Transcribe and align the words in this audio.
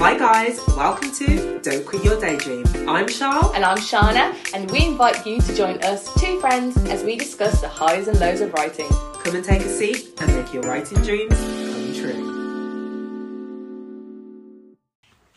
Hi 0.00 0.16
guys, 0.16 0.64
welcome 0.76 1.10
to 1.10 1.58
Don't 1.58 1.84
Quit 1.84 2.04
Your 2.04 2.20
Daydream. 2.20 2.64
I'm 2.88 3.06
Charlene. 3.06 3.52
And 3.56 3.64
I'm 3.64 3.78
Shana, 3.78 4.32
and 4.54 4.70
we 4.70 4.86
invite 4.86 5.26
you 5.26 5.40
to 5.40 5.54
join 5.56 5.82
us, 5.82 6.14
two 6.20 6.38
friends, 6.38 6.76
as 6.86 7.02
we 7.02 7.16
discuss 7.16 7.60
the 7.60 7.68
highs 7.68 8.06
and 8.06 8.20
lows 8.20 8.40
of 8.40 8.52
writing. 8.52 8.88
Come 9.24 9.34
and 9.34 9.44
take 9.44 9.62
a 9.62 9.68
seat 9.68 10.12
and 10.20 10.36
make 10.36 10.54
your 10.54 10.62
writing 10.62 11.02
dreams 11.02 11.67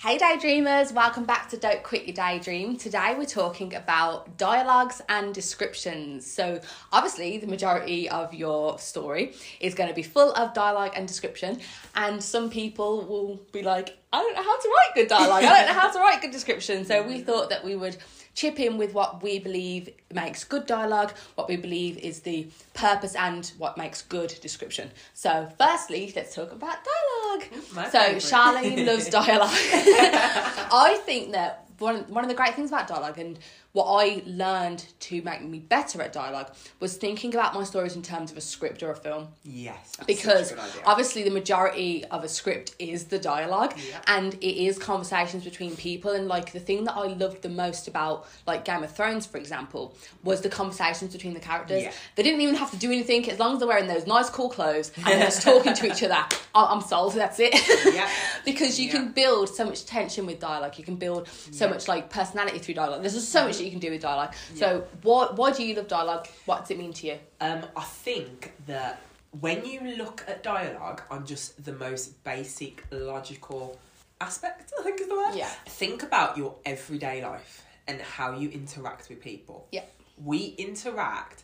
Hey 0.04 0.18
daydreamers, 0.18 0.92
welcome 0.96 1.26
back 1.26 1.48
to 1.50 1.58
Don't 1.58 1.84
Quit 1.84 2.08
Your 2.08 2.16
Daydream. 2.16 2.76
Today 2.76 3.14
we're 3.16 3.26
talking 3.26 3.76
about 3.76 4.36
dialogues 4.36 5.00
and 5.08 5.32
descriptions. 5.32 6.26
So, 6.26 6.60
obviously, 6.92 7.38
the 7.38 7.46
majority 7.46 8.10
of 8.10 8.34
your 8.34 8.80
story 8.80 9.36
is 9.60 9.76
going 9.76 9.90
to 9.90 9.94
be 9.94 10.02
full 10.02 10.34
of 10.34 10.56
dialogue 10.56 10.94
and 10.96 11.08
description, 11.08 11.60
and 11.94 12.24
some 12.24 12.50
people 12.50 13.06
will 13.06 13.42
be 13.52 13.62
like, 13.62 13.96
I 14.12 14.22
don't 14.22 14.34
know 14.34 14.42
how 14.42 14.60
to 14.60 14.68
write 14.70 14.96
good 14.96 15.08
dialogue, 15.08 15.44
I 15.44 15.58
don't 15.60 15.68
know 15.68 15.80
how 15.80 15.92
to 15.92 16.00
write 16.00 16.20
good 16.20 16.32
description. 16.32 16.84
So, 16.84 17.04
we 17.04 17.22
thought 17.22 17.52
that 17.52 17.64
we 17.64 17.76
would 17.76 17.98
chip 18.34 18.60
in 18.60 18.78
with 18.78 18.94
what 18.94 19.22
we 19.22 19.40
believe 19.40 19.90
makes 20.14 20.44
good 20.44 20.66
dialogue, 20.66 21.14
what 21.36 21.48
we 21.48 21.58
believe 21.58 21.98
is 21.98 22.22
the 22.22 22.48
purpose, 22.74 23.16
and 23.16 23.52
what 23.58 23.78
makes 23.78 24.02
good 24.02 24.36
description. 24.42 24.92
So, 25.14 25.50
firstly, 25.58 26.12
let's 26.16 26.34
talk 26.36 26.52
about 26.52 26.78
dialogue. 26.84 27.52
my 27.74 27.90
so, 27.90 28.00
favourite. 28.00 28.22
Charlene 28.22 28.86
loves 28.86 29.10
dialogue. 29.10 29.50
I 29.54 31.02
think 31.06 31.32
that 31.34 31.66
one, 31.80 32.02
one 32.10 32.24
of 32.24 32.30
the 32.30 32.36
great 32.36 32.56
things 32.56 32.70
about 32.70 32.88
dialogue 32.88 33.18
and 33.18 33.40
what 33.74 33.86
I 33.86 34.22
learned 34.26 34.86
to 35.02 35.22
make 35.22 35.42
me 35.44 35.60
better 35.60 36.02
at 36.02 36.12
dialogue 36.12 36.52
was 36.82 36.98
thinking 36.98 37.34
about 37.34 37.54
my 37.54 37.64
stories 37.64 37.96
in 37.96 38.02
terms 38.02 38.30
of 38.32 38.38
a 38.38 38.42
script 38.42 38.84
or 38.84 38.92
a 38.92 38.96
film 38.96 39.30
Yes, 39.44 39.94
because 40.06 40.50
such 40.50 40.58
a 40.58 40.62
good 40.62 40.70
idea. 40.72 40.82
obviously 40.86 41.24
the 41.24 41.32
majority 41.32 42.04
of 42.06 42.24
a 42.24 42.28
script 42.28 42.76
is 42.80 43.06
the 43.06 43.18
dialogue 43.20 43.74
Yeah. 43.90 44.02
and 44.08 44.34
it 44.36 44.66
is 44.66 44.78
conversations 44.78 45.44
between 45.46 45.76
people 45.78 46.12
and 46.12 46.28
like 46.28 46.52
the 46.52 46.60
thing 46.60 46.84
that 46.84 46.96
I 46.98 47.08
loved 47.08 47.42
the 47.44 47.50
most 47.50 47.88
about 47.88 48.28
like 48.46 48.66
Game 48.66 48.84
of 48.84 48.92
Thrones 48.94 49.26
for 49.26 49.38
example 49.38 49.96
was 50.24 50.42
the 50.42 50.50
conversations 50.50 51.14
between 51.14 51.34
the 51.34 51.40
characters 51.40 51.84
Yeah. 51.84 51.92
they 52.16 52.24
didn't 52.24 52.42
even 52.42 52.56
have 52.56 52.72
to 52.72 52.78
do 52.78 52.92
anything 52.92 53.30
as 53.32 53.40
long 53.40 53.54
as 53.54 53.60
they're 53.60 53.68
wearing 53.70 53.88
those 53.88 54.06
nice 54.06 54.30
cool 54.30 54.50
clothes 54.50 54.92
and 54.98 55.06
they're 55.06 55.20
just 55.26 55.44
talking 55.44 55.74
to 55.74 55.86
each 55.88 56.04
other 56.04 56.16
I- 56.56 56.66
I'm 56.66 56.82
sold 56.82 57.14
that's 57.14 57.40
it 57.40 57.54
Yeah. 57.94 58.10
because 58.46 58.80
you 58.80 58.88
Yeah. 58.88 58.92
can 58.94 59.12
build 59.14 59.48
so 59.48 59.64
much 59.66 59.86
tension 59.86 60.26
with 60.26 60.40
dialogue 60.42 60.78
you 60.78 60.84
can 60.84 60.98
build 60.98 61.30
so 61.52 61.70
much 61.70 61.88
like 61.88 62.10
personality 62.10 62.60
through 62.60 62.74
dialogue 62.76 63.02
there's 63.02 63.14
just 63.14 63.30
so 63.30 63.46
much 63.46 63.61
that 63.62 63.66
you 63.66 63.72
can 63.72 63.80
do 63.80 63.92
with 63.92 64.02
dialogue 64.02 64.34
so 64.56 64.84
why, 65.04 65.28
why 65.36 65.52
do 65.52 65.64
you 65.64 65.76
love 65.76 65.88
dialogue 65.88 66.28
what 66.46 66.62
does 66.62 66.72
it 66.72 66.78
mean 66.78 66.94
to 66.94 67.08
you 67.08 67.18
Um, 67.40 67.62
I 67.76 67.84
think 67.84 68.54
that 68.68 69.02
when 69.40 69.66
you 69.66 69.96
look 69.98 70.24
at 70.28 70.44
dialogue 70.44 71.02
on 71.10 71.26
just 71.26 71.64
the 71.64 71.72
most 71.74 72.24
basic 72.24 72.84
logical 72.92 73.80
aspect, 74.20 74.72
I 74.80 74.84
think 74.84 75.02
is 75.02 75.08
the 75.08 75.16
word. 75.16 75.36
Yeah. 75.36 75.50
Think 75.66 76.04
about 76.04 76.38
your 76.38 76.56
everyday 76.66 77.24
life 77.24 77.64
and 77.88 78.02
how 78.02 78.38
you 78.38 78.50
interact 78.50 79.10
with 79.10 79.22
people. 79.22 79.68
Yeah. 79.72 79.84
We 80.24 80.56
interact 80.58 81.44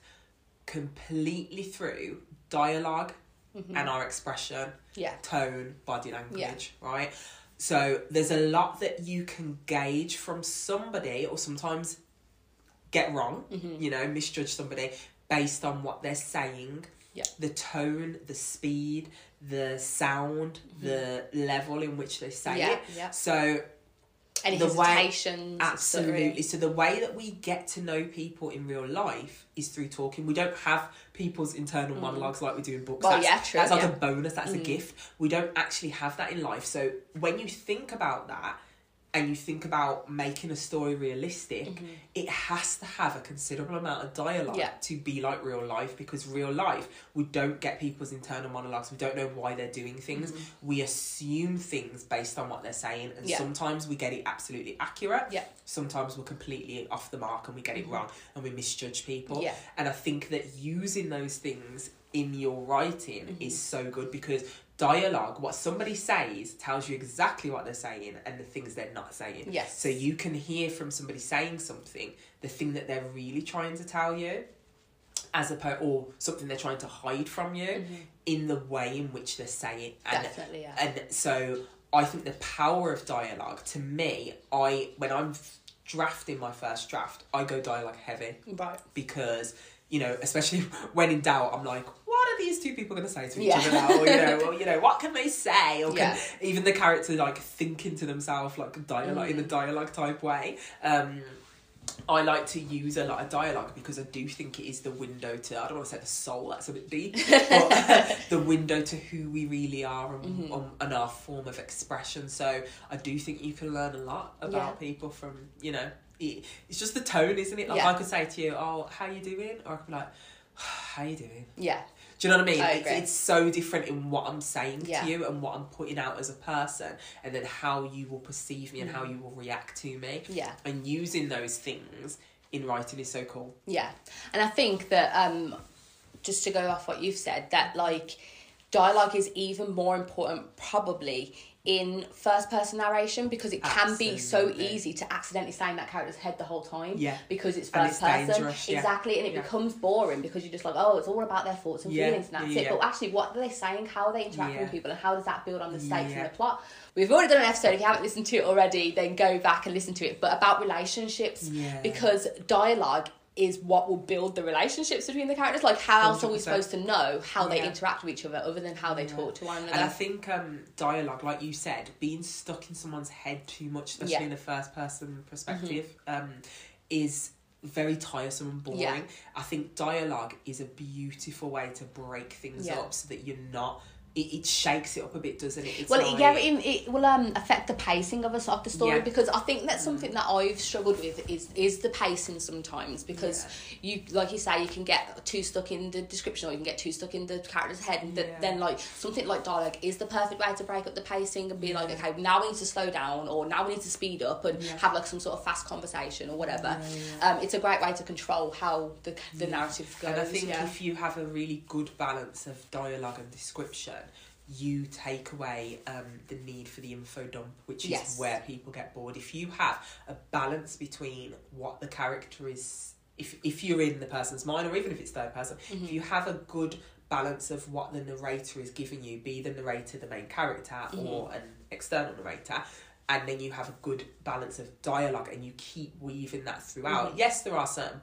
completely 0.65 1.63
through 1.63 2.21
dialog 2.49 3.11
and 3.73 3.89
our 3.89 4.05
expression, 4.05 4.71
yeah 4.93 5.13
tone, 5.23 5.73
body 5.85 6.11
language, 6.11 6.73
yeah. 6.79 6.87
right? 6.87 7.11
So 7.57 8.01
there's 8.11 8.29
a 8.29 8.47
lot 8.49 8.81
that 8.81 8.99
you 8.99 9.23
can 9.23 9.57
gauge 9.65 10.17
from 10.17 10.43
somebody 10.43 11.25
or 11.25 11.39
sometimes 11.39 11.97
get 12.91 13.13
wrong, 13.13 13.43
you 13.79 13.89
know, 13.89 14.07
misjudge 14.07 14.49
somebody 14.53 14.91
based 15.29 15.65
on 15.65 15.83
what 15.83 16.01
they're 16.03 16.15
saying. 16.15 16.85
Yeah. 17.13 17.23
The 17.39 17.49
tone, 17.49 18.17
the 18.27 18.33
speed, 18.35 19.09
the 19.49 19.77
sound, 19.79 20.59
the 20.81 21.25
level 21.33 21.81
in 21.83 21.97
which 21.97 22.19
they 22.19 22.29
say 22.29 22.59
Yeah, 22.59 22.71
it. 22.73 22.79
yeah. 22.95 23.09
So 23.11 23.61
any 24.45 24.57
The 24.57 24.71
way- 24.73 25.11
Absolutely. 25.59 26.41
So 26.43 26.57
the 26.57 26.69
way 26.71 26.99
that 26.99 27.15
we 27.15 27.31
get 27.31 27.67
to 27.69 27.81
know 27.81 28.03
people 28.05 28.49
in 28.49 28.67
real 28.67 28.87
life 28.87 29.47
is 29.55 29.69
through 29.69 29.87
talking. 29.89 30.25
We 30.27 30.35
don't 30.35 30.55
have 30.57 30.91
people's 31.13 31.55
internal 31.55 31.97
monologues 31.97 32.41
like 32.41 32.55
we 32.55 32.61
do 32.61 32.75
in 32.75 32.85
books. 32.85 33.05
Mm. 33.05 33.09
Well, 33.09 33.21
that's, 33.21 33.25
yeah, 33.27 33.39
true, 33.41 33.59
That's 33.59 33.71
like 33.71 33.81
yeah. 33.81 33.89
Mm. 33.89 33.93
a 33.93 33.99
bonus. 34.13 34.33
That's 34.33 34.51
a 34.53 34.57
gift. 34.57 34.95
We 35.17 35.27
don't 35.27 35.51
actually 35.55 35.89
have 35.89 36.17
that 36.17 36.31
in 36.31 36.41
life. 36.43 36.65
So 36.65 36.91
when 37.19 37.39
you 37.39 37.47
think 37.47 37.91
about 37.91 38.27
that 38.27 38.59
and 39.17 39.29
you 39.29 39.35
think 39.35 39.65
about 39.65 40.09
making 40.11 40.51
a 40.51 40.55
story 40.55 40.95
realistic, 40.95 41.81
it 42.15 42.29
has 42.29 42.77
to 42.77 42.85
have 42.85 43.15
a 43.15 43.19
considerable 43.19 43.77
amount 43.77 44.03
of 44.03 44.13
dialogue 44.13 44.47
Mm-hmm. 44.55 44.59
Yeah. 44.59 44.71
to 44.81 44.97
be 44.97 45.21
like 45.21 45.43
real 45.43 45.65
life 45.65 45.97
because 45.97 46.27
real 46.27 46.51
life 46.51 46.87
we 47.13 47.23
don't 47.23 47.59
get 47.59 47.79
people's 47.79 48.11
internal 48.11 48.49
monologues. 48.49 48.91
We 48.91 48.97
don't 48.97 49.15
know 49.15 49.27
why 49.27 49.55
they're 49.55 49.71
doing 49.71 49.95
things. 49.95 50.31
We 50.61 50.81
assume 50.81 51.57
things 51.57 52.03
based 52.03 52.37
on 52.39 52.49
what 52.49 52.63
they're 52.63 52.73
saying, 52.73 53.07
and 53.07 53.19
Mm-hmm. 53.19 53.29
Yeah. 53.29 53.37
sometimes 53.37 53.87
we 53.87 53.95
get 53.95 54.13
it 54.13 54.23
absolutely 54.25 54.77
accurate. 54.79 55.27
Yeah. 55.31 55.41
Mm-hmm. 55.41 55.51
Sometimes 55.65 56.17
we're 56.17 56.23
completely 56.23 56.87
off 56.89 57.11
the 57.11 57.17
mark 57.17 57.47
and 57.47 57.55
we 57.55 57.61
get 57.61 57.77
it 57.77 57.87
wrong 57.87 58.07
and 58.35 58.43
we 58.43 58.51
misjudge 58.51 59.05
people. 59.05 59.41
Yeah. 59.41 59.53
And 59.77 59.87
I 59.87 59.91
think 59.91 60.29
that 60.29 60.43
using 60.55 61.09
those 61.09 61.37
things 61.37 61.89
in 62.13 62.33
your 62.33 62.61
writing 62.65 63.25
Mm-hmm. 63.25 63.41
is 63.41 63.57
so 63.59 63.89
good 63.89 64.11
because 64.11 64.43
dialogue, 64.77 65.41
what 65.41 65.55
somebody 65.55 65.95
says, 65.95 66.53
tells 66.53 66.87
you 66.87 66.95
exactly 66.95 67.49
what 67.49 67.65
they're 67.65 67.73
saying 67.73 68.15
and 68.25 68.39
the 68.39 68.43
things 68.43 68.75
they're 68.75 68.93
not 68.93 69.13
saying. 69.13 69.47
Yes. 69.51 69.77
So 69.77 69.89
you 69.89 70.13
can 70.13 70.33
hear 70.33 70.69
from 70.69 70.91
somebody 70.91 71.19
saying 71.19 71.59
something, 71.59 72.11
the 72.41 72.47
thing 72.47 72.73
that 72.73 72.87
they're 72.87 73.05
really 73.13 73.41
trying 73.41 73.75
to 73.77 73.83
tell 73.83 74.15
you, 74.15 74.43
as 75.33 75.51
opposed 75.51 75.81
or 75.81 76.07
something 76.19 76.47
they're 76.47 76.57
trying 76.57 76.77
to 76.79 76.87
hide 76.87 77.27
from 77.27 77.55
you 77.55 77.83
in 78.25 78.47
the 78.47 78.57
way 78.57 78.97
in 78.97 79.07
which 79.07 79.37
they're 79.37 79.47
saying. 79.47 79.93
And 80.05 80.23
Definitely, 80.23 80.61
yeah. 80.61 80.75
and 80.79 81.01
so 81.11 81.59
I 81.91 82.03
think 82.03 82.25
the 82.25 82.31
power 82.33 82.93
of 82.93 83.05
dialogue 83.05 83.63
to 83.65 83.79
me, 83.79 84.35
I 84.51 84.89
when 84.97 85.11
I'm 85.11 85.33
drafting 85.85 86.39
my 86.39 86.51
first 86.51 86.89
draft, 86.89 87.23
I 87.33 87.43
go 87.45 87.61
dialogue 87.61 87.97
heavy 87.97 88.35
right 88.53 88.79
because 88.93 89.55
you 89.89 89.99
know, 90.01 90.17
especially 90.21 90.59
when 90.93 91.09
in 91.11 91.21
doubt, 91.21 91.53
I'm 91.53 91.63
like, 91.63 91.85
are 92.33 92.37
these 92.39 92.59
two 92.59 92.73
people 92.73 92.95
going 92.95 93.07
to 93.07 93.13
say 93.13 93.29
to 93.29 93.39
each 93.41 93.47
Yeah. 93.47 93.57
other 93.59 93.71
now? 93.71 93.87
Or, 93.99 94.05
you 94.07 94.15
know, 94.17 94.39
or, 94.47 94.53
you 94.53 94.65
know, 94.65 94.79
what 94.79 94.99
can 94.99 95.13
they 95.13 95.27
say? 95.29 95.83
Or 95.83 95.89
can 95.91 95.97
Yeah. 96.15 96.17
even 96.41 96.63
the 96.63 96.73
character 96.73 97.13
like 97.13 97.37
thinking 97.37 97.95
to 97.97 98.05
themselves 98.05 98.57
like 98.57 98.85
dialogue 98.87 99.29
in 99.31 99.39
a 99.39 99.43
Mm. 99.43 99.47
dialogue 99.47 99.91
type 99.93 100.21
way. 100.23 100.57
Um, 100.83 101.21
I 102.07 102.21
like 102.21 102.45
to 102.47 102.59
use 102.59 102.97
a 102.97 103.05
lot 103.05 103.21
of 103.21 103.29
dialogue 103.29 103.73
because 103.73 103.97
I 103.97 104.03
do 104.03 104.27
think 104.27 104.59
it 104.59 104.65
is 104.67 104.81
the 104.81 104.91
window 104.91 105.35
to 105.37 105.57
I 105.61 105.67
don't 105.67 105.77
want 105.77 105.89
to 105.89 105.95
say 105.95 105.99
the 105.99 106.05
soul 106.05 106.49
that's 106.49 106.69
a 106.69 106.73
bit 106.73 106.89
deep 106.89 107.15
but 107.49 108.17
the 108.29 108.37
window 108.39 108.81
to 108.81 108.95
who 108.95 109.29
we 109.29 109.45
really 109.47 109.83
are 109.83 110.13
and, 110.15 110.23
Mm-hmm. 110.25 110.53
um, 110.53 110.71
and 110.79 110.93
our 110.93 111.07
form 111.09 111.47
of 111.47 111.57
expression 111.59 112.29
so 112.29 112.61
I 112.91 112.97
do 112.97 113.17
think 113.17 113.43
you 113.43 113.53
can 113.53 113.73
learn 113.73 113.95
a 113.95 113.99
lot 113.99 114.35
about 114.41 114.77
Yeah. 114.79 114.87
people 114.87 115.09
from 115.09 115.49
you 115.61 115.71
know 115.71 115.89
it, 116.19 116.45
it's 116.69 116.77
just 116.79 116.93
the 116.93 117.01
tone 117.01 117.37
isn't 117.37 117.57
it 117.57 117.67
like 117.69 117.77
Yeah. 117.77 117.87
I 117.89 117.93
could 117.93 118.05
say 118.07 118.25
to 118.25 118.41
you 118.41 118.53
oh 118.55 118.87
how 118.91 119.05
you 119.07 119.21
doing 119.21 119.57
or 119.65 119.73
I 119.73 119.75
could 119.77 119.87
be 119.87 119.93
like 119.93 120.09
how 120.55 121.03
you 121.03 121.15
doing 121.15 121.45
yeah 121.57 121.81
do 122.19 122.27
you 122.27 122.31
know 122.33 122.39
what 122.39 122.49
I 122.49 122.51
mean? 122.51 122.61
I 122.61 122.71
it's, 122.71 122.89
it's 122.89 123.11
so 123.11 123.49
different 123.51 123.87
in 123.87 124.09
what 124.09 124.27
I'm 124.27 124.41
saying 124.41 124.83
Yeah. 124.85 125.03
to 125.03 125.09
you 125.09 125.25
and 125.27 125.41
what 125.41 125.55
I'm 125.55 125.65
putting 125.65 125.99
out 125.99 126.19
as 126.19 126.29
a 126.29 126.33
person, 126.33 126.93
and 127.23 127.33
then 127.35 127.45
how 127.45 127.83
you 127.83 128.07
will 128.07 128.19
perceive 128.19 128.73
me 128.73 128.81
and 128.81 128.89
Mm. 128.89 128.93
how 128.93 129.03
you 129.03 129.17
will 129.19 129.31
react 129.31 129.77
to 129.81 129.97
me. 129.99 130.23
yeah 130.27 130.51
And 130.65 130.85
using 130.87 131.29
those 131.29 131.57
things 131.57 132.17
in 132.51 132.65
writing 132.65 132.99
is 132.99 133.11
so 133.11 133.23
cool. 133.25 133.53
Yeah, 133.65 133.89
and 134.33 134.41
I 134.41 134.47
think 134.47 134.89
that 134.89 135.11
um, 135.13 135.55
just 136.23 136.43
to 136.45 136.51
go 136.51 136.67
off 136.69 136.87
what 136.87 137.01
you've 137.03 137.17
said, 137.17 137.51
that 137.51 137.75
like 137.75 138.17
dialogue 138.71 139.15
is 139.15 139.29
even 139.35 139.71
more 139.73 139.95
important 139.95 140.55
probably 140.57 141.33
in 141.63 142.05
first 142.13 142.49
person 142.49 142.77
narration 142.77 143.27
because 143.27 143.51
it 143.51 143.61
can 143.61 143.97
be 143.97 144.17
so 144.17 144.53
easy 144.55 144.93
to 144.93 145.13
accidentally 145.13 145.51
stay 145.51 145.69
in 145.69 145.75
that 145.75 145.89
character's 145.89 146.15
head 146.15 146.37
the 146.37 146.43
whole 146.45 146.61
time. 146.61 146.93
Yeah. 146.95 147.17
Because 147.27 147.57
it's 147.57 147.69
And 147.71 147.89
first 147.89 148.01
it's 148.01 148.37
person. 148.37 148.45
yeah. 148.69 148.77
Exactly, 148.77 149.17
and 149.17 149.27
it 149.27 149.33
Yeah. 149.33 149.41
becomes 149.41 149.73
boring 149.73 150.21
because 150.21 150.43
you're 150.43 150.51
just 150.51 150.63
like, 150.63 150.75
oh, 150.77 150.97
it's 150.97 151.09
all 151.09 151.21
about 151.23 151.43
their 151.43 151.55
thoughts 151.55 151.83
and 151.83 151.93
Yeah, 151.93 152.05
feelings 152.07 152.27
and 152.27 152.35
that's 152.35 152.55
it. 152.55 152.69
But 152.69 152.81
actually, 152.85 153.11
what 153.11 153.35
are 153.35 153.41
they 153.41 153.49
saying? 153.49 153.87
How 153.87 154.05
are 154.05 154.13
they 154.13 154.23
interacting 154.27 154.61
with 154.61 154.71
people? 154.71 154.91
And 154.91 154.99
how 154.99 155.15
does 155.15 155.25
that 155.25 155.43
build 155.45 155.61
on 155.61 155.73
the 155.73 155.79
stakes 155.81 156.13
and 156.13 156.23
the 156.25 156.29
plot? 156.29 156.63
We've 156.95 157.11
already 157.11 157.33
done 157.33 157.41
an 157.43 157.49
episode. 157.49 157.73
If 157.73 157.81
you 157.81 157.85
haven't 157.85 158.03
listened 158.03 158.27
to 158.27 158.37
it 158.37 158.45
already, 158.45 158.91
then 158.91 159.17
go 159.17 159.37
back 159.37 159.65
and 159.65 159.75
listen 159.75 159.93
to 159.95 160.05
it. 160.05 160.21
But 160.21 160.37
about 160.37 160.61
relationships, 160.61 161.49
because 161.83 162.27
dialogue 162.47 163.09
is 163.37 163.59
what 163.59 163.87
will 163.87 163.97
build 163.97 164.35
the 164.35 164.43
relationships 164.43 165.07
between 165.07 165.27
the 165.27 165.35
characters. 165.35 165.63
Like, 165.63 165.79
how 165.79 166.09
else 166.09 166.23
are 166.23 166.31
we 166.31 166.39
supposed 166.39 166.71
to 166.71 166.77
know 166.77 167.21
how 167.23 167.47
they 167.47 167.57
Yeah. 167.57 167.67
interact 167.67 168.03
with 168.03 168.13
each 168.13 168.25
other 168.25 168.37
other 168.37 168.59
than 168.59 168.75
how 168.75 168.93
they 168.93 169.03
Yeah. 169.05 169.15
talk 169.15 169.35
to 169.35 169.45
one 169.45 169.57
another? 169.57 169.73
And 169.73 169.81
I 169.83 169.87
think 169.89 170.27
um, 170.27 170.63
dialogue, 170.75 171.23
like 171.23 171.41
you 171.41 171.53
said, 171.53 171.89
being 171.99 172.23
stuck 172.23 172.67
in 172.69 172.75
someone's 172.75 173.09
head 173.09 173.45
too 173.47 173.69
much, 173.69 173.91
especially 173.91 174.13
Yeah. 174.13 174.21
in 174.23 174.31
a 174.33 174.37
first 174.37 174.73
person 174.73 175.23
perspective, 175.29 175.95
um, 176.07 176.33
is 176.89 177.31
very 177.63 177.97
tiresome 177.97 178.49
and 178.49 178.63
boring. 178.63 179.07
I 179.35 179.41
think 179.41 179.75
dialogue 179.75 180.35
is 180.45 180.61
a 180.61 180.65
beautiful 180.65 181.49
way 181.49 181.71
to 181.75 181.83
break 181.83 182.33
things 182.33 182.69
up 182.69 182.93
so 182.93 183.07
that 183.09 183.25
you're 183.25 183.37
not 183.51 183.81
it, 184.17 184.37
it 184.37 184.45
shakes 184.45 184.97
it 184.97 185.03
up 185.03 185.13
a 185.15 185.19
bit, 185.19 185.39
doesn't 185.39 185.65
it? 185.65 185.79
It's 185.81 185.89
well, 185.89 186.01
like, 186.11 186.19
yeah, 186.19 186.33
it, 186.33 186.65
it 186.65 186.91
will 186.91 187.05
um, 187.05 187.31
affect 187.35 187.67
the 187.67 187.73
pacing 187.75 188.25
of 188.25 188.33
us 188.33 188.49
of 188.49 188.63
the 188.63 188.69
story 188.69 188.97
Yeah. 188.97 189.03
because 189.03 189.29
I 189.29 189.39
think 189.39 189.67
that's 189.67 189.83
something 189.83 190.11
that 190.11 190.25
I've 190.27 190.59
struggled 190.59 190.99
with 190.99 191.29
is 191.29 191.49
is 191.55 191.79
the 191.79 191.89
pacing 191.89 192.39
sometimes 192.39 193.03
because 193.03 193.45
you 193.81 194.01
like 194.11 194.31
you 194.31 194.37
say 194.37 194.61
you 194.61 194.67
can 194.67 194.83
get 194.83 195.23
too 195.25 195.43
stuck 195.43 195.71
in 195.71 195.91
the 195.91 196.01
description 196.01 196.49
or 196.49 196.51
you 196.51 196.57
can 196.57 196.65
get 196.65 196.77
too 196.77 196.91
stuck 196.91 197.13
in 197.15 197.25
the 197.27 197.39
character's 197.39 197.79
head 197.79 198.03
and 198.03 198.15
th- 198.15 198.27
Yeah. 198.27 198.39
then 198.39 198.59
like 198.59 198.79
something 198.79 199.27
like 199.27 199.43
dialogue 199.43 199.77
is 199.81 199.97
the 199.97 200.05
perfect 200.05 200.39
way 200.41 200.53
to 200.55 200.63
break 200.63 200.87
up 200.87 200.95
the 200.95 201.01
pacing 201.01 201.51
and 201.51 201.59
be 201.61 201.73
like 201.73 201.89
okay 201.91 202.19
now 202.21 202.41
we 202.41 202.47
need 202.47 202.57
to 202.57 202.65
slow 202.65 202.89
down 202.89 203.27
or 203.27 203.45
now 203.45 203.65
we 203.67 203.73
need 203.75 203.81
to 203.81 203.89
speed 203.89 204.23
up 204.23 204.43
and 204.45 204.61
Yeah. 204.61 204.77
have 204.77 204.93
like 204.93 205.05
some 205.05 205.19
sort 205.19 205.37
of 205.37 205.43
fast 205.45 205.65
conversation 205.67 206.29
or 206.29 206.37
whatever. 206.37 206.77
Yeah, 207.21 207.29
Um, 207.31 207.43
it's 207.43 207.53
a 207.53 207.59
great 207.59 207.81
way 207.81 207.93
to 207.93 208.03
control 208.03 208.51
how 208.51 208.91
the 209.03 209.13
the 209.35 209.47
narrative 209.47 209.95
goes. 210.01 210.11
And 210.11 210.21
I 210.21 210.25
think 210.25 210.47
yeah. 210.47 210.63
if 210.65 210.81
you 210.81 210.95
have 210.95 211.17
a 211.17 211.25
really 211.25 211.63
good 211.67 211.89
balance 211.97 212.47
of 212.47 212.55
dialogue 212.71 213.19
and 213.19 213.29
description, 213.31 213.93
you 214.49 214.85
take 214.85 215.31
away 215.33 215.79
um, 215.87 216.05
the 216.27 216.35
need 216.35 216.67
for 216.69 216.81
the 216.81 216.93
info 216.93 217.25
dump, 217.27 217.47
which 217.65 217.83
is 217.85 217.91
Yes. 217.91 218.19
where 218.19 218.41
people 218.47 218.71
get 218.71 218.93
bored. 218.93 219.17
If 219.17 219.35
you 219.35 219.47
have 219.57 219.85
a 220.07 220.13
balance 220.31 220.75
between 220.77 221.33
what 221.51 221.81
the 221.81 221.87
character 221.87 222.47
is, 222.47 222.93
if 223.17 223.35
if 223.43 223.63
you're 223.63 223.81
in 223.81 223.99
the 223.99 224.05
person's 224.05 224.45
mind, 224.45 224.67
or 224.67 224.75
even 224.75 224.91
if 224.91 224.99
it's 225.01 225.11
third 225.11 225.33
person, 225.33 225.57
Mm-hmm. 225.69 225.85
if 225.85 225.91
you 225.91 226.01
have 226.01 226.27
a 226.27 226.33
good 226.33 226.77
balance 227.09 227.51
of 227.51 227.71
what 227.71 227.93
the 227.93 228.01
narrator 228.01 228.59
is 228.61 228.69
giving 228.71 229.03
you, 229.03 229.17
be 229.19 229.41
the 229.41 229.51
narrator 229.51 229.97
the 229.97 230.07
main 230.07 230.27
character 230.27 230.75
Mm-hmm. 230.75 231.07
or 231.07 231.31
an 231.33 231.41
external 231.71 232.13
narrator. 232.15 232.61
And 233.09 233.27
then 233.27 233.39
you 233.39 233.53
have 233.53 233.69
a 233.69 233.75
good 233.81 234.03
balance 234.25 234.59
of 234.59 234.81
dialogue, 234.81 235.29
and 235.31 235.43
you 235.43 235.53
keep 235.57 235.93
weaving 236.01 236.43
that 236.43 236.61
throughout. 236.61 237.13
Mhm. 237.13 237.17
Yes, 237.17 237.41
there 237.43 237.55
are 237.57 237.65
certain 237.67 238.01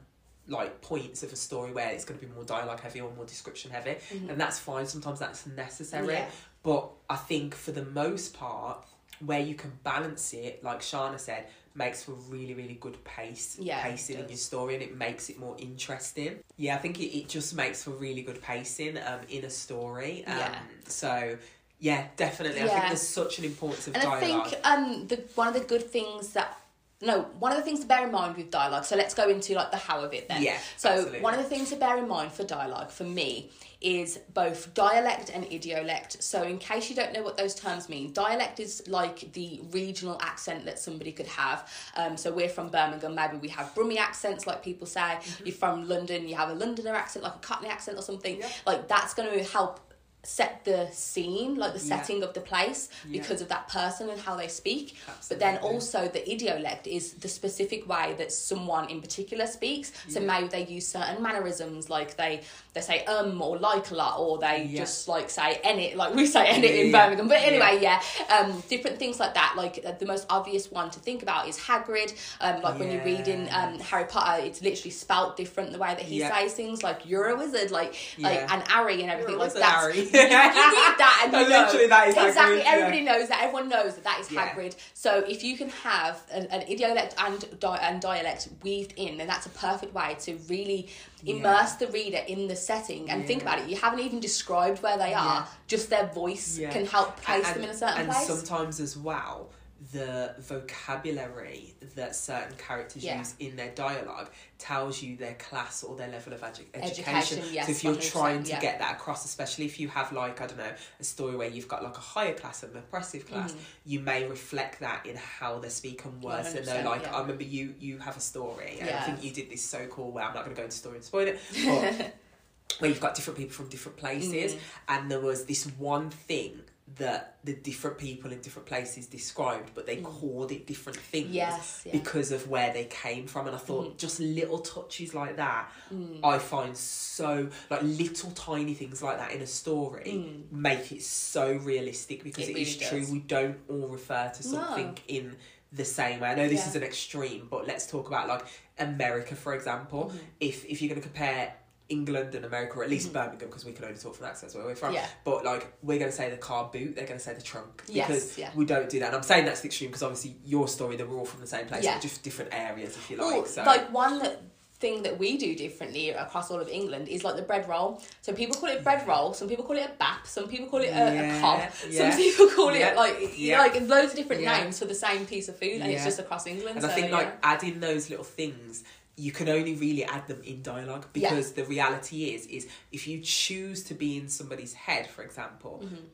like 0.49 0.81
points 0.83 1.23
of 1.23 1.33
a 1.33 1.37
story 1.37 1.73
where 1.73 1.89
it's 1.91 2.05
going 2.05 2.19
to 2.21 2.27
be 2.27 2.33
more 2.33 2.45
dialogue 2.45 2.81
heavy 2.81 3.01
or 3.01 3.11
more 3.17 3.25
description 3.25 3.71
heavy 3.71 3.97
and 4.29 4.39
that's 4.41 4.59
fine 4.59 4.87
sometimes 4.87 5.19
that's 5.19 5.47
necessary. 5.47 6.15
Yeah. 6.15 6.27
but 6.63 6.91
i 7.09 7.17
think 7.17 7.55
for 7.55 7.73
the 7.73 7.85
most 7.87 8.35
part 8.35 8.85
where 9.25 9.41
you 9.41 9.55
can 9.55 9.73
balance 9.85 10.35
it 10.35 10.63
like 10.63 10.81
shana 10.81 11.19
said 11.19 11.47
makes 11.75 12.03
for 12.05 12.13
really 12.29 12.55
really 12.55 12.75
good 12.81 13.03
pace 13.05 13.57
Yeah, 13.61 13.83
pacing 13.83 14.19
in 14.19 14.29
your 14.29 14.37
story 14.37 14.75
and 14.75 14.83
it 14.83 14.97
makes 14.97 15.29
it 15.31 15.39
more 15.41 15.57
interesting. 15.59 16.39
Yeah 16.57 16.75
i 16.77 16.79
think 16.79 17.01
it, 17.01 17.17
it 17.19 17.29
just 17.29 17.55
makes 17.57 17.83
for 17.85 17.91
really 17.91 18.23
good 18.23 18.41
pacing 18.43 18.99
um 18.99 19.21
in 19.29 19.45
a 19.45 19.51
story. 19.51 20.25
Um 20.27 20.39
Yeah. 20.39 20.59
so 20.87 21.37
yeah 21.81 22.07
definitely. 22.17 22.63
I 22.63 22.69
think 22.69 22.87
there's 22.87 23.09
such 23.21 23.39
an 23.41 23.45
importance 23.45 23.89
of 23.89 23.95
And 23.97 24.05
I 24.09 24.21
dialogue. 24.21 24.49
think 24.51 24.67
um 24.67 25.07
the 25.09 25.17
one 25.35 25.49
of 25.49 25.55
the 25.55 25.61
good 25.73 25.91
things 25.91 26.33
that 26.35 26.57
no, 27.03 27.23
one 27.39 27.53
of 27.53 27.59
the 27.59 27.65
things 27.65 27.81
to 27.81 27.87
bear 27.87 28.07
in 28.07 28.13
mind 28.13 28.37
with 28.37 28.51
dialogue. 28.51 28.85
So 28.85 28.97
let's 28.97 29.15
go 29.15 29.29
into 29.29 29.55
like 29.55 29.71
the 29.71 29.77
how 29.77 30.01
of 30.01 30.13
it 30.15 30.29
then. 30.29 30.43
Yeah, 30.43 30.59
So 30.77 30.91
absolutely. 30.91 31.21
one 31.21 31.35
of 31.35 31.43
the 31.43 31.49
things 31.49 31.71
to 31.71 31.77
bear 31.77 31.99
in 31.99 32.09
mind 32.09 32.33
for 32.33 32.45
dialogue 32.45 32.91
for 32.91 33.05
me 33.05 33.51
is 33.81 34.19
both 34.33 34.73
dialect 34.73 35.31
and 35.35 35.45
idiolect. 35.47 36.23
So 36.23 36.43
in 36.43 36.57
case 36.59 36.89
you 36.89 36.97
don't 36.97 37.13
know 37.13 37.23
what 37.23 37.37
those 37.37 37.55
terms 37.55 37.89
mean, 37.89 38.13
dialect 38.15 38.59
is 38.59 38.83
like 38.89 39.33
the 39.35 39.61
regional 39.73 40.19
accent 40.23 40.65
that 40.65 40.79
somebody 40.79 41.13
could 41.13 41.27
have. 41.27 41.71
Um, 41.97 42.17
so 42.17 42.33
we're 42.33 42.49
from 42.49 42.71
Birmingham, 42.71 43.15
maybe 43.15 43.37
we 43.37 43.49
have 43.49 43.75
Brummie 43.75 43.99
accents, 43.99 44.47
like 44.47 44.63
people 44.63 44.87
say. 44.87 45.01
Mm-hmm. 45.01 45.47
You're 45.47 45.57
from 45.57 45.87
London, 45.87 46.27
you 46.27 46.37
have 46.37 46.49
a 46.49 46.55
Londoner 46.55 46.95
accent, 46.95 47.25
like 47.25 47.35
a 47.35 47.39
Cockney 47.41 47.69
accent 47.69 47.99
or 47.99 48.03
something. 48.03 48.39
Yeah. 48.39 48.49
Like 48.67 48.89
that's 48.89 49.13
going 49.13 49.31
to 49.37 49.45
help 49.45 49.81
set 50.27 50.65
the 50.65 50.89
scene, 50.93 51.55
like 51.57 51.73
the 51.75 51.79
Yeah. 51.85 51.97
setting 51.97 52.23
of 52.23 52.33
the 52.35 52.41
place, 52.41 52.89
Yeah. 53.09 53.21
because 53.21 53.41
of 53.43 53.49
that 53.49 53.69
person 53.69 54.09
and 54.09 54.21
how 54.21 54.37
they 54.37 54.49
speak. 54.49 54.97
But 55.29 55.39
then 55.39 55.59
also 55.59 56.09
the 56.09 56.21
idiolect 56.21 56.87
is 56.87 57.15
the 57.15 57.29
specific 57.29 57.89
way 57.89 58.15
that 58.19 58.33
someone 58.33 58.89
in 58.91 59.01
particular 59.01 59.47
speaks. 59.47 59.93
So 60.09 60.21
Yeah. 60.21 60.27
maybe 60.27 60.49
they 60.49 60.65
use 60.67 60.87
certain 60.89 61.23
mannerisms, 61.23 61.91
like 61.91 62.17
they 62.17 62.41
they 62.75 62.81
say 62.81 63.05
um 63.05 63.41
or 63.41 63.57
like 63.59 63.91
a 63.91 63.95
lot, 63.95 64.19
or 64.19 64.39
they 64.39 64.69
just 64.75 65.07
like 65.09 65.31
say 65.31 65.61
it, 65.65 65.97
like 65.97 66.15
we 66.15 66.27
say 66.27 66.45
Yeah, 66.61 66.81
in. 66.85 66.93
Birmingham. 66.93 67.29
But 67.29 67.39
anyway, 67.43 67.79
yeah, 67.81 68.01
um, 68.37 68.63
different 68.69 68.99
things 68.99 69.21
like 69.21 69.35
that. 69.35 69.55
Like 69.57 69.81
uh, 69.85 69.93
the 69.93 70.07
most 70.07 70.27
obvious 70.29 70.71
one 70.71 70.91
to 70.91 71.01
think 71.01 71.23
about 71.23 71.49
is 71.49 71.59
Hagrid. 71.59 72.15
Um, 72.41 72.63
like 72.63 72.79
when 72.79 72.91
you're 72.91 73.05
reading 73.05 73.49
um 73.53 73.79
Harry 73.79 74.05
Potter, 74.07 74.43
it's 74.45 74.61
literally 74.63 74.91
spelt 74.91 75.37
different 75.37 75.73
the 75.73 75.79
way 75.79 75.91
that 75.95 76.01
he 76.03 76.21
says 76.21 76.55
things. 76.55 76.83
Like 76.83 77.01
you're 77.05 77.29
a 77.29 77.37
wizard, 77.37 77.71
like 77.71 77.95
like 78.19 78.41
and 78.53 78.63
Harry 78.69 79.03
and 79.03 79.11
everything. 79.11 79.39
like 79.39 79.55
Harry. 79.55 80.09
you, 80.21 80.21
you 80.21 80.29
read 80.29 80.95
that 80.99 81.21
and 81.25 81.33
you 81.33 81.49
know. 81.49 81.63
Literally, 81.65 81.87
that 81.89 82.09
is 82.09 82.15
exactly. 82.17 82.57
Hagrid, 82.59 82.65
yeah. 82.65 82.71
Everybody 82.73 83.01
knows 83.03 83.29
that. 83.29 83.43
Everyone 83.43 83.69
knows 83.69 83.95
that 83.95 84.05
that 84.05 84.21
is 84.21 84.31
Yeah. 84.31 84.49
Hagrid. 84.49 84.77
So 84.95 85.25
if 85.27 85.43
you 85.45 85.57
can 85.57 85.69
have 85.71 86.23
an, 86.33 86.47
an 86.47 86.63
idiolect 86.63 87.15
and 87.19 87.61
di- 87.61 87.79
and 87.83 88.01
dialect 88.01 88.49
weaved 88.63 88.95
in, 88.97 89.19
then 89.19 89.27
that's 89.27 89.47
a 89.47 89.51
perfect 89.51 89.95
way 89.95 90.17
to 90.21 90.39
really 90.49 90.89
immerse 91.27 91.73
the 91.73 91.87
reader 91.89 92.21
in 92.29 92.49
the 92.49 92.57
setting. 92.57 93.11
And 93.11 93.27
think 93.27 93.43
about 93.43 93.59
it, 93.59 93.69
you 93.69 93.77
haven't 93.77 94.01
even 94.01 94.21
described 94.21 94.83
where 94.83 94.99
they 94.99 95.15
are. 95.15 95.41
Yeah. 95.41 95.47
Just 95.67 95.91
their 95.91 96.07
voice 96.07 96.59
Yeah. 96.59 96.71
can 96.71 96.87
help 96.87 97.17
place 97.23 97.47
and, 97.47 97.57
them 97.57 97.65
in 97.65 97.71
a 97.71 97.75
certain 97.75 98.03
and 98.03 98.11
place. 98.11 98.27
sometimes 98.27 98.81
as 98.81 98.97
well 98.97 99.51
the 99.93 100.35
vocabulary 100.39 101.75
that 101.95 102.15
certain 102.17 102.57
characters 102.57 103.05
Yeah. 103.05 103.19
use 103.19 103.35
in 103.39 103.57
their 103.57 103.71
dialogue 103.75 104.31
tells 104.59 105.03
you 105.03 105.17
their 105.17 105.35
class 105.35 105.83
or 105.83 105.97
their 105.97 106.09
level 106.09 106.33
of 106.33 106.41
edu- 106.41 106.65
education. 106.75 107.39
Education, 107.39 107.45
yes, 107.53 107.67
so 107.67 107.73
if 107.73 107.85
you're 107.85 107.97
trying 107.97 108.43
to 108.45 108.51
yeah. 108.51 108.61
get 108.61 108.79
that 108.79 108.95
across, 108.95 109.25
especially 109.25 109.67
if 109.67 109.79
you 109.79 109.89
have 109.89 110.13
like 110.13 110.41
I 110.41 110.47
don't 110.47 110.59
know 110.59 110.73
a 111.01 111.05
story 111.05 111.37
where 111.37 111.49
you've 111.49 111.69
got 111.69 111.83
like 111.83 111.97
a 111.97 112.01
higher 112.01 112.35
class 112.35 112.63
and 112.63 112.73
an 112.73 112.79
oppressive 112.79 113.27
class, 113.29 113.53
Mm-hmm. 113.53 113.61
you 113.87 114.01
may 114.01 114.27
reflect 114.27 114.81
that 114.81 115.05
in 115.07 115.17
how 115.17 115.59
they 115.59 115.69
speak 115.69 116.05
and 116.05 116.23
words. 116.23 116.55
And 116.55 116.65
they're 116.67 116.85
like, 116.85 117.03
yeah. 117.03 117.15
I 117.17 117.21
remember 117.21 117.45
you 117.45 117.75
you 117.79 117.99
have 117.99 118.17
a 118.17 118.21
story, 118.21 118.79
and 118.81 118.89
I 118.91 119.03
think 119.03 119.23
you 119.25 119.33
did 119.33 119.51
this 119.51 119.63
so 119.65 119.87
cool. 119.89 120.13
Well, 120.13 120.27
I'm 120.27 120.35
not 120.35 120.45
going 120.45 120.55
to 120.57 120.61
go 120.61 120.65
into 120.65 120.77
story 120.77 120.97
and 120.97 121.05
spoil 121.05 121.27
it, 121.29 121.41
but 121.65 122.15
where 122.79 122.91
you've 122.91 123.01
got 123.01 123.15
different 123.15 123.39
people 123.39 123.53
from 123.55 123.69
different 123.69 123.99
places, 123.99 124.55
Mm. 124.55 124.59
and 124.89 125.11
there 125.11 125.21
was 125.21 125.45
this 125.45 125.67
one 125.79 126.11
thing 126.11 126.61
that 126.97 127.37
the 127.43 127.55
different 127.55 127.99
people 127.99 128.31
in 128.33 128.41
different 128.41 128.67
places 128.67 129.07
described, 129.07 129.71
but 129.75 129.85
they 129.87 129.97
called 129.97 130.53
it 130.53 130.67
different 130.67 130.99
things 130.99 131.29
Mm. 131.31 131.35
Yes, 131.35 131.83
yeah. 131.85 131.93
because 131.93 132.31
of 132.31 132.49
where 132.49 132.73
they 132.73 132.85
came 132.85 133.27
from. 133.27 133.47
And 133.49 133.57
I 133.57 133.59
thought 133.59 133.87
Mm-hmm. 133.89 133.97
just 133.97 134.21
little 134.21 134.59
touches 134.61 135.15
like 135.15 135.37
that, 135.37 135.71
Mm. 135.93 136.21
I 136.23 136.39
find 136.39 136.77
so 136.77 137.49
like 137.71 137.83
little 137.83 138.31
tiny 138.33 138.75
things 138.75 139.03
like 139.03 139.19
that 139.19 139.33
in 139.33 139.41
a 139.43 139.47
story 139.47 140.45
make 140.51 140.93
it 140.93 141.03
so 141.03 141.55
realistic 141.57 142.23
because 142.23 142.45
Mm. 142.47 142.51
It 142.51 142.57
it 142.59 142.63
is 142.63 142.77
really 142.77 142.87
true. 142.91 143.01
does. 143.01 143.11
We 143.11 143.19
don't 143.21 143.59
all 143.69 143.89
refer 143.89 144.31
to 144.37 144.49
No. 144.49 144.53
something 144.55 144.99
in 145.09 145.37
the 145.73 145.85
same 145.85 146.21
way. 146.21 146.29
I 146.29 146.35
know 146.37 146.49
this 146.49 146.61
Yeah. 146.61 146.69
is 146.69 146.77
an 146.77 146.85
extreme, 146.85 147.49
but 147.51 147.67
let's 147.67 147.87
talk 147.87 148.07
about 148.07 148.29
like 148.29 148.45
America, 148.79 149.35
for 149.35 149.55
example. 149.55 150.07
Mm-hmm. 150.07 150.19
If 150.41 150.65
if 150.67 150.81
you're 150.81 150.89
going 150.91 151.01
to 151.03 151.09
compare 151.09 151.55
England 151.89 152.35
and 152.35 152.45
America, 152.45 152.79
or 152.79 152.85
at 152.85 152.91
least 152.91 153.13
Birmingham, 153.13 153.49
because 153.49 153.65
we 153.65 153.73
can 153.73 153.85
only 153.85 153.99
talk 153.99 154.15
from 154.17 154.27
accents 154.27 154.55
where 154.55 154.65
we're 154.65 154.75
from. 154.75 154.89
Mm-hmm. 154.89 154.97
Yeah. 154.97 155.09
But 155.25 155.45
like 155.45 155.73
we're 155.83 155.99
going 155.99 156.11
to 156.11 156.17
say 156.17 156.31
the 156.31 156.37
car 156.37 156.71
boot, 156.73 156.97
they're 156.97 157.07
going 157.07 157.19
to 157.19 157.25
say 157.25 157.35
the 157.35 157.43
trunk 157.43 157.83
Yes, 157.89 158.07
because 158.07 158.39
yeah. 158.39 158.51
we 158.55 158.65
don't 158.65 158.89
do 158.89 159.01
that. 159.01 159.07
And 159.09 159.17
I'm 159.17 159.23
saying 159.23 159.45
that's 159.45 159.61
the 159.61 159.67
extreme 159.67 159.91
because 159.91 160.03
obviously 160.03 160.37
your 160.45 160.67
story, 160.69 160.97
they 160.97 161.05
were 161.05 161.17
all 161.19 161.27
from 161.27 161.41
the 161.41 161.47
same 161.47 161.67
place, 161.67 161.85
Yeah. 161.85 161.99
just 162.01 162.23
different 162.23 162.55
areas, 162.55 162.97
if 162.97 163.11
you 163.11 163.17
like. 163.19 163.27
Well, 163.33 163.47
so 163.47 163.63
like 163.65 163.93
one 163.93 164.19
that 164.21 164.41
thing 164.81 165.03
that 165.05 165.19
we 165.19 165.37
do 165.39 165.55
differently 165.55 166.11
across 166.11 166.51
all 166.51 166.59
of 166.61 166.69
England 166.69 167.09
is 167.09 167.23
like 167.23 167.37
the 167.37 167.43
bread 167.43 167.69
roll. 167.69 168.03
So 168.23 168.33
people 168.33 168.57
call 168.57 168.71
it 168.71 168.83
bread 168.83 169.07
roll. 169.07 169.33
Some 169.33 169.49
people 169.49 169.65
call 169.65 169.77
it 169.77 169.87
a 169.89 169.93
bap. 169.99 170.27
Some 170.27 170.49
people 170.49 170.67
call 170.69 170.81
it 170.81 170.89
a, 170.89 171.37
a 171.37 171.41
cob. 171.41 171.61
yeah. 171.89 172.11
Some 172.11 172.19
people 172.19 172.49
call 172.49 172.75
Yeah, 172.75 172.91
it 172.91 172.97
like 172.97 173.33
yeah. 173.37 173.59
like 173.61 173.75
loads 173.83 174.13
of 174.13 174.17
different 174.19 174.43
Yeah. 174.43 174.63
names 174.63 174.79
for 174.79 174.87
the 174.87 174.95
same 174.95 175.27
piece 175.27 175.49
of 175.49 175.59
food, 175.59 175.81
and 175.81 175.91
it's 175.91 176.05
just 176.05 176.19
across 176.19 176.47
England. 176.47 176.77
And 176.77 176.83
so, 176.85 176.89
I 176.91 176.93
think 176.93 177.11
yeah. 177.11 177.17
like 177.19 177.39
adding 177.43 177.81
those 177.81 178.11
little 178.11 178.25
things, 178.25 178.85
you 179.17 179.31
can 179.33 179.49
only 179.49 179.75
really 179.75 180.05
add 180.05 180.27
them 180.27 180.41
in 180.45 180.63
dialogue 180.63 181.07
Yeah. 181.15 181.31
because 181.31 181.53
the 181.53 181.65
reality 181.65 182.25
is, 182.35 182.47
is 182.47 182.69
if 182.93 183.07
you 183.07 183.21
choose 183.21 183.83
to 183.85 183.95
be 183.95 184.17
in 184.17 184.29
somebody's 184.29 184.75
head, 184.75 185.09
for 185.09 185.23
example, 185.23 185.81
Mm-hmm. 185.85 186.05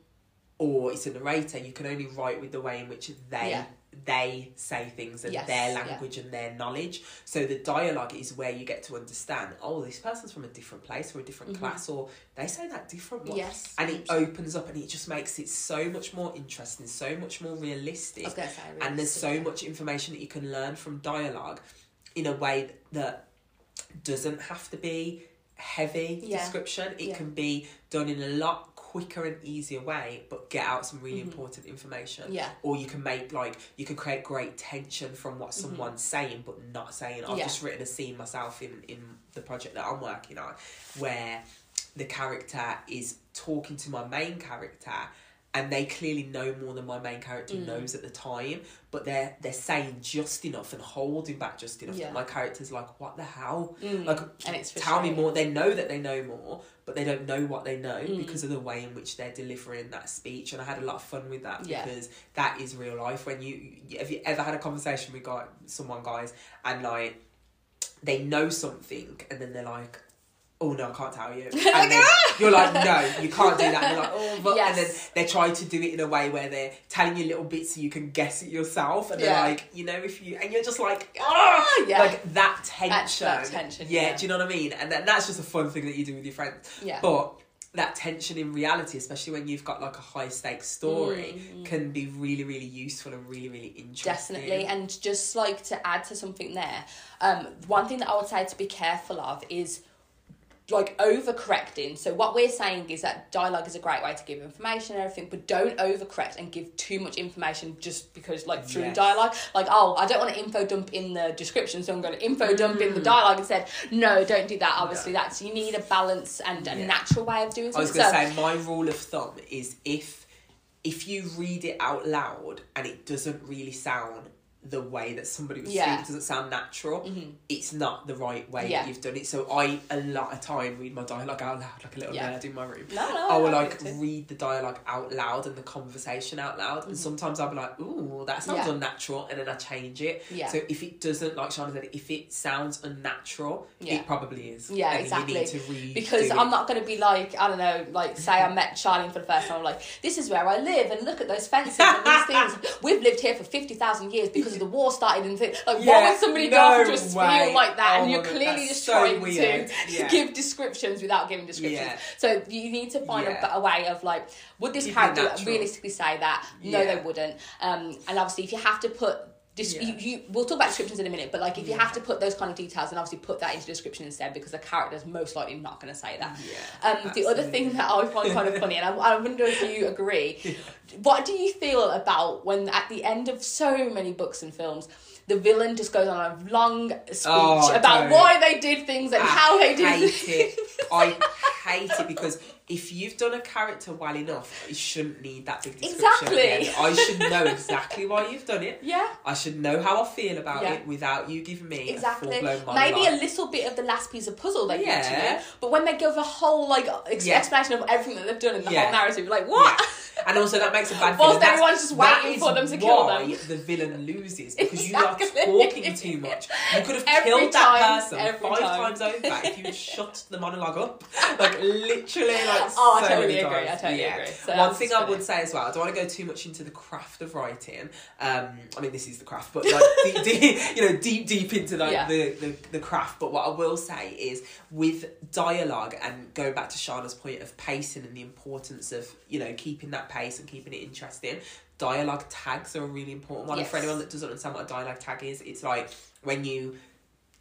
or 0.59 0.91
it's 0.91 1.07
a 1.07 1.11
narrator, 1.13 1.57
you 1.57 1.71
can 1.71 1.87
only 1.87 2.05
write 2.07 2.39
with 2.39 2.51
the 2.51 2.61
way 2.61 2.79
in 2.79 2.87
which 2.89 3.11
they 3.29 3.49
Yeah. 3.51 3.65
they 4.05 4.51
say 4.55 4.89
things 4.95 5.25
and 5.25 5.33
Yes, 5.33 5.47
their 5.47 5.69
yeah. 5.69 5.79
language 5.79 6.17
and 6.17 6.31
their 6.31 6.53
knowledge. 6.55 7.01
So 7.25 7.45
the 7.45 7.57
dialogue 7.59 8.13
is 8.15 8.31
where 8.37 8.51
you 8.51 8.63
get 8.65 8.83
to 8.83 8.95
understand. 8.95 9.53
Oh, 9.61 9.83
this 9.83 9.99
person's 9.99 10.31
from 10.31 10.45
a 10.45 10.47
different 10.47 10.83
place 10.85 11.13
or 11.13 11.19
a 11.19 11.23
different 11.23 11.57
class, 11.59 11.89
or 11.89 12.07
they 12.35 12.47
say 12.47 12.67
that 12.69 12.87
different 12.87 13.25
one. 13.25 13.31
Mm-hmm. 13.37 13.47
Yes, 13.49 13.73
and 13.79 13.89
it 13.89 14.05
opens 14.09 14.55
up 14.55 14.69
and 14.69 14.77
it 14.77 14.87
just 14.87 15.07
makes 15.09 15.39
it 15.39 15.49
so 15.49 15.89
much 15.89 16.13
more 16.13 16.31
interesting, 16.35 16.87
so 16.87 17.17
much 17.17 17.41
more 17.41 17.55
realistic 17.55 18.23
was 18.25 18.33
gonna 18.35 18.49
and 18.81 18.97
there's 18.97 19.11
so 19.11 19.27
realistic, 19.27 19.47
much 19.51 19.63
information 19.63 20.13
that 20.13 20.21
you 20.21 20.27
can 20.27 20.51
learn 20.51 20.75
from 20.77 20.99
dialogue 20.99 21.59
in 22.15 22.25
a 22.27 22.33
way 22.33 22.69
that 22.91 23.27
doesn't 24.03 24.41
have 24.41 24.69
to 24.71 24.77
be 24.77 25.23
heavy 25.55 26.19
Yeah. 26.23 26.37
description 26.39 26.93
it 26.97 27.09
Yeah. 27.09 27.15
can 27.17 27.31
be 27.31 27.67
done 27.89 28.09
in 28.09 28.21
a 28.21 28.29
lot 28.29 28.75
quicker 28.75 29.23
and 29.25 29.37
easier 29.43 29.79
way 29.79 30.23
but 30.29 30.49
get 30.49 30.65
out 30.65 30.85
some 30.85 30.99
really 31.01 31.21
important 31.21 31.65
information 31.67 32.25
Mm-hmm. 32.25 32.33
Yeah. 32.33 32.49
or 32.63 32.75
you 32.75 32.87
can 32.87 33.03
make 33.03 33.31
like 33.31 33.55
you 33.77 33.85
can 33.85 33.95
create 33.95 34.23
great 34.23 34.57
tension 34.57 35.13
from 35.13 35.37
what 35.39 35.53
someone's 35.53 36.01
saying 36.03 36.43
but 36.45 36.55
not 36.73 36.93
saying 36.95 37.23
i've 37.23 37.29
Mm-hmm. 37.29 37.37
Yeah. 37.37 37.43
just 37.43 37.61
written 37.63 37.81
a 37.81 37.85
scene 37.85 38.17
myself 38.17 38.61
in 38.61 38.83
in 38.87 39.01
the 39.33 39.41
project 39.41 39.75
that 39.75 39.85
i'm 39.85 40.01
working 40.01 40.37
on 40.39 40.53
where 40.97 41.43
the 41.95 42.05
character 42.05 42.77
is 42.87 43.17
talking 43.33 43.77
to 43.77 43.91
my 43.91 44.05
main 44.07 44.39
character 44.39 44.91
and 45.53 45.69
they 45.71 45.85
clearly 45.85 46.23
know 46.23 46.55
more 46.63 46.73
than 46.73 46.85
my 46.85 46.97
main 46.99 47.19
character 47.19 47.55
Mm. 47.55 47.67
knows 47.67 47.93
at 47.93 48.01
the 48.01 48.09
time, 48.09 48.61
but 48.89 49.03
they're 49.03 49.35
they're 49.41 49.51
saying 49.51 49.97
just 50.01 50.45
enough 50.45 50.71
and 50.71 50.81
holding 50.81 51.37
back 51.37 51.57
just 51.57 51.83
enough. 51.83 51.95
Yeah. 51.97 52.05
that 52.05 52.13
My 52.13 52.23
character's 52.23 52.71
like, 52.71 52.99
what 53.01 53.17
the 53.17 53.23
hell? 53.23 53.75
Mm. 53.81 54.05
Like, 54.05 54.19
And 54.45 54.55
it's 54.55 54.71
tell 54.75 55.01
me 55.01 55.09
more. 55.11 55.31
They 55.33 55.49
know 55.49 55.73
that 55.73 55.89
they 55.89 55.99
know 55.99 56.23
more, 56.23 56.61
but 56.85 56.95
they 56.95 57.03
don't 57.03 57.25
know 57.25 57.45
what 57.45 57.65
they 57.65 57.77
know 57.77 58.01
Mm. 58.01 58.17
because 58.17 58.45
of 58.45 58.49
the 58.49 58.59
way 58.61 58.83
in 58.85 58.95
which 58.95 59.17
they're 59.17 59.33
delivering 59.33 59.89
that 59.89 60.09
speech. 60.09 60.53
And 60.53 60.61
I 60.61 60.65
had 60.65 60.77
a 60.81 60.85
lot 60.85 60.95
of 60.95 61.03
fun 61.03 61.29
with 61.29 61.43
that 61.43 61.65
Yeah. 61.67 61.83
because 61.83 62.07
that 62.35 62.61
is 62.61 62.75
real 62.77 62.95
life. 62.95 63.25
When 63.25 63.41
you 63.41 63.77
have 63.99 64.09
you 64.09 64.21
ever 64.23 64.43
had 64.43 64.53
a 64.55 64.59
conversation 64.59 65.11
with 65.13 65.23
guy, 65.23 65.45
someone 65.65 66.01
guys 66.01 66.33
and 66.63 66.81
like 66.81 67.15
they 68.03 68.23
know 68.23 68.47
something 68.49 69.19
and 69.29 69.39
then 69.41 69.51
they're 69.53 69.63
like. 69.65 69.99
Oh 70.61 70.73
no, 70.73 70.89
I 70.89 70.93
can't 70.93 71.13
tell 71.13 71.33
you. 71.35 71.43
And 71.73 71.91
then 71.91 72.03
you're 72.39 72.51
like, 72.51 72.73
no, 72.73 73.11
you 73.21 73.29
can't 73.29 73.57
do 73.57 73.63
that. 73.71 73.83
And 73.83 73.93
they're 73.97 73.99
like, 73.99 74.11
oh, 74.13 74.39
but 74.43 74.57
and 74.59 74.77
then 74.77 74.85
Yes. 74.85 75.09
they 75.15 75.25
try 75.25 75.49
to 75.49 75.65
do 75.65 75.81
it 75.81 75.93
in 75.95 75.99
a 75.99 76.07
way 76.07 76.29
where 76.29 76.49
they're 76.49 76.71
telling 76.87 77.17
you 77.17 77.25
little 77.25 77.43
bits 77.43 77.75
so 77.75 77.81
you 77.81 77.89
can 77.89 78.11
guess 78.11 78.43
it 78.43 78.49
yourself. 78.51 79.09
And 79.11 79.21
they're 79.21 79.33
like, 79.49 79.69
you 79.73 79.85
know, 79.85 79.93
if 79.95 80.21
you 80.23 80.37
and 80.41 80.53
you're 80.53 80.63
just 80.63 80.79
like, 80.79 81.17
ah, 81.19 81.83
Yeah. 81.87 81.99
like 81.99 82.33
that 82.33 82.61
tension. 82.63 83.25
That 83.25 83.45
tension, 83.45 83.87
yeah. 83.89 84.15
do 84.15 84.21
you 84.23 84.29
know 84.29 84.37
what 84.37 84.45
I 84.47 84.49
mean? 84.49 84.71
And 84.73 84.91
then 84.91 85.05
that's 85.05 85.27
just 85.27 85.39
a 85.39 85.43
fun 85.43 85.69
thing 85.71 85.85
that 85.85 85.95
you 85.95 86.05
do 86.05 86.13
with 86.15 86.25
your 86.25 86.33
friends. 86.33 86.69
Yeah. 86.83 86.99
But 87.01 87.33
that 87.73 87.95
tension 87.95 88.37
in 88.37 88.51
reality, 88.51 88.97
especially 88.97 89.31
when 89.31 89.47
you've 89.47 89.63
got 89.63 89.81
like 89.81 89.95
a 89.97 90.01
high 90.01 90.27
stakes 90.27 90.67
story, 90.67 91.41
Mm. 91.55 91.65
can 91.65 91.91
be 91.91 92.07
really, 92.07 92.43
really 92.43 92.65
useful 92.65 93.13
and 93.13 93.27
really, 93.29 93.47
really 93.49 93.67
interesting. 93.77 94.35
Definitely, 94.35 94.65
and 94.65 95.01
just 95.01 95.35
like 95.37 95.63
to 95.63 95.87
add 95.87 96.03
to 96.05 96.15
something 96.15 96.53
there, 96.53 96.83
um, 97.21 97.47
one 97.67 97.87
thing 97.87 97.99
that 97.99 98.09
I 98.09 98.15
would 98.17 98.27
say 98.27 98.43
to 98.45 98.57
be 98.57 98.65
careful 98.65 99.21
of 99.21 99.41
is 99.49 99.81
like 100.71 100.97
overcorrecting. 100.97 101.97
So 101.97 102.13
what 102.13 102.33
we're 102.35 102.49
saying 102.49 102.89
is 102.89 103.01
that 103.01 103.31
dialogue 103.31 103.67
is 103.67 103.75
a 103.75 103.79
great 103.79 104.01
way 104.03 104.13
to 104.13 104.23
give 104.25 104.41
information 104.41 104.95
and 104.95 105.03
everything, 105.05 105.27
but 105.29 105.47
don't 105.47 105.77
overcorrect 105.77 106.37
and 106.37 106.51
give 106.51 106.75
too 106.77 106.99
much 106.99 107.15
information 107.17 107.77
just 107.79 108.13
because 108.13 108.47
like 108.47 108.65
through 108.65 108.83
Yes. 108.83 108.95
dialogue. 108.95 109.33
Like, 109.53 109.67
oh, 109.69 109.95
I 109.97 110.05
don't 110.07 110.19
want 110.19 110.33
to 110.33 110.39
info 110.39 110.65
dump 110.65 110.93
in 110.93 111.13
the 111.13 111.33
description, 111.37 111.83
so 111.83 111.93
I'm 111.93 112.01
going 112.01 112.13
to 112.13 112.23
info 112.23 112.55
dump 112.55 112.81
in 112.81 112.93
the 112.93 113.01
dialogue 113.01 113.37
and 113.37 113.45
said, 113.47 113.67
No, 113.91 114.23
don't 114.23 114.47
do 114.47 114.57
that. 114.59 114.75
Obviously, 114.77 115.11
Mm. 115.11 115.15
That's 115.15 115.41
you 115.41 115.53
need 115.53 115.75
a 115.75 115.81
balance 115.81 116.39
and 116.41 116.67
a 116.67 116.75
Yeah. 116.77 116.85
natural 116.85 117.25
way 117.25 117.43
of 117.43 117.53
doing 117.53 117.75
I 117.75 117.79
was 117.79 117.91
going 117.91 118.11
to 118.11 118.17
So- 118.29 118.29
say 118.35 118.41
my 118.41 118.53
rule 118.53 118.87
of 118.87 118.95
thumb 118.95 119.33
is 119.49 119.75
if 119.85 120.25
if 120.83 121.07
you 121.07 121.29
read 121.37 121.63
it 121.63 121.77
out 121.79 122.07
loud 122.07 122.61
and 122.75 122.87
it 122.87 123.05
doesn't 123.05 123.39
really 123.43 123.71
sound 123.71 124.27
the 124.63 124.79
way 124.81 125.13
that 125.13 125.25
somebody 125.25 125.61
would 125.61 125.71
Yeah. 125.71 125.95
speak, 125.95 126.05
it 126.05 126.07
doesn't 126.07 126.21
sound 126.21 126.51
natural, 126.51 127.09
it's 127.49 127.73
not 127.73 128.05
the 128.05 128.15
right 128.15 128.49
way 128.51 128.69
Yeah. 128.69 128.81
that 128.83 128.87
you've 128.89 129.01
done 129.01 129.15
it. 129.17 129.25
So 129.25 129.51
I 129.51 129.79
a 129.89 129.99
lot 130.01 130.31
of 130.33 130.39
time 130.41 130.77
read 130.79 130.93
my 130.93 131.03
dialogue 131.03 131.41
out 131.41 131.59
loud 131.59 131.83
like 131.83 131.95
a 131.95 131.99
little 131.99 132.13
Yeah. 132.15 132.31
nerd 132.31 132.45
in 132.45 132.53
my 132.53 132.65
room. 132.65 132.85
No, 132.93 133.11
no, 133.11 133.29
I 133.29 133.37
will 133.37 133.51
like 133.51 133.79
read 133.95 134.27
the 134.27 134.35
dialogue 134.35 134.79
out 134.85 135.11
loud 135.11 135.47
and 135.47 135.55
the 135.55 135.63
conversation 135.63 136.37
out 136.37 136.59
loud, 136.59 136.87
and 136.87 136.95
sometimes 136.97 137.39
I'll 137.39 137.49
be 137.49 137.55
like, 137.55 137.79
"Ooh, 137.79 138.23
that 138.27 138.43
sounds 138.43 138.59
Mm-hmm. 138.59 138.67
Yeah. 138.67 138.73
unnatural," 138.75 139.27
and 139.31 139.39
then 139.39 139.49
I 139.49 139.55
change 139.55 140.01
it. 140.01 140.23
Yeah. 140.29 140.47
So 140.47 140.61
if 140.69 140.83
it 140.83 141.01
doesn't, 141.01 141.35
like 141.35 141.49
Shana 141.49 141.73
said, 141.73 141.89
if 141.91 142.11
it 142.11 142.31
sounds 142.31 142.83
unnatural, 142.83 143.67
it 143.79 144.05
probably 144.05 144.49
is. 144.49 144.69
Yeah, 144.69 144.91
And 144.91 145.01
exactly. 145.01 145.33
You 145.33 145.39
need 145.39 145.47
to 145.47 145.59
read 145.71 145.93
because 145.95 146.29
I'm 146.29 146.51
not 146.51 146.67
going 146.67 146.79
to 146.79 146.85
be 146.85 146.97
like 146.97 147.35
I 147.39 147.47
don't 147.47 147.57
know, 147.57 147.85
like 147.91 148.17
say 148.17 148.33
I 148.33 148.53
met 148.53 148.73
Charlene 148.73 149.11
for 149.11 149.19
the 149.19 149.25
first 149.25 149.47
time. 149.47 149.57
I'm 149.57 149.63
like, 149.63 149.81
this 150.03 150.17
is 150.19 150.29
where 150.29 150.47
I 150.47 150.57
live, 150.59 150.91
and 150.91 151.03
look 151.03 151.19
at 151.19 151.27
those 151.27 151.47
fences 151.47 151.79
and 151.79 152.05
these 152.05 152.25
things. 152.31 152.53
We've 152.83 153.01
lived 153.01 153.19
here 153.21 153.33
for 153.33 153.43
fifty 153.43 153.73
thousand 153.73 154.11
years 154.13 154.29
because 154.29 154.50
the 154.59 154.65
war 154.65 154.91
started 154.91 155.25
and 155.25 155.37
things. 155.37 155.57
Like, 155.65 155.79
why 155.85 156.09
would 156.09 156.19
somebody 156.19 156.49
no 156.49 156.57
go 156.57 156.61
off 156.61 156.79
into 156.81 156.93
a 156.93 156.97
spiel 156.97 157.21
way. 157.21 157.53
like 157.53 157.77
that? 157.77 157.97
Oh 157.99 158.01
and 158.03 158.11
you're 158.11 158.21
God, 158.23 158.31
clearly 158.31 158.67
just 158.67 158.83
so 158.85 158.93
trying 158.93 159.21
weird. 159.21 159.67
to 159.67 159.73
Yeah. 159.89 160.07
give 160.09 160.33
descriptions 160.33 161.01
without 161.01 161.29
giving 161.29 161.45
descriptions. 161.45 161.79
Yeah. 161.81 161.97
So 162.17 162.41
you 162.47 162.71
need 162.71 162.91
to 162.91 162.99
find 163.05 163.25
Yeah. 163.27 163.37
a 163.37 163.41
better 163.41 163.59
way 163.59 163.87
of 163.87 164.03
like, 164.03 164.27
would 164.59 164.73
this 164.73 164.85
Keep 164.85 164.93
character 164.95 165.29
realistically 165.45 165.89
say 165.89 166.17
that? 166.19 166.47
No, 166.63 166.81
Yeah. 166.81 166.95
they 166.95 167.01
wouldn't. 167.01 167.35
Um, 167.61 167.97
and 168.07 168.17
obviously, 168.19 168.43
if 168.45 168.51
you 168.51 168.57
have 168.59 168.79
to 168.81 168.89
put 168.89 169.17
Dis- 169.53 169.75
Yeah. 169.75 169.81
you, 169.81 169.93
you, 169.97 170.21
we'll 170.29 170.45
talk 170.45 170.55
about 170.57 170.69
descriptions 170.69 170.99
in 170.99 171.05
a 171.07 171.09
minute, 171.09 171.29
but 171.31 171.41
like 171.41 171.57
if 171.57 171.67
you 171.67 171.77
have 171.77 171.91
to 171.93 171.99
put 171.99 172.21
those 172.21 172.35
kind 172.35 172.49
of 172.49 172.55
details, 172.55 172.89
and 172.91 172.97
obviously 172.97 173.19
put 173.19 173.39
that 173.41 173.53
into 173.53 173.67
description 173.67 174.05
instead 174.05 174.33
because 174.33 174.51
the 174.51 174.57
character's 174.59 175.05
most 175.05 175.35
likely 175.35 175.55
not 175.55 175.81
going 175.81 175.93
to 175.93 175.99
say 175.99 176.15
that. 176.19 176.39
Yeah, 176.83 176.89
Um, 177.05 177.11
the 177.13 177.25
other 177.27 177.43
thing 177.43 177.73
that 177.73 177.91
I 177.91 178.05
find 178.07 178.31
kind 178.31 178.47
of 178.47 178.57
funny, 178.59 178.77
and 178.77 178.85
I, 178.87 178.95
I 178.95 179.19
wonder 179.19 179.43
if 179.43 179.61
you 179.61 179.87
agree, 179.87 180.57
what 181.03 181.25
do 181.25 181.33
you 181.33 181.51
feel 181.53 181.89
about 181.91 182.45
when 182.45 182.69
at 182.69 182.87
the 182.87 183.03
end 183.03 183.27
of 183.27 183.43
so 183.43 183.89
many 183.89 184.13
books 184.13 184.41
and 184.41 184.53
films, 184.53 184.87
the 185.27 185.37
villain 185.37 185.75
just 185.75 185.91
goes 185.93 186.07
on 186.07 186.17
a 186.19 186.51
long 186.51 186.89
speech 187.07 187.25
Oh, 187.25 187.73
about 187.75 188.09
why 188.09 188.39
they 188.39 188.59
did 188.59 188.85
things 188.87 189.11
and 189.13 189.21
how 189.21 189.59
they 189.59 189.75
did 189.75 189.87
hate 189.87 190.23
it. 190.27 190.59
I 190.91 191.17
hate 191.71 191.91
it 191.99 192.07
because 192.07 192.39
if 192.67 192.91
you've 192.93 193.17
done 193.17 193.33
a 193.33 193.41
character 193.41 193.91
well 193.93 194.15
enough, 194.15 194.65
you 194.69 194.75
shouldn't 194.75 195.21
need 195.21 195.45
that 195.47 195.63
big 195.63 195.79
description. 195.79 196.27
Exactly. 196.27 196.69
I 196.77 196.93
should 196.93 197.19
know 197.19 197.43
exactly 197.43 198.05
why 198.05 198.29
you've 198.29 198.45
done 198.45 198.63
it. 198.63 198.79
Yeah. 198.81 199.07
I 199.25 199.33
should 199.33 199.59
know 199.59 199.81
how 199.81 200.03
I 200.03 200.05
feel 200.07 200.37
about 200.37 200.63
Yeah. 200.63 200.73
it 200.73 200.87
without 200.87 201.29
you 201.29 201.43
giving 201.43 201.67
me 201.69 201.89
Exactly. 201.89 202.29
a 202.37 202.41
full 202.57 202.73
blown 202.73 202.75
Maybe 202.75 203.05
a 203.07 203.11
little 203.11 203.47
bit 203.47 203.67
of 203.69 203.75
the 203.75 203.83
last 203.83 204.11
piece 204.11 204.27
of 204.27 204.37
puzzle 204.37 204.67
they 204.67 204.77
give 204.77 204.85
to 204.85 204.91
Yeah. 204.91 205.37
you, 205.37 205.43
but 205.59 205.71
when 205.71 205.83
they 205.85 205.97
give 205.97 206.15
a 206.15 206.23
whole 206.23 206.67
like 206.69 206.87
ex- 207.09 207.25
Yeah. 207.25 207.37
explanation 207.37 207.73
of 207.73 207.85
everything 207.89 208.15
that 208.15 208.27
they've 208.27 208.39
done 208.39 208.55
in 208.55 208.63
the 208.65 208.71
Yeah. 208.71 208.83
whole 208.83 208.91
narrative, 208.93 209.25
you're 209.25 209.31
like 209.31 209.47
what? 209.47 209.81
And 210.27 210.37
also 210.37 210.59
that 210.59 210.71
makes 210.73 210.91
a 210.91 210.95
bad 210.95 211.17
Whilst. 211.17 211.39
That's- 211.39 211.53
everyone's 211.59 211.81
just 211.81 211.95
waiting 211.95 212.39
for 212.39 212.53
them 212.53 212.67
to 212.67 212.77
kill 212.77 213.07
them. 213.07 213.29
the 213.47 213.57
villain 213.57 214.05
loses 214.05 214.55
because 214.55 214.89
you 214.89 214.95
are 214.95 215.15
Exactly. 215.19 215.45
talking 215.45 215.93
too 215.95 216.17
much. 216.17 216.47
You 216.75 216.81
could 216.83 216.95
have 216.95 217.03
Every 217.07 217.29
killed 217.31 217.51
time, 217.51 217.79
that 217.79 218.09
person 218.09 218.17
five 218.41 218.59
time. 218.59 218.95
times 218.95 219.01
over 219.01 219.17
if 219.47 219.57
you 219.57 219.63
had 219.65 219.75
shut 219.75 220.23
the 220.29 220.39
monologue 220.39 220.77
up. 220.77 221.03
Like 221.39 221.59
literally, 221.61 222.33
like 222.33 222.71
Oh, 222.77 222.99
I 223.03 223.07
totally 223.07 223.39
agree, 223.39 223.53
times. 223.65 223.69
I 223.69 223.75
totally 223.75 224.03
agree. 224.03 224.27
So 224.27 224.55
One 224.57 224.73
thing 224.73 224.89
just 224.89 225.01
I 225.01 225.09
would 225.09 225.23
say 225.23 225.41
as 225.41 225.53
well, 225.53 225.67
I 225.67 225.71
don't 225.71 225.79
want 225.83 225.95
to 225.95 226.01
go 226.01 226.07
too 226.07 226.25
much 226.25 226.45
into 226.45 226.63
the 226.63 226.71
craft 226.71 227.21
of 227.21 227.35
writing. 227.35 227.89
Um, 228.19 228.47
I 228.77 228.81
mean, 228.81 228.91
this 228.91 229.07
is 229.07 229.17
the 229.19 229.25
craft, 229.25 229.53
but 229.53 229.65
like 229.65 229.83
deep, 230.03 230.23
deep, 230.23 230.59
you 230.75 230.89
know, 230.89 230.97
deep, 230.97 231.27
deep 231.27 231.53
into 231.53 231.77
like 231.77 231.91
Yeah. 231.91 232.07
the, 232.07 232.31
the 232.31 232.55
the 232.73 232.79
craft. 232.79 233.19
But 233.19 233.31
what 233.31 233.45
I 233.45 233.49
will 233.49 233.77
say 233.77 234.09
is 234.11 234.43
with 234.69 235.05
dialogue 235.31 235.95
and 236.01 236.33
going 236.33 236.53
back 236.53 236.69
to 236.69 236.77
Shana's 236.77 237.13
point 237.13 237.41
of 237.41 237.55
pacing 237.57 238.03
and 238.03 238.15
the 238.15 238.21
importance 238.21 238.91
of 238.91 239.07
you 239.27 239.39
know 239.39 239.53
keeping 239.57 239.91
that 239.91 240.09
pace 240.11 240.39
and 240.39 240.47
keeping 240.47 240.73
it 240.73 240.83
interesting. 240.83 241.37
Dialogue 241.77 242.25
tags 242.29 242.75
are 242.75 242.83
a 242.83 242.87
really 242.87 243.11
important 243.11 243.47
one. 243.47 243.57
And 243.59 243.67
for 243.67 243.77
anyone 243.77 243.99
that 243.99 244.09
doesn't 244.09 244.27
understand 244.27 244.55
what 244.55 244.65
a 244.65 244.67
dialogue 244.67 244.99
tag 244.99 245.23
is, 245.23 245.41
it's 245.41 245.63
like 245.63 245.89
when 246.23 246.43
you 246.45 246.77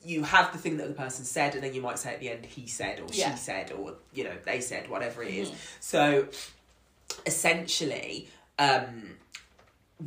you 0.03 0.23
have 0.23 0.51
the 0.53 0.59
thing 0.59 0.79
that 0.79 0.89
the 0.89 0.95
person 0.95 1.27
said, 1.27 1.55
and 1.55 1.63
then 1.63 1.75
you 1.75 1.83
might 1.83 1.99
say 1.99 2.15
at 2.15 2.21
the 2.21 2.31
end 2.31 2.47
he 2.47 2.67
said 2.67 3.01
or 3.01 3.07
Yeah. 3.13 3.27
Mm-hmm. 3.27 3.33
she 3.33 3.39
said 3.39 3.73
or 3.73 3.95
you 4.15 4.25
know 4.25 4.37
they 4.47 4.61
said 4.61 4.89
whatever 4.89 5.23
it 5.23 5.35
is. 5.35 5.53
So 5.81 6.27
essentially, 7.27 8.29
um, 8.59 9.17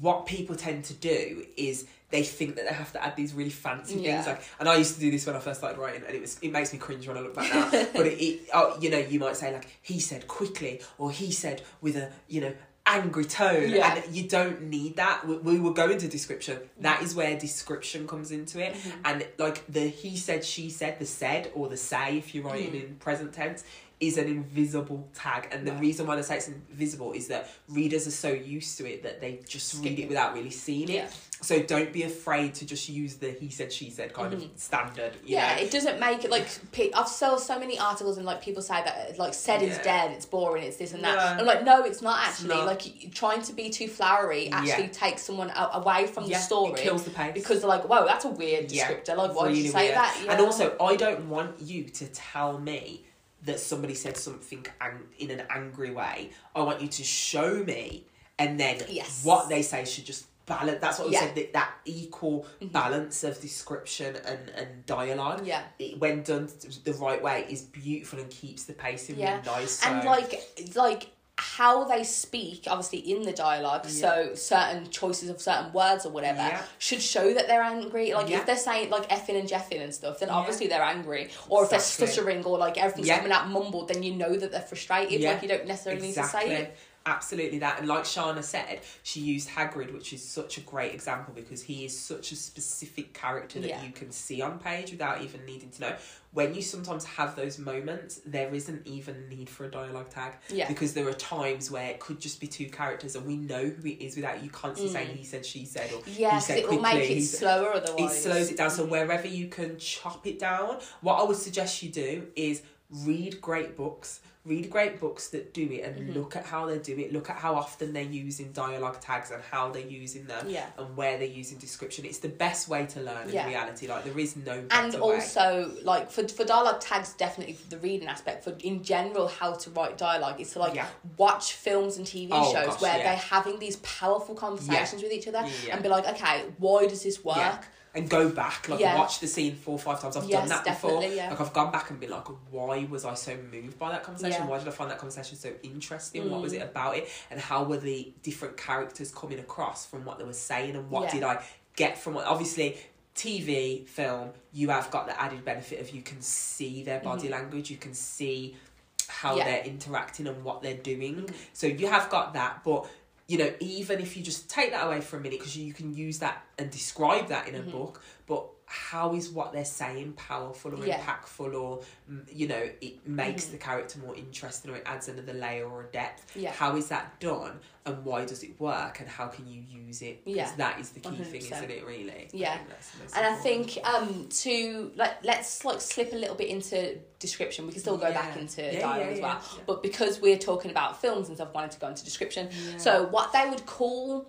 what 0.01 0.25
people 0.25 0.55
tend 0.55 0.86
to 0.86 0.93
do 0.93 1.46
is 1.58 1.86
they 2.13 2.24
think 2.24 2.55
that 2.55 2.65
they 2.67 2.74
have 2.74 2.91
to 2.93 3.03
add 3.03 3.15
these 3.17 3.34
really 3.34 3.50
fancy 3.50 3.96
Yeah. 3.96 4.13
things. 4.22 4.27
Like, 4.27 4.41
and 4.60 4.70
I 4.70 4.75
used 4.77 4.93
to 4.96 5.00
do 5.01 5.12
this 5.12 5.25
when 5.27 5.36
I 5.36 5.39
first 5.39 5.60
started 5.60 5.77
writing, 5.79 6.03
and 6.08 6.15
it 6.15 6.22
was 6.22 6.38
it 6.41 6.51
makes 6.51 6.72
me 6.72 6.79
cringe 6.79 7.08
when 7.08 7.17
I 7.17 7.22
look 7.22 7.36
back 7.36 7.53
now. 7.53 7.70
but 7.98 8.05
it, 8.08 8.17
it 8.27 8.50
oh, 8.53 8.77
you 8.79 8.89
know, 8.89 9.00
you 9.00 9.20
might 9.20 9.36
say 9.36 9.51
like 9.51 9.67
he 9.82 10.00
said 10.00 10.27
quickly, 10.27 10.79
or 10.98 11.12
he 11.12 11.32
said 11.32 11.62
with 11.82 11.96
a 11.98 12.10
you 12.29 12.39
know 12.41 12.53
angry 12.86 13.24
tone, 13.24 13.70
Yeah. 13.70 13.96
and 14.05 14.15
you 14.15 14.27
don't 14.27 14.63
need 14.63 14.98
that. 14.98 15.25
We, 15.25 15.38
we 15.38 15.60
will 15.60 15.72
go 15.72 15.89
into 15.89 16.08
description. 16.08 16.60
That 16.82 17.01
is 17.01 17.15
where 17.15 17.38
description 17.39 18.08
comes 18.08 18.29
into 18.32 18.60
it, 18.65 18.74
Mm-hmm. 18.74 19.00
and 19.05 19.27
like 19.38 19.65
the 19.67 19.88
he 19.88 20.17
said, 20.17 20.43
she 20.43 20.70
said, 20.70 21.00
the 21.00 21.05
said 21.05 21.50
or 21.55 21.70
the 21.70 21.77
say, 21.77 22.17
if 22.17 22.36
you're 22.36 22.43
writing 22.43 22.72
Mm. 22.74 22.84
in 22.89 22.96
present 22.96 23.34
tense. 23.34 23.63
Is 24.07 24.17
an 24.17 24.27
invisible 24.27 25.07
tag, 25.13 25.48
and 25.51 25.65
the 25.65 25.72
Right. 25.72 25.81
reason 25.81 26.05
why 26.07 26.15
they 26.17 26.22
say 26.24 26.36
it's 26.38 26.50
invisible 26.50 27.13
is 27.13 27.27
that 27.27 27.50
readers 27.69 28.05
are 28.07 28.12
so 28.12 28.29
used 28.31 28.77
to 28.79 28.83
it 28.91 29.03
that 29.03 29.22
they 29.22 29.39
just 29.48 29.75
read 29.83 29.98
it. 30.00 30.03
it 30.03 30.10
without 30.10 30.33
really 30.33 30.50
seeing 30.50 30.89
it. 30.89 31.10
So 31.41 31.62
don't 31.62 31.91
be 31.91 32.03
afraid 32.03 32.55
to 32.55 32.65
just 32.65 32.88
use 32.88 33.15
the 33.15 33.31
he 33.31 33.50
said 33.50 33.72
she 33.72 33.89
said 33.89 34.13
kind 34.13 34.33
of 34.33 34.43
standard. 34.55 35.13
You 35.15 35.19
Mm-hmm. 35.19 35.27
Yeah, 35.33 35.55
know? 35.55 35.62
it 35.62 35.72
doesn't 35.72 36.00
make 36.00 36.24
it 36.25 36.31
like 36.31 36.48
I've 36.95 37.07
sold 37.07 37.39
so 37.41 37.57
many 37.60 37.77
articles 37.79 38.17
and 38.17 38.25
like 38.25 38.41
people 38.41 38.62
say 38.62 38.81
that 38.83 39.17
like 39.19 39.33
said 39.33 39.62
is 39.62 39.77
dead, 39.79 40.12
it's 40.12 40.25
boring, 40.25 40.63
it's 40.63 40.77
this 40.77 40.93
and 40.93 41.03
that. 41.03 41.15
Yeah. 41.15 41.38
I'm 41.39 41.45
like, 41.45 41.63
no, 41.63 41.83
it's 41.83 42.01
not 42.01 42.19
actually. 42.27 42.50
not. 42.55 42.65
Like 42.65 43.13
trying 43.13 43.41
to 43.43 43.53
be 43.53 43.69
too 43.69 43.88
flowery 43.88 44.50
actually 44.50 44.86
Yeah. 44.86 45.03
takes 45.05 45.22
someone 45.24 45.51
away 45.74 46.07
from 46.07 46.25
Yeah, 46.25 46.38
the 46.38 46.43
story. 46.43 46.72
it 46.74 46.83
kills 46.83 47.03
the 47.03 47.12
pace. 47.12 47.33
because 47.33 47.60
they're 47.62 47.69
like, 47.69 47.88
whoa, 47.89 48.05
that's 48.05 48.25
a 48.25 48.29
weird 48.29 48.69
Yeah, 48.72 48.89
descriptor. 48.91 49.15
Like, 49.17 49.33
why 49.36 49.48
did 49.50 49.57
you 49.57 49.69
say 49.69 49.86
weird. 49.86 49.95
that? 49.95 50.25
And 50.29 50.39
also, 50.41 50.75
I 50.81 50.95
don't 50.95 51.29
want 51.29 51.62
you 51.62 51.83
to 52.00 52.05
tell 52.07 52.57
me 52.60 53.05
that 53.45 53.59
somebody 53.59 53.93
said 53.95 54.15
something 54.17 54.65
ang- 54.81 55.07
in 55.19 55.29
an 55.31 55.43
angry 55.50 55.91
way. 55.91 56.31
I 56.55 56.62
want 56.62 56.81
you 56.81 56.88
to 56.88 57.03
show 57.03 57.63
me, 57.63 58.05
and 58.39 58.59
then 58.59 58.81
Yes. 58.89 59.23
what 59.23 59.50
they 59.50 59.62
say 59.62 59.85
should 59.85 60.05
just 60.05 60.25
balance. 60.45 60.79
That's 60.81 61.00
what 61.00 61.07
I 61.07 61.12
Yeah. 61.12 61.19
Mm-hmm. 61.19 61.27
said. 61.27 61.35
That, 61.35 61.53
that 61.53 61.71
equal 61.85 62.45
balance 62.62 63.23
of 63.23 63.39
description 63.41 64.15
and 64.25 64.50
and 64.55 64.85
dialogue. 64.85 65.45
Yeah. 65.45 65.63
it, 65.79 66.00
when 66.00 66.23
done 66.23 66.50
the 66.83 66.93
right 66.93 67.21
way, 67.21 67.45
is 67.50 67.62
beautiful 67.62 68.19
and 68.19 68.29
keeps 68.29 68.63
the 68.65 68.73
pacing 68.73 69.17
Yeah. 69.19 69.35
really 69.38 69.45
nice. 69.59 69.85
and 69.85 70.03
like 70.05 70.31
like 70.75 71.03
how 71.37 71.83
they 71.85 72.03
speak 72.03 72.65
obviously 72.67 72.99
in 72.99 73.23
the 73.23 73.31
dialogue 73.31 73.85
so 73.87 74.35
certain 74.35 74.87
choices 74.91 75.29
of 75.29 75.41
certain 75.41 75.73
words 75.73 76.05
or 76.05 76.11
whatever 76.11 76.37
Yeah. 76.39 76.61
should 76.77 77.01
show 77.01 77.33
that 77.33 77.47
they're 77.47 77.63
angry 77.63 78.13
like 78.13 78.29
Yeah. 78.29 78.39
if 78.39 78.45
they're 78.45 78.55
saying 78.55 78.91
like 78.91 79.09
effing 79.09 79.39
and 79.39 79.49
jeffing 79.49 79.81
and 79.81 79.93
stuff 79.93 80.19
then 80.19 80.29
Yeah. 80.29 80.35
obviously 80.35 80.67
they're 80.67 80.83
angry 80.83 81.31
or 81.49 81.63
if 81.63 81.71
they're 81.71 81.79
stuttering 81.79 82.43
or 82.45 82.59
like 82.59 82.77
everything's 82.77 83.07
Yeah. 83.07 83.17
coming 83.17 83.31
out 83.31 83.47
mumbled 83.49 83.87
then 83.87 84.03
you 84.03 84.13
know 84.13 84.35
that 84.35 84.51
they're 84.51 84.61
frustrated 84.61 85.21
Yeah. 85.21 85.31
like 85.33 85.41
you 85.41 85.47
don't 85.47 85.65
necessarily 85.65 86.01
need 86.03 86.13
to 86.13 86.23
say 86.23 86.55
it 86.55 86.77
absolutely 87.05 87.60
that. 87.60 87.79
And 87.79 87.88
like 87.88 88.03
Shana 88.03 88.43
said, 88.43 88.81
she 89.03 89.19
used 89.19 89.50
Hagrid, 89.50 89.93
which 89.93 90.13
is 90.13 90.24
such 90.24 90.57
a 90.57 90.62
great 90.62 90.93
example 90.93 91.33
because 91.33 91.62
he 91.62 91.86
is 91.86 91.98
such 92.00 92.31
a 92.31 92.36
specific 92.36 93.13
character 93.13 93.60
that 93.60 93.67
Yeah. 93.69 93.83
you 93.83 93.91
can 93.91 94.12
see 94.12 94.41
on 94.41 94.60
page 94.60 94.91
without 94.91 95.22
even 95.22 95.45
needing 95.45 95.69
to 95.72 95.81
know. 95.81 95.95
When 96.31 96.55
you 96.55 96.62
sometimes 96.62 97.03
have 97.05 97.36
those 97.36 97.60
moments, 97.60 98.22
there 98.25 98.53
isn't 98.55 98.88
even 98.88 99.29
need 99.29 99.50
for 99.50 99.65
a 99.65 99.72
dialogue 99.72 100.10
tag 100.10 100.33
Yeah. 100.50 100.67
because 100.67 100.93
there 100.93 101.07
are 101.07 101.13
times 101.13 101.69
where 101.69 101.89
it 101.89 102.00
could 102.00 102.19
just 102.19 102.39
be 102.39 102.48
two 102.48 102.67
characters 102.69 103.15
and 103.15 103.25
we 103.25 103.36
know 103.38 103.65
who 103.65 103.88
it 103.88 104.01
is 104.01 104.15
without 104.15 104.43
you 104.43 104.50
constantly 104.50 104.93
saying 104.93 105.15
he 105.17 105.24
said, 105.25 105.45
she 105.45 105.65
said, 105.65 105.91
or 105.91 106.00
Mm. 106.01 106.29
'cause 106.31 106.45
said 106.48 106.57
it 106.60 106.69
will 106.69 106.79
quickly. 106.79 107.00
make 107.00 107.10
it 107.12 107.25
slower 107.25 107.74
otherwise. 107.74 108.00
Mm. 108.12 108.15
it 108.17 108.22
slows 108.24 108.50
it 108.50 108.57
down. 108.57 108.72
So 108.72 108.86
wherever 108.86 109.27
you 109.27 109.48
can 109.48 109.77
chop 109.77 110.25
it 110.25 110.39
down, 110.39 110.79
what 111.01 111.15
I 111.19 111.24
would 111.24 111.38
suggest 111.38 111.83
you 111.83 111.89
do 111.89 112.27
is 112.36 112.62
read 112.89 113.41
great 113.41 113.75
books. 113.75 114.22
Read 114.45 114.69
great 114.69 115.00
books 115.00 115.29
that 115.29 115.53
do 115.53 115.62
it 115.71 115.85
and 115.85 115.95
Mm-hmm. 115.95 116.19
look 116.19 116.35
at 116.35 116.45
how 116.45 116.65
they 116.65 116.77
do 116.77 116.97
it. 117.00 117.13
Look 117.13 117.29
at 117.29 117.38
how 117.38 117.55
often 117.55 117.93
they're 117.93 118.03
using 118.03 118.51
dialogue 118.51 119.00
tags 119.00 119.31
and 119.31 119.41
how 119.50 119.69
they're 119.69 119.88
using 119.88 120.25
them 120.25 120.50
Yeah. 120.50 120.65
and 120.77 120.97
where 120.97 121.17
they're 121.17 121.27
using 121.27 121.57
description. 121.59 122.03
It's 122.03 122.17
the 122.17 122.27
best 122.27 122.67
way 122.67 122.85
to 122.88 123.00
learn 123.00 123.29
Yeah. 123.29 123.43
in 123.45 123.50
reality. 123.53 123.88
Like 123.88 124.03
there 124.03 124.19
is 124.19 124.35
no 124.35 124.51
and 124.51 124.69
better 124.69 125.01
way. 125.05 125.15
also 125.15 125.71
like 125.83 126.12
for 126.12 126.27
for 126.27 126.43
dialogue 126.43 126.81
tags 126.81 127.13
definitely 127.13 127.53
for 127.53 127.69
the 127.69 127.77
reading 127.77 128.09
aspect 128.09 128.43
for 128.43 128.53
in 128.59 128.83
general 128.83 129.29
how 129.29 129.53
to 129.53 129.69
write 129.69 129.97
dialogue 129.97 130.41
is 130.41 130.51
to 130.53 130.59
like 130.59 130.75
Yeah. 130.75 130.88
watch 131.17 131.53
films 131.53 131.95
and 131.97 132.05
tv 132.05 132.27
Oh, 132.33 132.51
shows 132.51 132.65
gosh, 132.67 132.81
where 132.81 132.97
they're 132.97 133.15
having 133.15 133.59
these 133.59 133.77
powerful 133.77 134.35
conversations 134.35 135.01
with 135.01 135.13
each 135.13 135.27
other 135.29 135.45
and 135.71 135.81
be 135.81 135.88
like 135.88 136.05
okay 136.05 136.43
why 136.57 136.85
does 136.85 137.03
this 137.03 137.23
work. 137.23 137.65
And 137.95 138.09
go 138.09 138.27
back, 138.29 138.67
like 138.69 138.79
Yeah. 138.79 138.97
watch 138.97 139.19
the 139.19 139.27
scene 139.27 139.55
four 139.55 139.75
or 139.75 139.79
five 139.79 140.01
times. 140.01 140.17
I've 140.17 140.25
Yes, 140.25 140.50
done 140.50 140.63
that 140.63 140.65
before. 140.81 141.03
yeah. 141.03 141.29
Like 141.29 141.39
I've 141.39 141.53
gone 141.53 141.71
back 141.71 141.91
and 141.91 142.00
been 142.00 142.09
like, 142.09 142.25
why 142.50 142.85
was 142.89 143.05
I 143.05 143.13
so 143.13 143.38
moved 143.51 143.77
by 143.77 143.91
that 143.91 144.03
conversation? 144.03 144.41
Yeah. 144.43 144.47
Why 144.50 144.57
did 144.57 144.67
I 144.67 144.71
find 144.71 144.89
that 144.89 144.97
conversation 144.97 145.38
so 145.38 145.53
interesting? 145.62 146.31
What 146.31 146.41
was 146.41 146.53
Mm. 146.53 146.57
it 146.57 146.62
about 146.63 146.97
it? 146.97 147.07
And 147.29 147.39
how 147.39 147.63
were 147.63 147.77
the 147.77 148.12
different 148.23 148.57
characters 148.57 149.12
coming 149.12 149.38
across 149.38 149.85
from 149.85 150.05
what 150.05 150.17
they 150.17 150.23
were 150.23 150.33
saying? 150.33 150.75
And 150.75 150.89
what 150.89 151.12
did 151.12 151.21
I 151.23 151.43
get 151.75 152.00
from 152.00 152.17
it? 152.17 152.23
Obviously, 152.25 152.77
TV, 153.15 153.85
film, 153.88 154.31
you 154.51 154.69
have 154.69 154.89
got 154.89 155.05
the 155.05 155.21
added 155.21 155.45
benefit 155.45 155.79
of 155.79 155.91
you 155.91 156.01
can 156.01 156.19
see 156.21 156.81
their 156.81 157.00
body 157.00 157.29
language, 157.29 157.69
you 157.69 157.77
can 157.77 157.93
see 157.93 158.55
how 159.07 159.35
Mm-hmm. 159.38 159.45
They're 159.47 159.63
interacting 159.65 160.27
and 160.27 160.43
what 160.43 160.63
they're 160.63 160.73
doing. 160.77 161.15
Mhm. 161.27 161.33
So 161.53 161.67
you 161.67 161.88
have 161.88 162.09
got 162.09 162.33
that, 162.33 162.63
but 162.63 162.88
you 163.33 163.39
know, 163.39 163.51
even 163.59 163.99
if 163.99 164.15
you 164.15 164.21
just 164.21 164.47
take 164.47 164.69
that 164.69 164.85
away 164.85 165.01
for 165.01 165.17
a 165.17 165.19
minute, 165.19 165.39
because 165.39 165.57
you 165.57 165.73
can 165.73 165.95
use 165.95 166.19
that 166.19 166.45
and 166.59 166.69
describe 166.69 167.29
that 167.29 167.47
in 167.47 167.55
a 167.55 167.63
Mhm. 167.63 167.71
book, 167.71 167.99
but 168.27 168.47
how 168.75 169.13
is 169.13 169.29
what 169.29 169.53
they're 169.53 169.63
saying 169.63 170.13
powerful 170.13 170.73
or 170.73 170.83
Yeah. 170.85 170.99
impactful 170.99 171.53
or 171.53 171.81
mm, 172.09 172.25
you 172.31 172.47
know 172.47 172.67
it 172.81 173.07
makes 173.07 173.45
Mhm. 173.45 173.51
the 173.51 173.57
character 173.59 173.99
more 173.99 174.15
interesting 174.15 174.71
or 174.71 174.77
it 174.77 174.83
adds 174.87 175.07
another 175.07 175.33
layer 175.33 175.67
or 175.69 175.83
depth 175.83 176.35
Yeah. 176.35 176.51
how 176.51 176.75
is 176.75 176.87
that 176.87 177.19
done 177.19 177.59
and 177.85 178.03
why 178.03 178.25
does 178.25 178.41
it 178.43 178.59
work 178.59 178.99
and 178.99 179.07
how 179.07 179.27
can 179.27 179.45
you 179.47 179.61
use 179.61 180.01
it 180.01 180.25
because 180.25 180.37
Yeah. 180.37 180.55
that 180.57 180.79
is 180.79 180.89
the 180.89 181.01
key 181.01 181.09
thing 181.09 181.17
100%. 181.43 181.51
isn't 181.57 181.71
it 181.71 181.85
really 181.85 182.29
Yeah. 182.31 182.57
think 182.57 182.69
that's 182.69 182.89
the 182.91 183.03
most 183.03 183.15
and 183.17 183.25
I 183.27 183.35
think 183.35 183.77
um 183.83 184.27
to 184.29 184.91
like 184.95 185.23
let's 185.23 185.63
like 185.63 185.79
slip 185.79 186.11
a 186.11 186.15
little 186.15 186.35
bit 186.35 186.47
into 186.49 186.97
description. 187.19 187.65
We 187.67 187.73
can 187.73 187.81
still 187.81 187.97
go 187.97 188.11
back 188.11 188.35
into 188.37 188.63
Yeah, 188.63 188.79
dialogue 188.81 188.99
yeah, 189.07 189.13
as 189.13 189.21
well. 189.21 189.39
yeah, 189.41 189.57
yeah. 189.57 189.63
But 189.67 189.83
because 189.83 190.19
we're 190.19 190.37
talking 190.39 190.71
about 190.71 190.99
films 190.99 191.27
and 191.29 191.37
stuff, 191.37 191.49
I 191.49 191.51
wanted 191.53 191.71
to 191.71 191.79
go 191.79 191.87
into 191.87 192.03
description. 192.03 192.49
Yeah. 192.51 192.77
So 192.77 193.03
what 193.05 193.31
they 193.31 193.47
would 193.49 193.65
call 193.65 194.25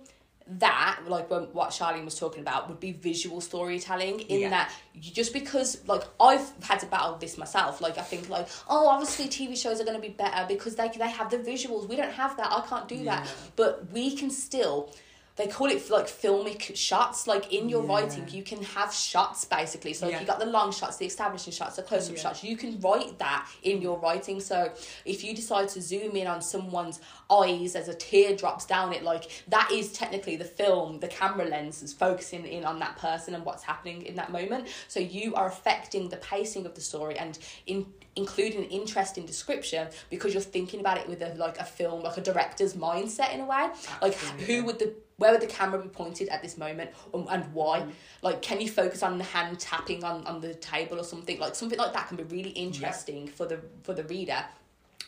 that, 0.47 0.99
like 1.07 1.29
when, 1.29 1.43
what 1.53 1.71
Charlene 1.71 2.05
was 2.05 2.19
talking 2.19 2.41
about, 2.41 2.69
would 2.69 2.79
be 2.79 2.91
visual 2.91 3.41
storytelling. 3.41 4.19
In 4.21 4.41
Yeah. 4.41 4.49
that, 4.49 4.71
you, 4.93 5.11
just 5.11 5.33
because 5.33 5.85
like 5.87 6.03
I've 6.19 6.51
had 6.61 6.79
to 6.81 6.85
battle 6.85 7.17
this 7.17 7.37
myself. 7.37 7.81
Like 7.81 7.97
I 7.97 8.01
think 8.03 8.29
like 8.29 8.47
oh, 8.69 8.87
obviously 8.87 9.25
TV 9.25 9.57
shows 9.57 9.81
are 9.81 9.85
going 9.85 9.99
to 9.99 10.01
be 10.01 10.13
better 10.13 10.45
because 10.47 10.75
they 10.75 10.89
they 10.89 11.09
have 11.09 11.29
the 11.31 11.37
visuals. 11.37 11.87
We 11.89 11.95
don't 11.95 12.13
have 12.13 12.37
that. 12.37 12.51
I 12.51 12.61
can't 12.67 12.87
do 12.87 13.03
that. 13.05 13.27
But 13.55 13.91
we 13.91 14.15
can 14.15 14.29
still. 14.29 14.93
They 15.37 15.47
call 15.47 15.67
it 15.69 15.89
like 15.89 16.07
filmic 16.07 16.75
shots. 16.77 17.27
Like 17.27 17.51
in 17.51 17.67
your 17.67 17.83
Yeah. 17.83 17.89
writing, 17.93 18.27
you 18.29 18.41
can 18.41 18.63
have 18.63 18.93
shots 18.93 19.43
basically. 19.43 19.93
So 19.93 20.07
Yeah. 20.07 20.21
you 20.21 20.25
got 20.25 20.39
the 20.39 20.45
long 20.45 20.71
shots, 20.71 20.95
the 20.97 21.05
establishing 21.05 21.51
shots, 21.51 21.75
the 21.75 21.83
close 21.83 22.09
up 22.09 22.15
Yeah. 22.15 22.21
shots. 22.21 22.43
You 22.43 22.55
can 22.55 22.79
write 22.79 23.17
that 23.19 23.47
in 23.61 23.81
your 23.81 23.97
writing. 23.99 24.39
So 24.39 24.71
if 25.03 25.23
you 25.23 25.33
decide 25.35 25.67
to 25.69 25.81
zoom 25.81 26.15
in 26.15 26.27
on 26.27 26.41
someone's 26.41 27.01
eyes 27.29 27.75
as 27.75 27.89
a 27.89 27.93
tear 27.93 28.35
drops 28.35 28.65
down 28.65 28.93
it, 28.93 29.03
like 29.03 29.29
that 29.49 29.69
is 29.71 29.91
technically 29.91 30.37
the 30.37 30.45
film, 30.45 30.99
the 30.99 31.07
camera 31.09 31.45
lens 31.45 31.83
is 31.83 31.91
focusing 31.91 32.45
in 32.45 32.63
on 32.63 32.79
that 32.79 32.95
person 32.97 33.35
and 33.35 33.43
what's 33.43 33.63
happening 33.63 34.03
in 34.05 34.15
that 34.15 34.31
moment. 34.31 34.67
So 34.87 35.01
you 35.01 35.35
are 35.35 35.47
affecting 35.47 36.09
the 36.09 36.17
pacing 36.17 36.65
of 36.65 36.75
the 36.75 36.81
story 36.81 37.17
and 37.17 37.37
in 37.65 37.93
including 38.15 38.63
an 38.63 38.69
interesting 38.69 39.25
description 39.25 39.87
because 40.09 40.33
you're 40.33 40.41
thinking 40.41 40.79
about 40.79 40.97
it 40.97 41.07
with 41.07 41.21
a 41.21 41.33
like 41.35 41.59
a 41.59 41.65
film, 41.65 42.01
like 42.01 42.17
a 42.17 42.21
director's 42.21 42.73
mindset 42.73 43.33
in 43.33 43.41
a 43.41 43.45
way. 43.45 43.69
Like 44.01 44.13
Absolutely. 44.13 44.45
who 44.45 44.63
would 44.65 44.79
the 44.79 44.93
where 45.17 45.31
would 45.31 45.41
the 45.41 45.47
camera 45.47 45.81
be 45.81 45.87
pointed 45.87 46.27
at 46.29 46.41
this 46.41 46.57
moment 46.57 46.91
and, 47.13 47.27
and 47.29 47.53
why? 47.53 47.81
Mm. 47.81 47.91
Like 48.21 48.41
can 48.41 48.61
you 48.61 48.69
focus 48.69 49.03
on 49.03 49.17
the 49.17 49.23
hand 49.23 49.59
tapping 49.59 50.03
on, 50.03 50.25
on 50.27 50.41
the 50.41 50.53
table 50.55 50.99
or 50.99 51.03
something? 51.03 51.39
Like 51.39 51.55
something 51.55 51.77
like 51.77 51.93
that 51.93 52.07
can 52.07 52.17
be 52.17 52.23
really 52.23 52.51
interesting 52.51 53.27
for 53.27 53.45
the 53.45 53.59
for 53.83 53.93
the 53.93 54.03
reader 54.05 54.43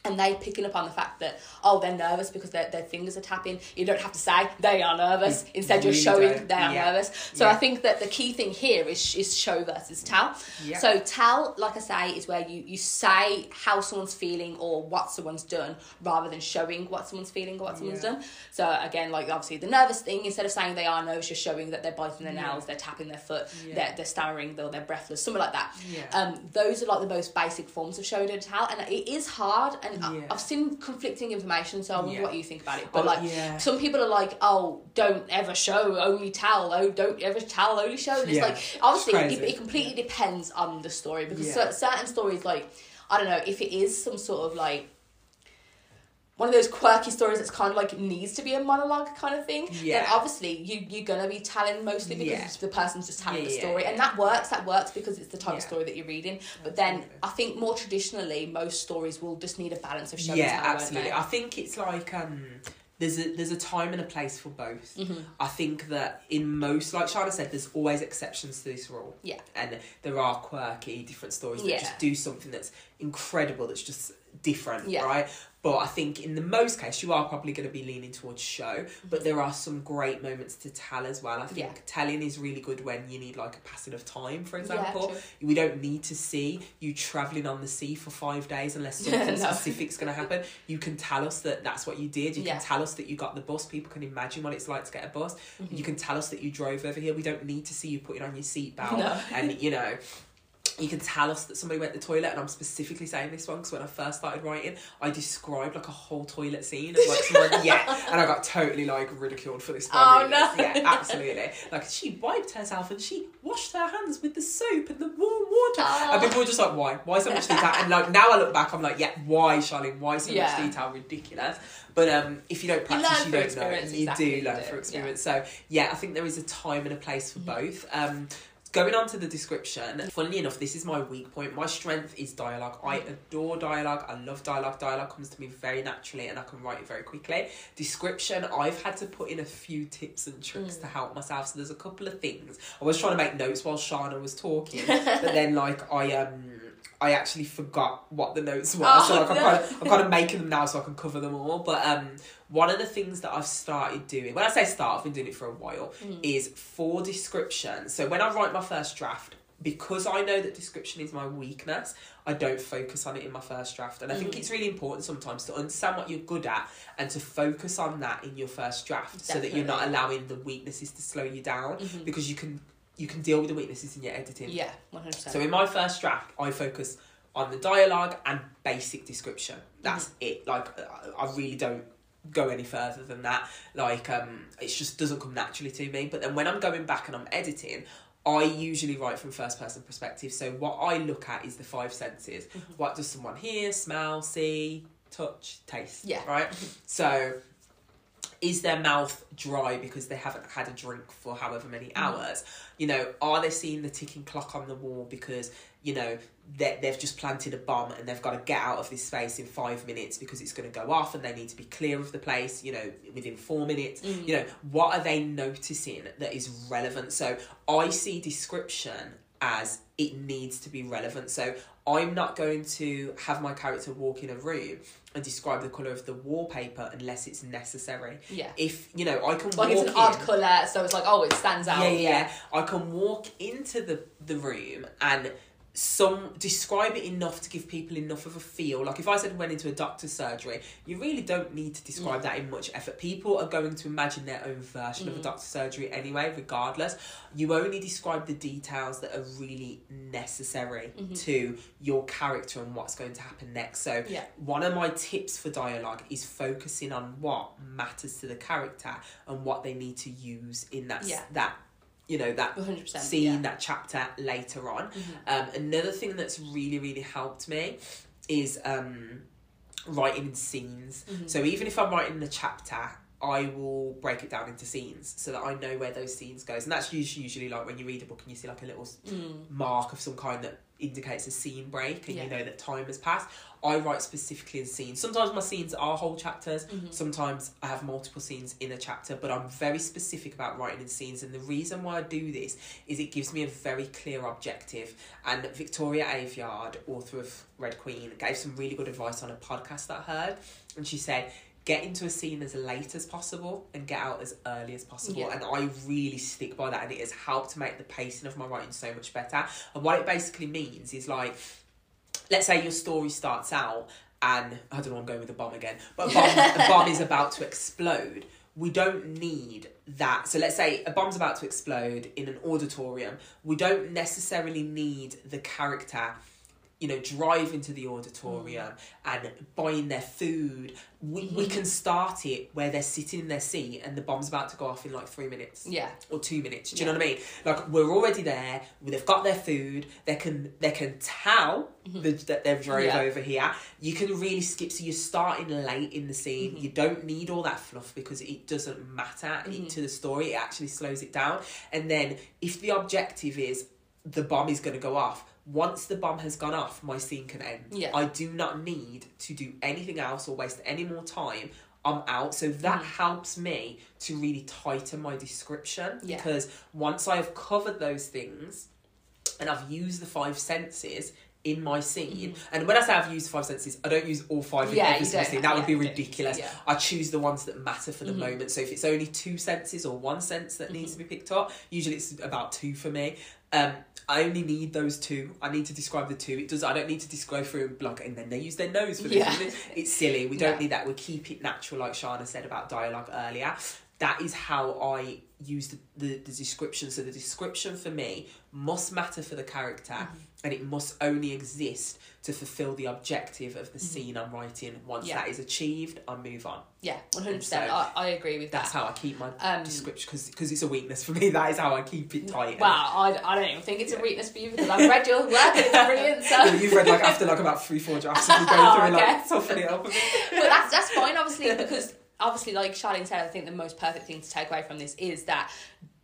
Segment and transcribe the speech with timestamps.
[0.08, 3.18] and they picking up on the fact that oh they're nervous because their, their fingers
[3.18, 6.48] are tapping you don't have to say they are nervous instead you're showing don't.
[6.48, 6.86] they are Yeah.
[6.92, 7.52] nervous so Yeah.
[7.52, 10.78] i think that the key thing here is is show versus tell Yeah.
[10.80, 15.12] so tell like i say is where you you say how someone's feeling or what
[15.12, 19.30] someone's done rather than showing what someone's feeling or what someone's done so again like
[19.30, 22.26] obviously the nervous thing instead of saying they are nervous you're showing that they're biting
[22.26, 25.76] their nails they're tapping their foot they're, they're stammering they're, they're breathless something like that
[25.90, 26.04] Yeah.
[26.14, 29.28] um, those are like the most basic forms of show don't tell, and it is
[29.28, 29.76] hard.
[29.84, 30.22] And Yeah.
[30.32, 32.22] I've seen conflicting information, so I wonder Yeah.
[32.24, 32.88] what you think about it.
[32.92, 33.58] But like, yeah.
[33.58, 36.74] some people are like, "Oh, don't ever show, only tell.
[36.74, 40.52] Oh, don't ever tell, only show." And it's like, obviously, It's it, it completely depends
[40.52, 42.70] on the story because certain stories, like,
[43.10, 44.90] I don't know, if it is some sort of like
[46.38, 49.34] one of those quirky stories that's kind of like needs to be a monologue kind
[49.38, 50.02] of thing, yeah.
[50.04, 52.62] then obviously you you're gonna be telling mostly because Yeah.
[52.62, 54.50] the person's just telling Yeah, the story, and that works.
[54.50, 56.40] That works because it's the type of story that you're reading.
[56.64, 60.36] But then I think more traditionally, most stories will just need a balance of show
[60.36, 60.74] yeah and tell.
[60.76, 62.44] absolutely i think it's like um
[63.00, 65.24] there's a there's a time and a place for both Mhm.
[65.40, 69.40] i think that in most like Shana said there's always exceptions to this rule Yeah.
[69.56, 74.12] and there are quirky different stories that just do something that's incredible that's just
[74.44, 75.04] different Yeah.
[75.06, 75.28] right
[75.64, 78.42] but i think in the most case you are probably going to be leaning towards
[78.42, 81.58] show but there are some great moments to tell as well i think.
[81.60, 81.82] Yeah.
[81.86, 85.18] telling is really good when you need like a passing of time for example true.
[85.42, 89.28] we don't need to see you traveling on the sea for five days unless something
[89.28, 89.36] No.
[89.36, 90.44] specific's going to happen.
[90.68, 92.38] You can tell us that that's what you did.
[92.38, 92.54] You Yeah.
[92.54, 93.66] can tell us that you got the bus.
[93.66, 95.36] People can imagine what it's like to get a bus.
[95.62, 95.76] Mm-hmm.
[95.76, 97.14] You can tell us that you drove over here.
[97.14, 98.98] We don't need to see you putting on your seatbelt.
[99.00, 99.20] No.
[99.34, 99.98] And, you know,
[100.80, 102.28] you can tell us that somebody went to the toilet.
[102.32, 105.88] And I'm specifically saying this one because when I first started writing, I described like
[105.88, 106.92] a whole toilet scene.
[106.92, 108.00] Of, like, someone, yeah.
[108.12, 109.90] And I got totally like ridiculed for this.
[109.92, 110.32] Oh, readers.
[110.32, 110.64] no.
[110.64, 111.50] Yeah, absolutely.
[111.72, 115.18] Like she wiped herself and she washed her hands with the soap and the warm
[115.50, 115.80] water.
[115.80, 116.10] Oh.
[116.14, 116.96] And people were just like, why?
[117.06, 117.72] Why so much detail?
[117.76, 120.00] And like now I look back, I'm like, yeah, why, Charlene?
[120.00, 120.44] Why so Yeah.
[120.48, 120.92] much detail?
[120.94, 121.58] Ridiculous.
[121.96, 123.70] But um, if you don't practice, learn you, don't know.
[123.70, 124.80] exactly, You do learn you through yeah.
[124.80, 125.22] experience.
[125.22, 127.88] So yeah, I think there is a time and a place for both.
[127.92, 128.28] Um,
[128.78, 131.56] going on to the description, funnily enough, this is my weak point.
[131.56, 132.78] My strength is dialogue.
[132.84, 134.06] I adore dialogue.
[134.08, 134.78] I love dialogue.
[134.78, 137.48] Dialogue comes to me very naturally and I can write it very quickly.
[137.76, 140.82] Description, I've had to put in a few tips and tricks mm.
[140.82, 141.48] to help myself.
[141.48, 142.60] So there's a couple of things.
[142.80, 146.44] I was trying to make notes while Shana was talking, but then like I um
[147.00, 148.86] I actually forgot what the notes were.
[148.88, 149.36] Oh, so like no.
[149.36, 151.60] I'm, kind of, I'm kind of making them now so I can cover them all.
[151.60, 152.10] But um,
[152.50, 155.28] one of the things that I've started doing, when I say start, I've been doing
[155.28, 156.20] it for a while, mm.
[156.24, 157.90] is for description.
[157.90, 161.94] So when I write my first draft, because I know that description is my weakness,
[162.26, 164.02] I don't focus on it in my first draft.
[164.02, 164.38] And I think mm.
[164.40, 168.24] it's really important sometimes to understand what you're good at and to focus on that
[168.24, 169.34] in your first draft Definitely.
[169.34, 172.04] so that you're not allowing the weaknesses to slow you down mm-hmm.
[172.04, 172.60] because you can
[172.98, 174.50] you can deal with the weaknesses in your editing.
[174.50, 175.30] Yeah, 100%.
[175.30, 176.98] So in my first draft, I focus
[177.36, 179.56] on the dialogue and basic description.
[179.82, 180.16] That's mm-hmm.
[180.22, 180.48] it.
[180.48, 181.84] Like, I really don't
[182.32, 183.50] go any further than that.
[183.76, 186.08] Like, um, it just doesn't come naturally to me.
[186.12, 187.84] But then when I'm going back and I'm editing,
[188.26, 190.34] I usually write from first person perspective.
[190.34, 192.46] So what I look at is the five senses.
[192.46, 192.74] Mm-hmm.
[192.78, 196.06] What does someone hear, smell, see, touch, taste?
[196.06, 196.26] Yeah.
[196.28, 196.48] Right?
[196.86, 197.36] So
[198.42, 201.92] is their mouth dry because they haven't had a drink for however many mm.
[201.96, 202.44] hours?
[202.78, 205.52] You know, are they seeing the ticking clock on the wall because,
[205.84, 206.18] you know,
[206.58, 209.40] they, they've just planted a bomb and they've got to get out of this space
[209.40, 212.00] in five minutes because it's going to go off and they need to be clear
[212.00, 214.02] of the place, you know, within four minutes?
[214.02, 214.28] Mm.
[214.28, 217.14] You know, what are they noticing that is relevant?
[217.14, 221.30] So I see description as it needs to be relevant.
[221.30, 221.56] So
[221.88, 224.78] I'm not going to have my character walk in a room
[225.16, 228.20] and describe the colour of the wallpaper unless it's necessary.
[228.30, 228.52] Yeah.
[228.58, 231.34] If you know, I can like it's an odd colour, so it's like oh, it
[231.34, 231.84] stands out.
[231.84, 232.32] Yeah, yeah, yeah.
[232.54, 235.32] I can walk into the the room and
[235.78, 238.84] some describe it enough to give people enough of a feel.
[238.84, 242.22] Like if I said went into a doctor's surgery, you really don't need to describe
[242.22, 242.24] mm.
[242.24, 242.98] that in much effort.
[242.98, 245.12] People are going to imagine their own version mm.
[245.12, 245.24] of a mm.
[245.24, 246.98] doctor's surgery anyway, regardless.
[247.36, 251.14] You only describe the details that are really necessary mm-hmm.
[251.14, 253.82] to your character and what's going to happen next.
[253.82, 254.24] So yeah.
[254.38, 258.96] one of my tips for dialogue is focusing on what matters to the character
[259.28, 261.22] and what they need to use in that yeah.
[261.34, 261.56] that
[262.08, 263.42] you know that scene yeah.
[263.42, 265.12] that chapter later on mm-hmm.
[265.28, 267.78] um, another thing that's really really helped me
[268.30, 269.22] is um,
[269.88, 271.28] writing in scenes mm-hmm.
[271.28, 272.90] so even if i'm writing the chapter
[273.22, 276.64] I will break it down into scenes so that I know where those scenes goes,
[276.64, 278.68] and that's usually, usually like when you read a book and you see like a
[278.68, 279.50] little mm.
[279.50, 282.24] mark of some kind that indicates a scene break, and yeah.
[282.26, 283.28] you know that time has passed.
[283.64, 285.00] I write specifically in scenes.
[285.00, 286.66] Sometimes my scenes are whole chapters.
[286.66, 286.88] Mm-hmm.
[286.92, 290.88] Sometimes I have multiple scenes in a chapter, but I'm very specific about writing in
[290.88, 291.24] scenes.
[291.24, 294.96] And the reason why I do this is it gives me a very clear objective.
[295.26, 299.88] And Victoria Aveyard, author of Red Queen, gave some really good advice on a podcast
[299.88, 300.38] that I heard.
[300.76, 301.32] And she said,
[301.66, 305.20] get into a scene as late as possible and get out as early as possible.
[305.20, 305.34] Yeah.
[305.34, 308.38] And I really stick by that, and it has helped to make the pacing of
[308.38, 309.46] my writing so much better.
[309.76, 311.36] And what it basically means is like
[312.32, 313.90] let's say your story starts out
[314.22, 316.88] and I don't know, I'm going with a bomb again, but a bomb, a bomb
[316.88, 318.26] is about to explode.
[318.56, 320.28] We don't need that.
[320.28, 323.18] So let's say a bomb's about to explode in an auditorium.
[323.44, 326.16] We don't necessarily need the character
[326.80, 328.80] you know, drive into the auditorium mm.
[329.06, 330.74] and buying their food.
[331.02, 331.36] We, mm-hmm.
[331.36, 334.58] we can start it where they're sitting in their seat and the bomb's about to
[334.58, 335.66] go off in like three minutes.
[335.68, 335.90] Yeah.
[336.12, 336.72] Or two minutes.
[336.72, 336.94] Do you yeah.
[336.94, 337.18] know what I mean?
[337.46, 338.62] Like we're already there.
[338.82, 339.88] They've got their food.
[340.06, 342.02] They can they can tell mm-hmm.
[342.28, 343.00] that they've drove yeah.
[343.00, 343.52] over here.
[343.80, 344.72] You can really skip.
[344.72, 346.52] So you're starting late in the scene.
[346.52, 346.64] Mm-hmm.
[346.64, 349.66] You don't need all that fluff because it doesn't matter mm-hmm.
[349.66, 350.34] to the story.
[350.34, 351.42] It actually slows it down.
[351.74, 353.66] And then if the objective is
[354.06, 357.26] the bomb is going to go off once the bomb has gone off, my scene
[357.26, 357.64] can end.
[357.72, 357.92] Yeah.
[357.94, 361.50] I do not need to do anything else or waste any more time.
[361.86, 362.36] I'm out.
[362.36, 362.86] So that mm.
[362.86, 366.18] helps me to really tighten my description yeah.
[366.18, 368.68] because once I've covered those things
[369.40, 371.14] and I've used the five senses
[371.52, 372.38] in my scene, mm.
[372.52, 375.06] and when I say I've used five senses, I don't use all five in every
[375.06, 375.42] single scene.
[375.42, 376.38] That would be ridiculous.
[376.38, 376.50] Yeah.
[376.66, 378.20] I choose the ones that matter for the mm-hmm.
[378.20, 378.52] moment.
[378.52, 380.78] So if it's only two senses or one sense that mm-hmm.
[380.78, 383.18] needs to be picked up, usually it's about two for me.
[383.54, 383.74] Um,
[384.10, 385.32] I only need those two.
[385.42, 386.38] I need to describe the two.
[386.38, 386.64] It does.
[386.64, 389.10] I don't need to describe through and block, and then they use their nose for
[389.10, 389.18] this.
[389.18, 389.50] Yeah.
[389.76, 390.28] It's silly.
[390.28, 390.60] We don't yeah.
[390.60, 390.88] need that.
[390.88, 393.56] We keep it natural, like Shana said about dialogue earlier.
[394.00, 396.90] That is how I use the, the, the description.
[396.92, 400.18] So the description for me must matter for the character, mm-hmm.
[400.44, 403.88] and it must only exist to fulfill the objective of the mm-hmm.
[403.88, 404.80] scene I'm writing.
[404.86, 405.18] Once yeah.
[405.18, 406.62] that is achieved, I move on.
[406.82, 407.72] Yeah, one hundred percent.
[407.72, 408.64] I agree with that.
[408.64, 411.30] That's how I keep my um, description because it's a weakness for me.
[411.38, 412.60] That is how I keep it tight.
[412.60, 414.00] Well, I, I don't even think it's yeah.
[414.00, 416.24] a weakness for you because I've read your work and it's brilliant.
[416.24, 418.64] So yeah, you've read like after like about three four drafts and you go through
[418.66, 419.84] oh, and like toughen it up.
[419.84, 419.94] but
[420.32, 424.22] that's that's fine, obviously, because obviously, like Charlene said, I think the most perfect thing
[424.22, 425.52] to take away from this is that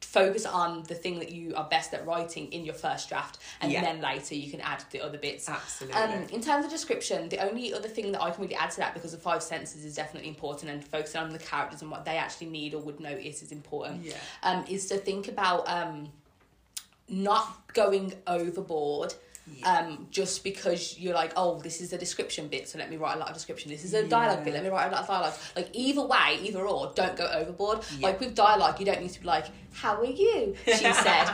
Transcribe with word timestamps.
focus 0.02 0.46
on 0.46 0.84
the 0.84 0.94
thing 0.94 1.18
that 1.18 1.32
you 1.32 1.56
are 1.56 1.64
best 1.70 1.94
at 1.94 2.06
writing 2.06 2.52
in 2.52 2.64
your 2.66 2.74
first 2.76 3.10
draft 3.10 3.40
and 3.62 3.72
Yeah. 3.72 3.82
then 3.82 4.00
later 4.02 4.36
you 4.36 4.52
can 4.52 4.62
add 4.62 4.84
the 4.92 5.02
other 5.02 5.18
bits 5.18 5.50
Absolutely. 5.50 6.00
um, 6.00 6.24
in 6.32 6.40
terms 6.42 6.66
of 6.66 6.70
description 6.70 7.30
the 7.30 7.40
only 7.40 7.74
other 7.74 7.88
thing 7.88 8.12
that 8.12 8.22
i 8.22 8.30
can 8.30 8.44
really 8.44 8.54
add 8.54 8.70
to 8.72 8.78
that 8.78 8.94
because 8.94 9.14
the 9.14 9.18
five 9.18 9.42
senses 9.42 9.84
is 9.86 9.96
definitely 9.96 10.28
important 10.30 10.70
and 10.70 10.84
focusing 10.86 11.20
on 11.22 11.30
the 11.32 11.40
characters 11.40 11.82
and 11.82 11.90
what 11.90 12.04
they 12.06 12.18
actually 12.18 12.48
need 12.48 12.76
or 12.76 12.82
would 12.82 13.00
notice 13.00 13.42
is 13.42 13.52
important 13.52 14.04
Yeah. 14.04 14.18
um, 14.44 14.66
is 14.70 14.86
to 14.90 14.98
think 14.98 15.30
about 15.30 15.68
um, 15.68 16.10
not 17.08 17.74
going 17.74 18.14
overboard 18.28 19.14
Yeah. 19.46 19.78
um, 19.78 20.08
just 20.10 20.44
because 20.44 20.98
you're 20.98 21.14
like, 21.14 21.34
oh, 21.36 21.60
this 21.60 21.82
is 21.82 21.92
a 21.92 21.98
description 21.98 22.48
bit, 22.48 22.70
so 22.70 22.80
let 22.80 22.90
me 22.90 22.98
write 22.98 23.16
a 23.16 23.20
lot 23.20 23.28
of 23.28 23.34
description. 23.34 23.72
This 23.72 23.84
is 23.84 23.94
a 23.94 24.08
dialogue 24.08 24.44
bit, 24.46 24.54
let 24.54 24.64
me 24.64 24.70
write 24.70 24.88
a 24.88 24.92
lot 24.92 25.02
of 25.02 25.08
dialogue. 25.08 25.34
Like 25.56 25.70
either 25.74 26.02
way, 26.02 26.40
either 26.42 26.66
or, 26.66 26.92
don't 26.96 27.16
go 27.18 27.28
overboard. 27.28 27.80
Yeah. 27.98 28.08
Like 28.08 28.20
with 28.20 28.36
dialogue, 28.36 28.80
you 28.80 28.86
don't 28.86 29.02
need 29.02 29.12
to 29.12 29.20
be 29.20 29.28
like, 29.28 29.48
how 29.74 29.96
are 30.00 30.06
you? 30.06 30.56
She 30.66 30.74
said, 30.94 31.30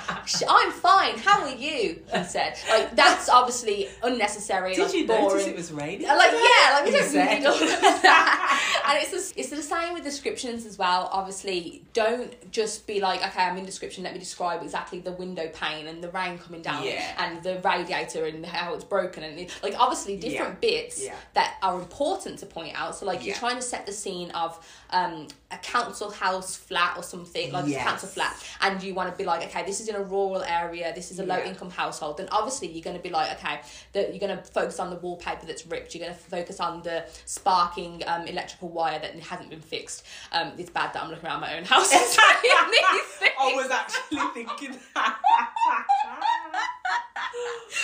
I'm 0.50 0.72
fine. 0.72 1.18
How 1.18 1.42
are 1.44 1.56
you? 1.56 2.02
He 2.14 2.24
said, 2.24 2.58
like 2.70 2.96
that's 2.96 3.30
obviously 3.30 3.88
unnecessary. 4.04 4.74
Did 4.76 4.86
like, 4.86 4.94
you 4.94 5.08
boring. 5.08 5.24
notice 5.28 5.48
it 5.48 5.56
was 5.56 5.72
raining? 5.72 6.08
Uh, 6.10 6.16
Like 6.16 6.32
yeah, 6.32 6.74
like 6.74 6.86
we 6.86 6.92
don't 6.92 7.14
need 7.14 7.46
all 7.46 7.54
of 7.54 8.02
that. 8.02 8.84
and 8.88 8.98
it's 9.02 9.12
the, 9.34 9.40
it's 9.40 9.50
the 9.50 9.62
same 9.62 9.94
with 9.94 10.04
descriptions 10.04 10.66
as 10.66 10.78
well. 10.78 11.10
Obviously, 11.12 11.84
don't 11.94 12.34
just 12.52 12.88
be 12.88 13.00
like, 13.00 13.20
okay, 13.26 13.44
I'm 13.44 13.58
in 13.58 13.66
description. 13.66 14.04
Let 14.04 14.14
me 14.14 14.20
describe 14.20 14.62
exactly 14.64 15.00
the 15.00 15.12
window 15.12 15.50
pane 15.54 15.88
and 15.88 16.04
the 16.04 16.10
rain 16.10 16.38
coming 16.38 16.62
down 16.62 16.84
Yeah. 16.84 17.04
and 17.20 17.44
the 17.44 17.60
radiator 17.64 18.26
and 18.26 18.46
how 18.46 18.74
it's 18.74 18.84
broken 18.86 19.24
and 19.24 19.40
it- 19.40 19.54
like 19.62 19.76
obviously 19.80 20.18
different 20.18 20.62
bits 20.62 21.04
Yeah. 21.04 21.16
that 21.34 21.56
are 21.62 21.78
important 21.78 22.40
to 22.40 22.46
point 22.46 22.80
out. 22.80 22.96
So 22.96 23.06
like 23.06 23.26
you're 23.26 23.36
trying 23.36 23.58
to 23.58 23.62
set 23.62 23.86
the 23.86 23.92
scene 23.94 24.32
of 24.32 24.64
um, 24.92 25.28
a 25.52 25.58
council 25.58 26.10
house 26.10 26.56
flat 26.56 26.98
or 26.98 27.04
something 27.04 27.52
like 27.52 27.68
a 27.68 27.76
council 27.78 28.08
flat, 28.10 28.29
and 28.62 28.82
you 28.84 28.94
want 28.94 29.12
to 29.12 29.18
be 29.18 29.26
like, 29.26 29.46
okay, 29.48 29.66
this 29.66 29.80
is 29.80 29.88
in 29.88 29.96
a 29.96 30.04
rural 30.04 30.44
area. 30.44 30.94
This 30.94 31.12
is 31.12 31.20
a 31.20 31.26
low 31.26 31.38
Yeah. 31.38 31.50
income 31.50 31.70
household. 31.70 32.18
Then 32.18 32.28
obviously 32.32 32.68
you're 32.70 32.84
going 32.84 32.98
to 32.98 33.02
be 33.04 33.10
like, 33.10 33.32
okay, 33.38 33.62
that 33.94 34.10
you're 34.14 34.20
going 34.20 34.38
to 34.38 34.44
focus 34.44 34.80
on 34.80 34.90
the 34.90 34.96
wallpaper 34.98 35.46
that's 35.46 35.66
ripped. 35.68 35.94
You're 35.96 36.04
going 36.06 36.16
to 36.16 36.20
focus 36.20 36.60
on 36.60 36.82
the 36.84 37.06
sparking 37.26 38.04
um, 38.08 38.28
electrical 38.28 38.70
wire 38.70 39.00
that 39.00 39.16
hasn't 39.20 39.50
been 39.50 39.62
fixed. 39.62 40.06
Um, 40.32 40.52
it's 40.58 40.70
bad 40.70 40.94
that 40.94 41.04
I'm 41.04 41.10
looking 41.10 41.26
around 41.26 41.42
my 41.42 41.58
own 41.58 41.64
house 41.66 41.92
and 41.94 42.02
saying 42.02 42.38
these 42.72 43.02
things. 43.20 43.34
I 43.40 43.54
was 43.56 43.70
actually 43.72 44.20
thinking 44.34 44.78
that. 44.96 45.18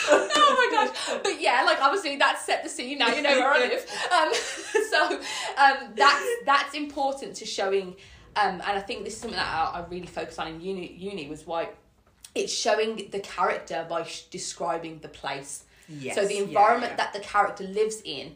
oh 0.10 0.69
my 0.71 0.75
gosh 0.75 1.19
but 1.23 1.39
yeah 1.41 1.63
like 1.65 1.81
obviously 1.81 2.15
that's 2.15 2.43
set 2.45 2.63
the 2.63 2.69
scene 2.69 2.97
now 2.97 3.08
you 3.10 3.21
know 3.21 3.39
where 3.39 3.51
i 3.51 3.60
live 3.60 3.86
um 4.12 4.34
so 4.89 5.19
um 5.58 5.93
that's 5.95 6.25
that's 6.45 6.73
important 6.73 7.36
to 7.36 7.45
showing 7.45 7.95
um 8.36 8.54
and 8.56 8.62
i 8.63 8.80
think 8.82 9.04
this 9.04 9.13
is 9.15 9.19
something 9.21 9.38
that 9.38 9.48
i, 9.48 9.80
I 9.80 9.86
really 9.89 10.08
focus 10.08 10.38
on 10.39 10.48
in 10.48 10.62
uni 10.62 10.93
uni 10.93 11.28
was 11.30 11.45
why 11.48 11.69
it's 12.34 12.54
showing 12.54 13.10
the 13.12 13.19
character 13.19 13.86
by 13.89 14.04
sh- 14.04 14.24
describing 14.24 15.00
the 15.00 15.08
place 15.10 15.63
Yes, 15.88 16.15
so 16.15 16.26
the 16.26 16.39
environment 16.39 16.93
yeah. 16.93 16.98
that 16.98 17.13
the 17.13 17.19
character 17.19 17.63
lives 17.63 18.02
in 18.04 18.34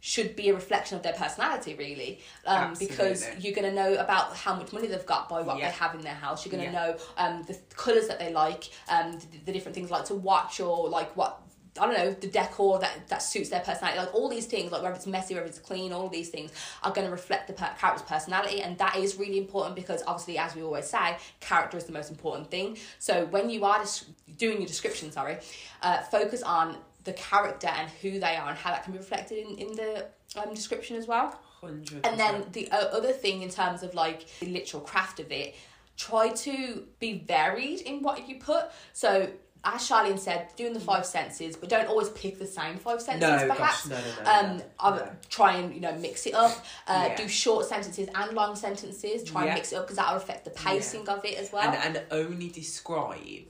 should 0.00 0.36
be 0.36 0.50
a 0.50 0.54
reflection 0.54 0.96
of 0.98 1.02
their 1.02 1.14
personality 1.14 1.74
really 1.74 2.20
um, 2.46 2.74
because 2.78 3.26
you're 3.38 3.54
going 3.54 3.66
to 3.68 3.72
know 3.74 3.94
about 3.94 4.36
how 4.36 4.54
much 4.54 4.72
money 4.72 4.86
they've 4.86 5.04
got 5.06 5.28
by 5.28 5.40
what 5.40 5.58
Yeah. 5.58 5.70
they 5.70 5.76
have 5.76 5.94
in 5.94 6.02
their 6.02 6.14
house 6.14 6.44
you're 6.44 6.52
going 6.52 6.66
to 6.66 6.70
Yeah. 6.72 6.86
know 6.86 6.96
um, 7.16 7.42
the 7.48 7.58
colours 7.74 8.06
that 8.08 8.18
they 8.18 8.32
like 8.32 8.64
um, 8.90 9.12
the, 9.12 9.38
the 9.46 9.52
different 9.52 9.74
things 9.74 9.90
like 9.90 10.04
to 10.06 10.14
watch 10.14 10.60
or 10.60 10.88
like 10.90 11.14
what 11.16 11.40
I 11.78 11.86
don't 11.86 11.94
know 11.94 12.12
the 12.12 12.26
decor 12.26 12.78
that 12.80 13.08
that 13.08 13.18
suits 13.18 13.48
their 13.48 13.60
personality 13.60 13.98
like 14.00 14.14
all 14.14 14.28
these 14.28 14.46
things 14.46 14.72
like 14.72 14.82
whether 14.82 14.94
it's 14.94 15.06
messy 15.06 15.34
whether 15.34 15.46
it's 15.46 15.58
clean 15.58 15.92
all 15.92 16.08
these 16.08 16.28
things 16.28 16.50
are 16.82 16.92
going 16.92 17.06
to 17.06 17.10
reflect 17.12 17.46
the 17.46 17.52
per- 17.52 17.74
character's 17.78 18.06
personality 18.06 18.62
and 18.62 18.76
that 18.78 18.96
is 18.96 19.16
really 19.16 19.38
important 19.38 19.76
because 19.76 20.02
obviously 20.06 20.36
as 20.36 20.54
we 20.54 20.62
always 20.62 20.86
say 20.86 21.16
character 21.38 21.76
is 21.76 21.84
the 21.84 21.92
most 21.92 22.10
important 22.10 22.50
thing 22.50 22.76
so 22.98 23.26
when 23.26 23.48
you 23.50 23.64
are 23.64 23.82
des- 23.84 24.32
doing 24.36 24.58
your 24.58 24.66
description 24.66 25.12
sorry 25.12 25.38
uh, 25.82 26.00
focus 26.02 26.42
on 26.42 26.76
the 27.04 27.12
character 27.12 27.68
and 27.68 27.88
who 28.02 28.18
they 28.18 28.36
are 28.36 28.48
and 28.48 28.58
how 28.58 28.70
that 28.70 28.82
can 28.82 28.92
be 28.92 28.98
reflected 28.98 29.38
in, 29.38 29.56
in 29.56 29.76
the 29.76 30.06
um, 30.36 30.52
description 30.52 30.96
as 30.96 31.06
well 31.06 31.38
100%. 31.62 32.06
and 32.06 32.18
then 32.18 32.44
the 32.52 32.70
other 32.72 33.12
thing 33.12 33.42
in 33.42 33.50
terms 33.50 33.82
of 33.82 33.94
like 33.94 34.26
the 34.40 34.46
literal 34.46 34.82
craft 34.82 35.20
of 35.20 35.30
it, 35.30 35.54
try 35.96 36.28
to 36.28 36.86
be 36.98 37.18
varied 37.18 37.82
in 37.82 38.02
what 38.02 38.28
you 38.28 38.36
put. 38.36 38.66
So 38.92 39.28
as 39.62 39.82
Charlene 39.88 40.18
said, 40.18 40.48
doing 40.56 40.72
the 40.72 40.80
five 40.80 41.04
senses, 41.04 41.56
but 41.56 41.68
don't 41.68 41.86
always 41.86 42.08
pick 42.10 42.38
the 42.38 42.46
same 42.46 42.76
five 42.78 43.02
senses. 43.02 43.20
No, 43.20 43.46
gosh, 43.48 43.56
perhaps. 43.58 43.86
no, 43.88 43.96
no, 43.96 44.02
no, 44.24 44.30
Um, 44.50 44.56
no, 44.58 44.64
I 44.80 44.90
no. 44.90 44.96
would 44.96 45.10
try 45.28 45.54
and 45.56 45.74
you 45.74 45.80
know 45.80 45.92
mix 45.96 46.26
it 46.26 46.34
up. 46.34 46.52
Uh, 46.86 47.06
Yeah. 47.08 47.16
Do 47.16 47.28
short 47.28 47.66
sentences 47.66 48.08
and 48.14 48.32
long 48.32 48.56
sentences. 48.56 49.22
Try 49.24 49.42
Yeah. 49.44 49.50
and 49.50 49.54
mix 49.58 49.72
it 49.72 49.76
up 49.76 49.84
because 49.84 49.96
that 49.96 50.10
will 50.10 50.16
affect 50.20 50.44
the 50.44 50.50
pacing 50.50 51.08
of 51.08 51.24
it 51.24 51.36
as 51.38 51.52
well. 51.52 51.62
and, 51.70 51.96
and 51.96 52.06
only 52.10 52.48
describe 52.48 53.44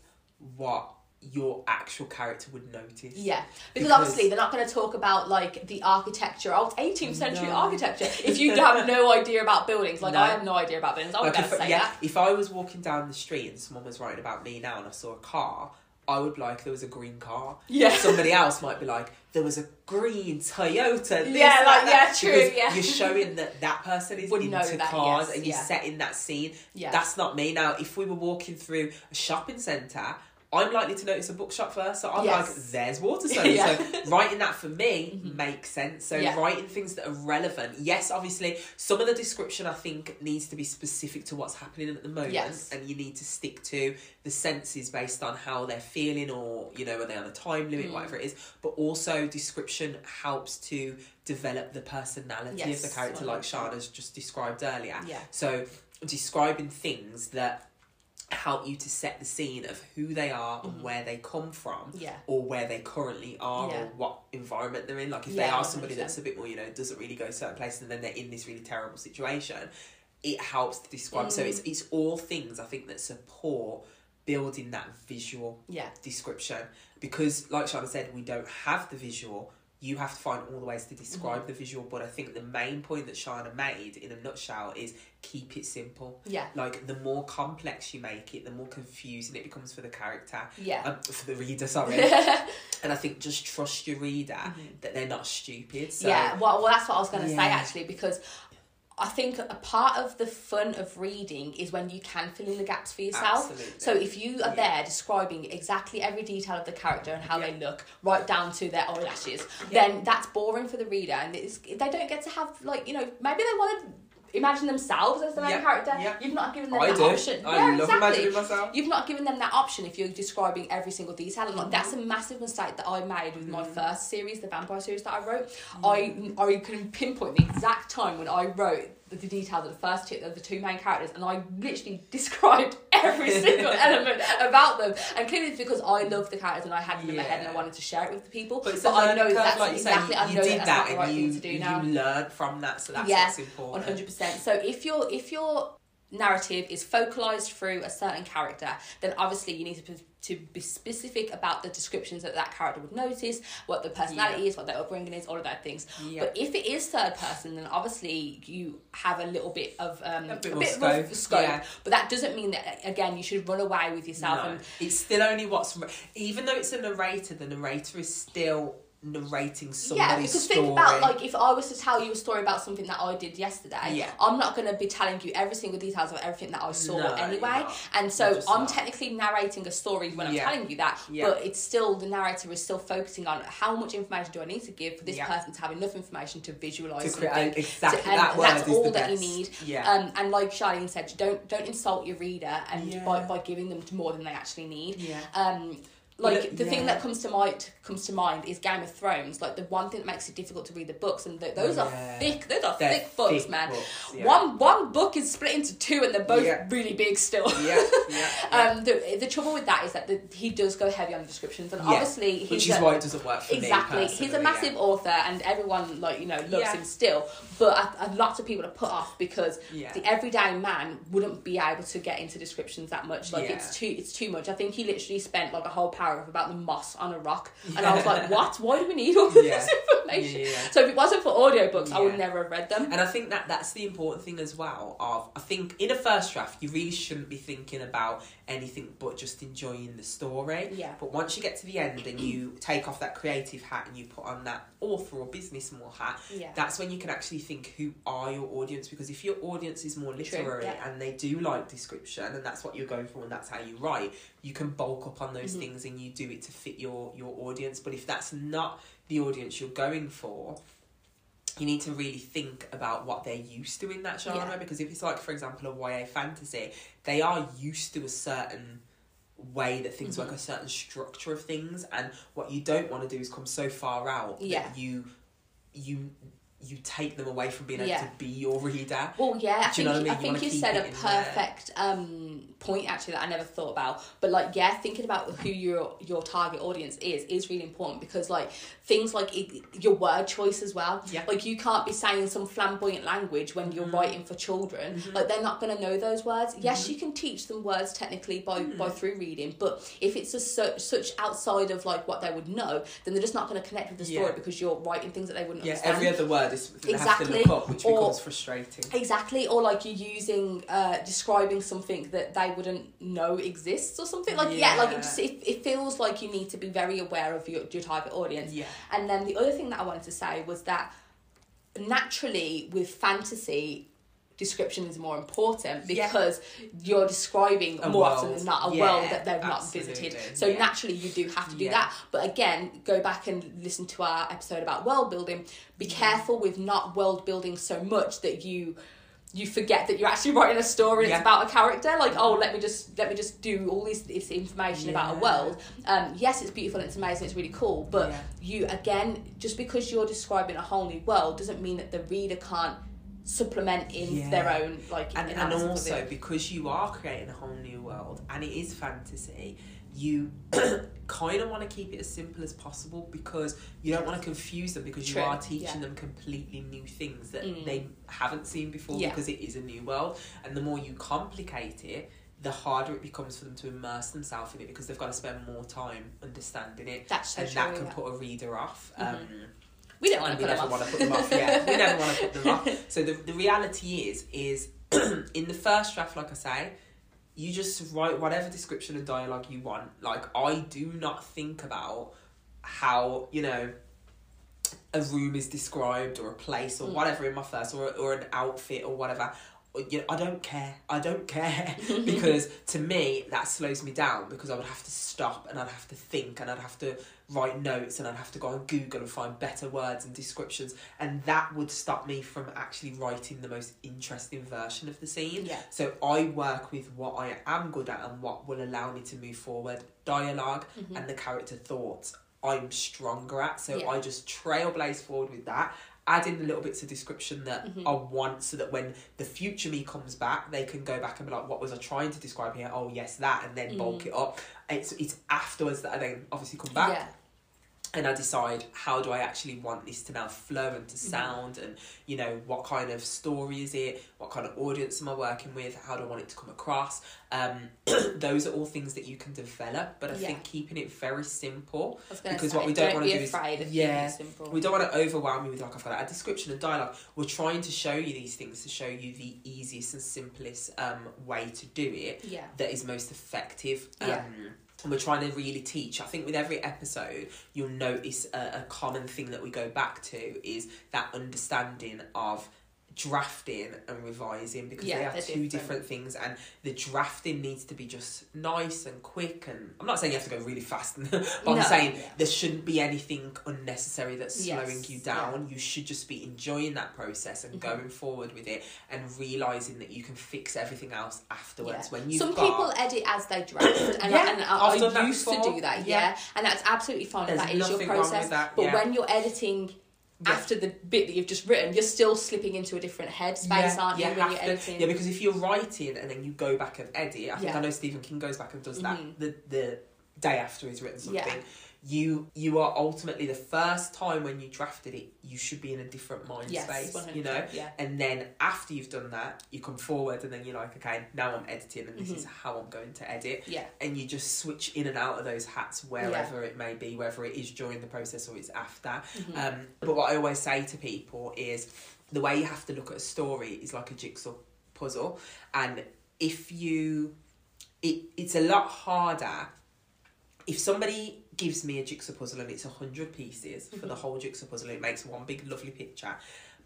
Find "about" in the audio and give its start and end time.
4.95-5.29, 9.43-9.67, 10.79-10.95, 14.19-14.43, 134.41-134.79, 151.33-151.63, 170.73-171.01, 172.43-172.61, 226.19-226.49, 237.83-238.25, 262.73-263.05, 283.71-284.03, 285.05-285.31, 334.63-334.85, 341.21-341.47, 344.91-345.09, 391.65-392.13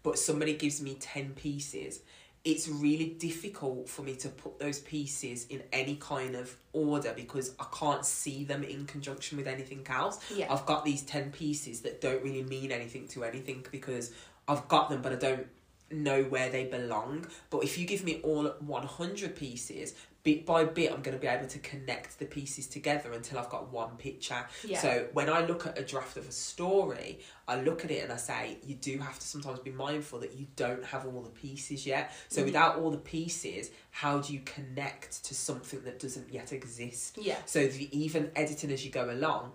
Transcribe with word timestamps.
But 0.03 0.19
somebody 0.19 0.55
gives 0.55 0.81
me 0.81 0.97
ten 0.99 1.33
pieces. 1.33 2.01
It's 2.43 2.67
really 2.67 3.09
difficult 3.17 3.89
for 3.89 4.03
me 4.03 4.15
to 4.17 4.29
put 4.29 4.59
those 4.59 4.79
pieces 4.79 5.47
in 5.47 5.63
any 5.73 5.95
kind 5.95 6.35
of 6.35 6.53
order 6.73 7.13
because 7.15 7.55
I 7.59 7.65
can't 7.73 8.05
see 8.05 8.43
them 8.43 8.63
in 8.63 8.85
conjunction 8.85 9.37
with 9.37 9.47
anything 9.47 9.87
else. 9.89 10.19
Yeah. 10.31 10.53
I've 10.53 10.65
got 10.67 10.85
these 10.85 11.01
10 11.01 11.31
pieces 11.31 11.81
that 11.81 12.01
don't 12.01 12.21
really 12.21 12.43
mean 12.43 12.71
anything 12.71 13.07
to 13.09 13.23
anything 13.23 13.65
because 13.71 14.13
I've 14.47 14.67
got 14.67 14.91
them, 14.91 15.01
but 15.01 15.11
I 15.11 15.15
don't 15.15 15.47
know 15.89 16.21
where 16.25 16.49
they 16.51 16.65
belong. 16.65 17.25
But 17.49 17.63
if 17.63 17.79
you 17.79 17.87
give 17.87 18.03
me 18.03 18.19
all 18.21 18.45
100 18.59 19.35
pieces, 19.35 19.95
bit 20.25 20.45
by 20.45 20.65
bit, 20.65 20.91
I'm 20.91 21.01
going 21.01 21.15
to 21.15 21.21
be 21.21 21.27
able 21.27 21.47
to 21.47 21.59
connect 21.59 22.19
the 22.19 22.25
pieces 22.25 22.67
together 22.67 23.13
until 23.13 23.37
I've 23.39 23.49
got 23.49 23.71
one 23.71 23.95
picture. 23.95 24.43
Yeah. 24.65 24.79
So 24.79 25.07
when 25.13 25.29
I 25.29 25.45
look 25.45 25.65
at 25.67 25.77
a 25.77 25.83
draft 25.83 26.17
of 26.17 26.27
a 26.27 26.31
story, 26.31 27.19
I 27.47 27.61
look 27.61 27.85
at 27.85 27.91
it 27.91 28.03
and 28.03 28.11
I 28.11 28.17
say, 28.17 28.57
you 28.65 28.75
do 28.75 28.97
have 28.97 29.19
to 29.19 29.25
sometimes 29.25 29.59
be 29.59 29.71
mindful 29.71 30.19
that 30.19 30.33
you 30.33 30.47
don't 30.55 30.83
have 30.83 31.05
all 31.05 31.21
the 31.21 31.29
pieces 31.29 31.85
yet. 31.85 32.11
So 32.27 32.41
Mm-hmm. 32.41 32.47
without 32.47 32.75
all 32.77 32.91
the 32.91 32.97
pieces, 32.97 33.69
how 33.91 34.17
do 34.19 34.33
you 34.33 34.41
connect 34.43 35.23
to 35.25 35.35
something 35.35 35.81
that 35.83 35.99
doesn't 35.99 36.33
yet 36.33 36.51
exist? 36.51 37.19
Yeah. 37.21 37.37
So 37.45 37.67
the, 37.67 37.87
even 37.97 38.31
editing 38.35 38.71
as 38.71 38.83
you 38.83 38.91
go 38.91 39.09
along, 39.09 39.53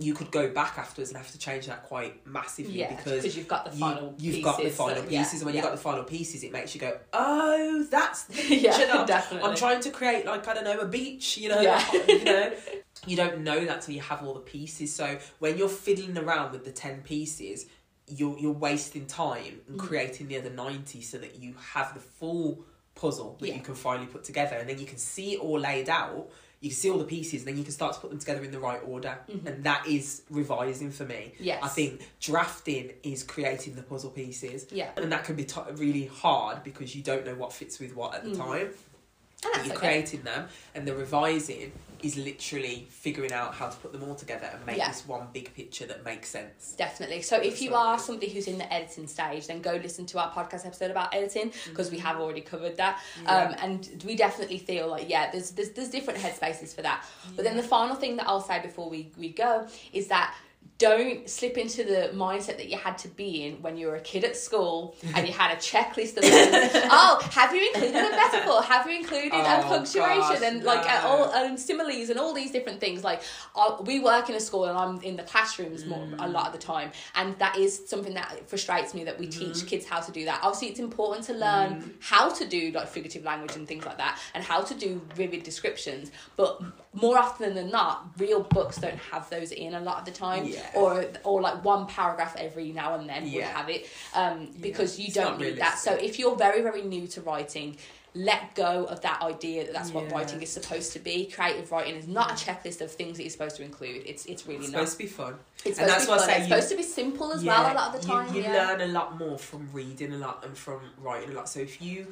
you 0.00 0.12
could 0.14 0.30
go 0.30 0.48
back 0.50 0.76
afterwards 0.78 1.10
and 1.10 1.16
have 1.18 1.30
to 1.30 1.38
change 1.38 1.66
that 1.66 1.84
quite 1.84 2.26
massively 2.26 2.80
Yeah, 2.80 2.94
because 2.96 3.22
'cause 3.22 3.36
you've 3.36 3.46
got 3.48 3.64
the 3.64 3.70
final 3.70 4.14
you've 4.18 4.42
got 4.42 4.56
the 4.56 4.64
pieces, 4.64 4.76
final 4.76 4.96
so- 5.02 5.08
yeah, 5.08 5.28
and 5.32 5.42
when 5.44 5.54
yeah. 5.54 5.60
you've 5.60 5.68
got 5.70 5.76
the 5.76 5.82
final 5.82 6.04
pieces, 6.04 6.42
it 6.42 6.50
makes 6.52 6.74
you 6.74 6.80
go, 6.80 6.98
"Oh, 7.12 7.86
that's 7.90 8.26
Yeah, 8.50 8.76
now. 8.86 9.04
definitely. 9.04 9.48
I'm 9.48 9.56
trying 9.56 9.80
to 9.82 9.90
create 9.90 10.26
like 10.26 10.46
I 10.48 10.54
don't 10.54 10.64
know 10.64 10.80
a 10.80 10.86
beach, 10.86 11.38
you 11.38 11.48
know, 11.48 11.60
you 12.08 12.24
know." 12.24 12.52
You 13.06 13.16
don't 13.16 13.40
know 13.40 13.62
that 13.66 13.82
till 13.82 13.94
you 13.94 14.00
have 14.00 14.22
all 14.24 14.32
the 14.32 14.40
pieces. 14.40 14.94
So 14.94 15.18
when 15.38 15.58
you're 15.58 15.68
fiddling 15.68 16.16
around 16.16 16.52
with 16.52 16.64
the 16.64 16.70
ten 16.70 17.02
pieces, 17.02 17.66
you're 18.06 18.38
you're 18.38 18.52
wasting 18.52 19.04
time 19.06 19.60
Mm. 19.66 19.68
and 19.70 19.78
creating 19.78 20.28
the 20.28 20.38
other 20.38 20.48
ninety 20.50 21.02
so 21.02 21.18
that 21.18 21.34
you 21.38 21.54
have 21.74 21.92
the 21.92 22.00
full 22.00 22.64
puzzle 22.94 23.36
that 23.40 23.52
you 23.52 23.60
can 23.60 23.74
finally 23.74 24.06
put 24.06 24.24
together, 24.24 24.56
and 24.56 24.68
then 24.68 24.78
you 24.78 24.86
can 24.86 24.96
see 24.96 25.34
it 25.34 25.40
all 25.40 25.58
laid 25.58 25.88
out. 25.90 26.30
You 26.64 26.70
can 26.70 26.76
see 26.78 26.90
all 26.90 26.96
the 26.96 27.04
pieces, 27.04 27.44
then 27.44 27.58
you 27.58 27.62
can 27.62 27.72
start 27.72 27.92
to 27.92 28.00
put 28.00 28.08
them 28.08 28.18
together 28.18 28.42
in 28.42 28.50
the 28.50 28.58
right 28.58 28.80
order, 28.86 29.18
and 29.28 29.62
that 29.64 29.86
is 29.86 30.22
revising 30.30 30.90
for 30.90 31.04
me. 31.04 31.32
Mm-hmm. 31.34 31.44
Yes. 31.44 31.60
I 31.62 31.68
think 31.68 32.08
drafting 32.20 32.92
is 33.02 33.22
creating 33.22 33.74
the 33.74 33.82
puzzle 33.82 34.08
pieces. 34.10 34.66
Yeah. 34.70 34.88
and 34.96 35.12
that 35.12 35.24
can 35.24 35.36
be 35.36 35.44
t- 35.44 35.60
really 35.74 36.06
hard 36.06 36.64
because 36.64 36.96
you 36.96 37.02
don't 37.02 37.26
know 37.26 37.34
what 37.34 37.52
fits 37.52 37.78
with 37.78 37.94
what 37.94 38.14
at 38.14 38.24
the 38.24 38.34
time. 38.34 38.68
And 38.68 39.52
But 39.52 39.66
you're 39.66 39.76
okay. 39.76 39.88
creating 39.88 40.22
them, 40.22 40.48
and 40.74 40.88
the 40.88 40.94
revising 40.96 41.70
is 42.04 42.16
literally 42.16 42.86
figuring 42.90 43.32
out 43.32 43.54
how 43.54 43.68
to 43.68 43.76
put 43.78 43.92
them 43.92 44.02
all 44.04 44.14
together 44.14 44.48
and 44.52 44.64
make 44.66 44.76
Yeah. 44.76 44.88
this 44.88 45.06
one 45.06 45.28
big 45.32 45.54
picture 45.54 45.86
that 45.86 46.04
makes 46.04 46.28
sense. 46.28 46.74
Definitely. 46.76 47.22
So 47.22 47.36
if 47.36 47.62
you 47.62 47.74
are 47.74 47.98
somebody 47.98 48.28
who's 48.28 48.46
in 48.46 48.58
the 48.58 48.70
editing 48.72 49.06
stage, 49.06 49.46
then 49.46 49.60
go 49.62 49.72
listen 49.82 50.04
to 50.06 50.18
our 50.18 50.30
podcast 50.30 50.66
episode 50.66 50.90
about 50.90 51.14
editing 51.14 51.52
because 51.66 51.90
we 51.90 51.98
have 51.98 52.20
already 52.20 52.42
covered 52.42 52.76
that. 52.76 52.98
Mm-hmm. 53.16 53.26
Yeah. 53.26 53.34
Um, 53.44 53.54
and 53.60 54.04
we 54.06 54.14
definitely 54.16 54.58
feel 54.58 54.86
like 54.88 55.08
yeah, 55.08 55.30
there's 55.30 55.50
there's 55.52 55.70
there's 55.70 55.88
different 55.90 56.20
headspaces 56.20 56.74
for 56.74 56.82
that. 56.82 57.04
But 57.34 57.44
then 57.44 57.56
the 57.56 57.62
final 57.62 57.96
thing 57.96 58.16
that 58.16 58.28
I'll 58.28 58.40
say 58.42 58.60
before 58.60 58.88
we 58.90 59.10
we 59.18 59.30
go 59.30 59.66
is 59.92 60.08
that. 60.08 60.34
Don't 60.78 61.30
slip 61.30 61.56
into 61.56 61.84
the 61.84 62.10
mindset 62.14 62.56
that 62.56 62.68
you 62.68 62.76
had 62.76 62.98
to 62.98 63.08
be 63.08 63.44
in 63.44 63.62
when 63.62 63.76
you 63.76 63.86
were 63.86 63.94
a 63.94 64.00
kid 64.00 64.24
at 64.24 64.36
school 64.36 64.96
and 65.14 65.24
you 65.26 65.32
had 65.32 65.52
a 65.52 65.56
checklist 65.56 66.16
of 66.16 66.24
things. 66.24 66.72
oh, 66.90 67.20
have 67.30 67.54
you 67.54 67.64
included 67.72 67.94
a 67.94 68.10
metaphor? 68.10 68.60
Have 68.62 68.84
you 68.88 68.96
included 68.98 69.32
a 69.32 69.60
Oh, 69.60 69.68
punctuation 69.68 70.18
gosh, 70.18 70.42
and 70.42 70.64
like 70.64 70.84
uh, 70.84 71.06
all 71.06 71.32
um, 71.32 71.56
similes 71.56 72.10
and 72.10 72.18
all 72.18 72.34
these 72.34 72.50
different 72.50 72.80
things. 72.80 73.04
Like 73.04 73.22
uh, 73.54 73.76
we 73.82 74.00
work 74.00 74.28
in 74.28 74.34
a 74.34 74.40
school 74.40 74.64
and 74.64 74.76
I'm 74.76 75.00
in 75.02 75.14
the 75.16 75.22
classrooms 75.22 75.86
more 75.86 76.08
a 76.18 76.28
lot 76.28 76.48
of 76.48 76.52
the 76.52 76.58
time, 76.58 76.90
and 77.14 77.38
that 77.38 77.56
is 77.56 77.88
something 77.88 78.14
that 78.14 78.48
frustrates 78.50 78.94
me 78.94 79.04
that 79.04 79.18
we 79.18 79.24
Mm-hmm. 79.28 79.52
teach 79.52 79.66
kids 79.66 79.86
how 79.86 80.00
to 80.00 80.10
do 80.12 80.24
that. 80.26 80.40
Obviously, 80.42 80.68
it's 80.68 80.80
important 80.80 81.24
to 81.26 81.34
learn 81.34 81.94
how 82.00 82.28
to 82.30 82.44
do 82.46 82.72
like 82.72 82.88
figurative 82.88 83.22
language 83.24 83.54
and 83.56 83.66
things 83.66 83.86
like 83.86 83.98
that, 83.98 84.18
and 84.34 84.42
how 84.44 84.60
to 84.62 84.74
do 84.74 85.00
vivid 85.14 85.44
descriptions. 85.44 86.10
But 86.36 86.60
more 86.92 87.16
often 87.18 87.54
than 87.54 87.70
not, 87.70 88.08
real 88.18 88.42
books 88.42 88.76
don't 88.78 88.98
have 89.12 89.30
those 89.30 89.50
in 89.52 89.74
a 89.74 89.80
lot 89.80 90.00
of 90.00 90.04
the 90.04 90.10
time, 90.10 90.44
Yeah. 90.46 90.63
Or 90.74 91.04
or 91.24 91.40
like 91.40 91.64
one 91.64 91.86
paragraph 91.86 92.34
every 92.38 92.72
now 92.72 92.94
and 92.94 93.08
then 93.08 93.24
would 93.32 93.42
have 93.44 93.68
it, 93.68 93.88
um, 94.14 94.48
because 94.60 94.98
you 94.98 95.06
It's 95.06 95.14
don't 95.14 95.38
need 95.40 95.58
that. 95.58 95.78
So 95.78 95.92
if 95.94 96.18
you're 96.18 96.36
very 96.36 96.62
very 96.62 96.82
new 96.82 97.06
to 97.08 97.20
writing 97.20 97.76
let 98.16 98.54
go 98.54 98.84
of 98.84 99.00
that 99.00 99.20
idea 99.22 99.64
that 99.64 99.72
that's 99.72 99.90
what 99.90 100.08
writing 100.12 100.40
is 100.40 100.48
supposed 100.48 100.92
to 100.92 101.00
be. 101.00 101.26
Creative 101.26 101.68
writing 101.72 101.96
is 101.96 102.06
not 102.06 102.30
a 102.30 102.34
checklist 102.34 102.80
of 102.80 102.88
things 102.92 103.16
that 103.16 103.24
you're 103.24 103.30
supposed 103.30 103.56
to 103.56 103.64
include. 103.64 104.04
It's 104.06 104.24
it's 104.26 104.46
really 104.46 104.60
It's 104.66 104.70
not. 104.72 104.78
supposed 104.88 104.92
to 104.98 105.02
be 105.02 105.08
fun. 105.08 105.34
it's 105.64 105.80
and 105.80 105.88
that's 105.88 106.06
why 106.06 106.14
I 106.14 106.18
say 106.18 106.32
it's 106.38 106.42
you- 106.42 106.54
supposed 106.54 106.68
to 106.70 106.76
be 106.76 106.82
simple 106.84 107.32
as 107.32 107.42
well 107.44 107.72
a 107.72 107.74
lot 107.74 107.92
of 107.92 108.00
the 108.00 108.06
time 108.06 108.28
You, 108.32 108.42
you 108.42 108.48
yeah. 108.48 108.68
learn 108.68 108.80
a 108.82 108.86
lot 108.86 109.18
more 109.18 109.36
from 109.36 109.68
reading 109.72 110.12
a 110.12 110.18
lot 110.18 110.44
and 110.44 110.56
from 110.56 110.78
writing 111.00 111.30
a 111.30 111.32
lot. 111.32 111.48
So 111.48 111.58
if 111.58 111.82
you 111.82 112.06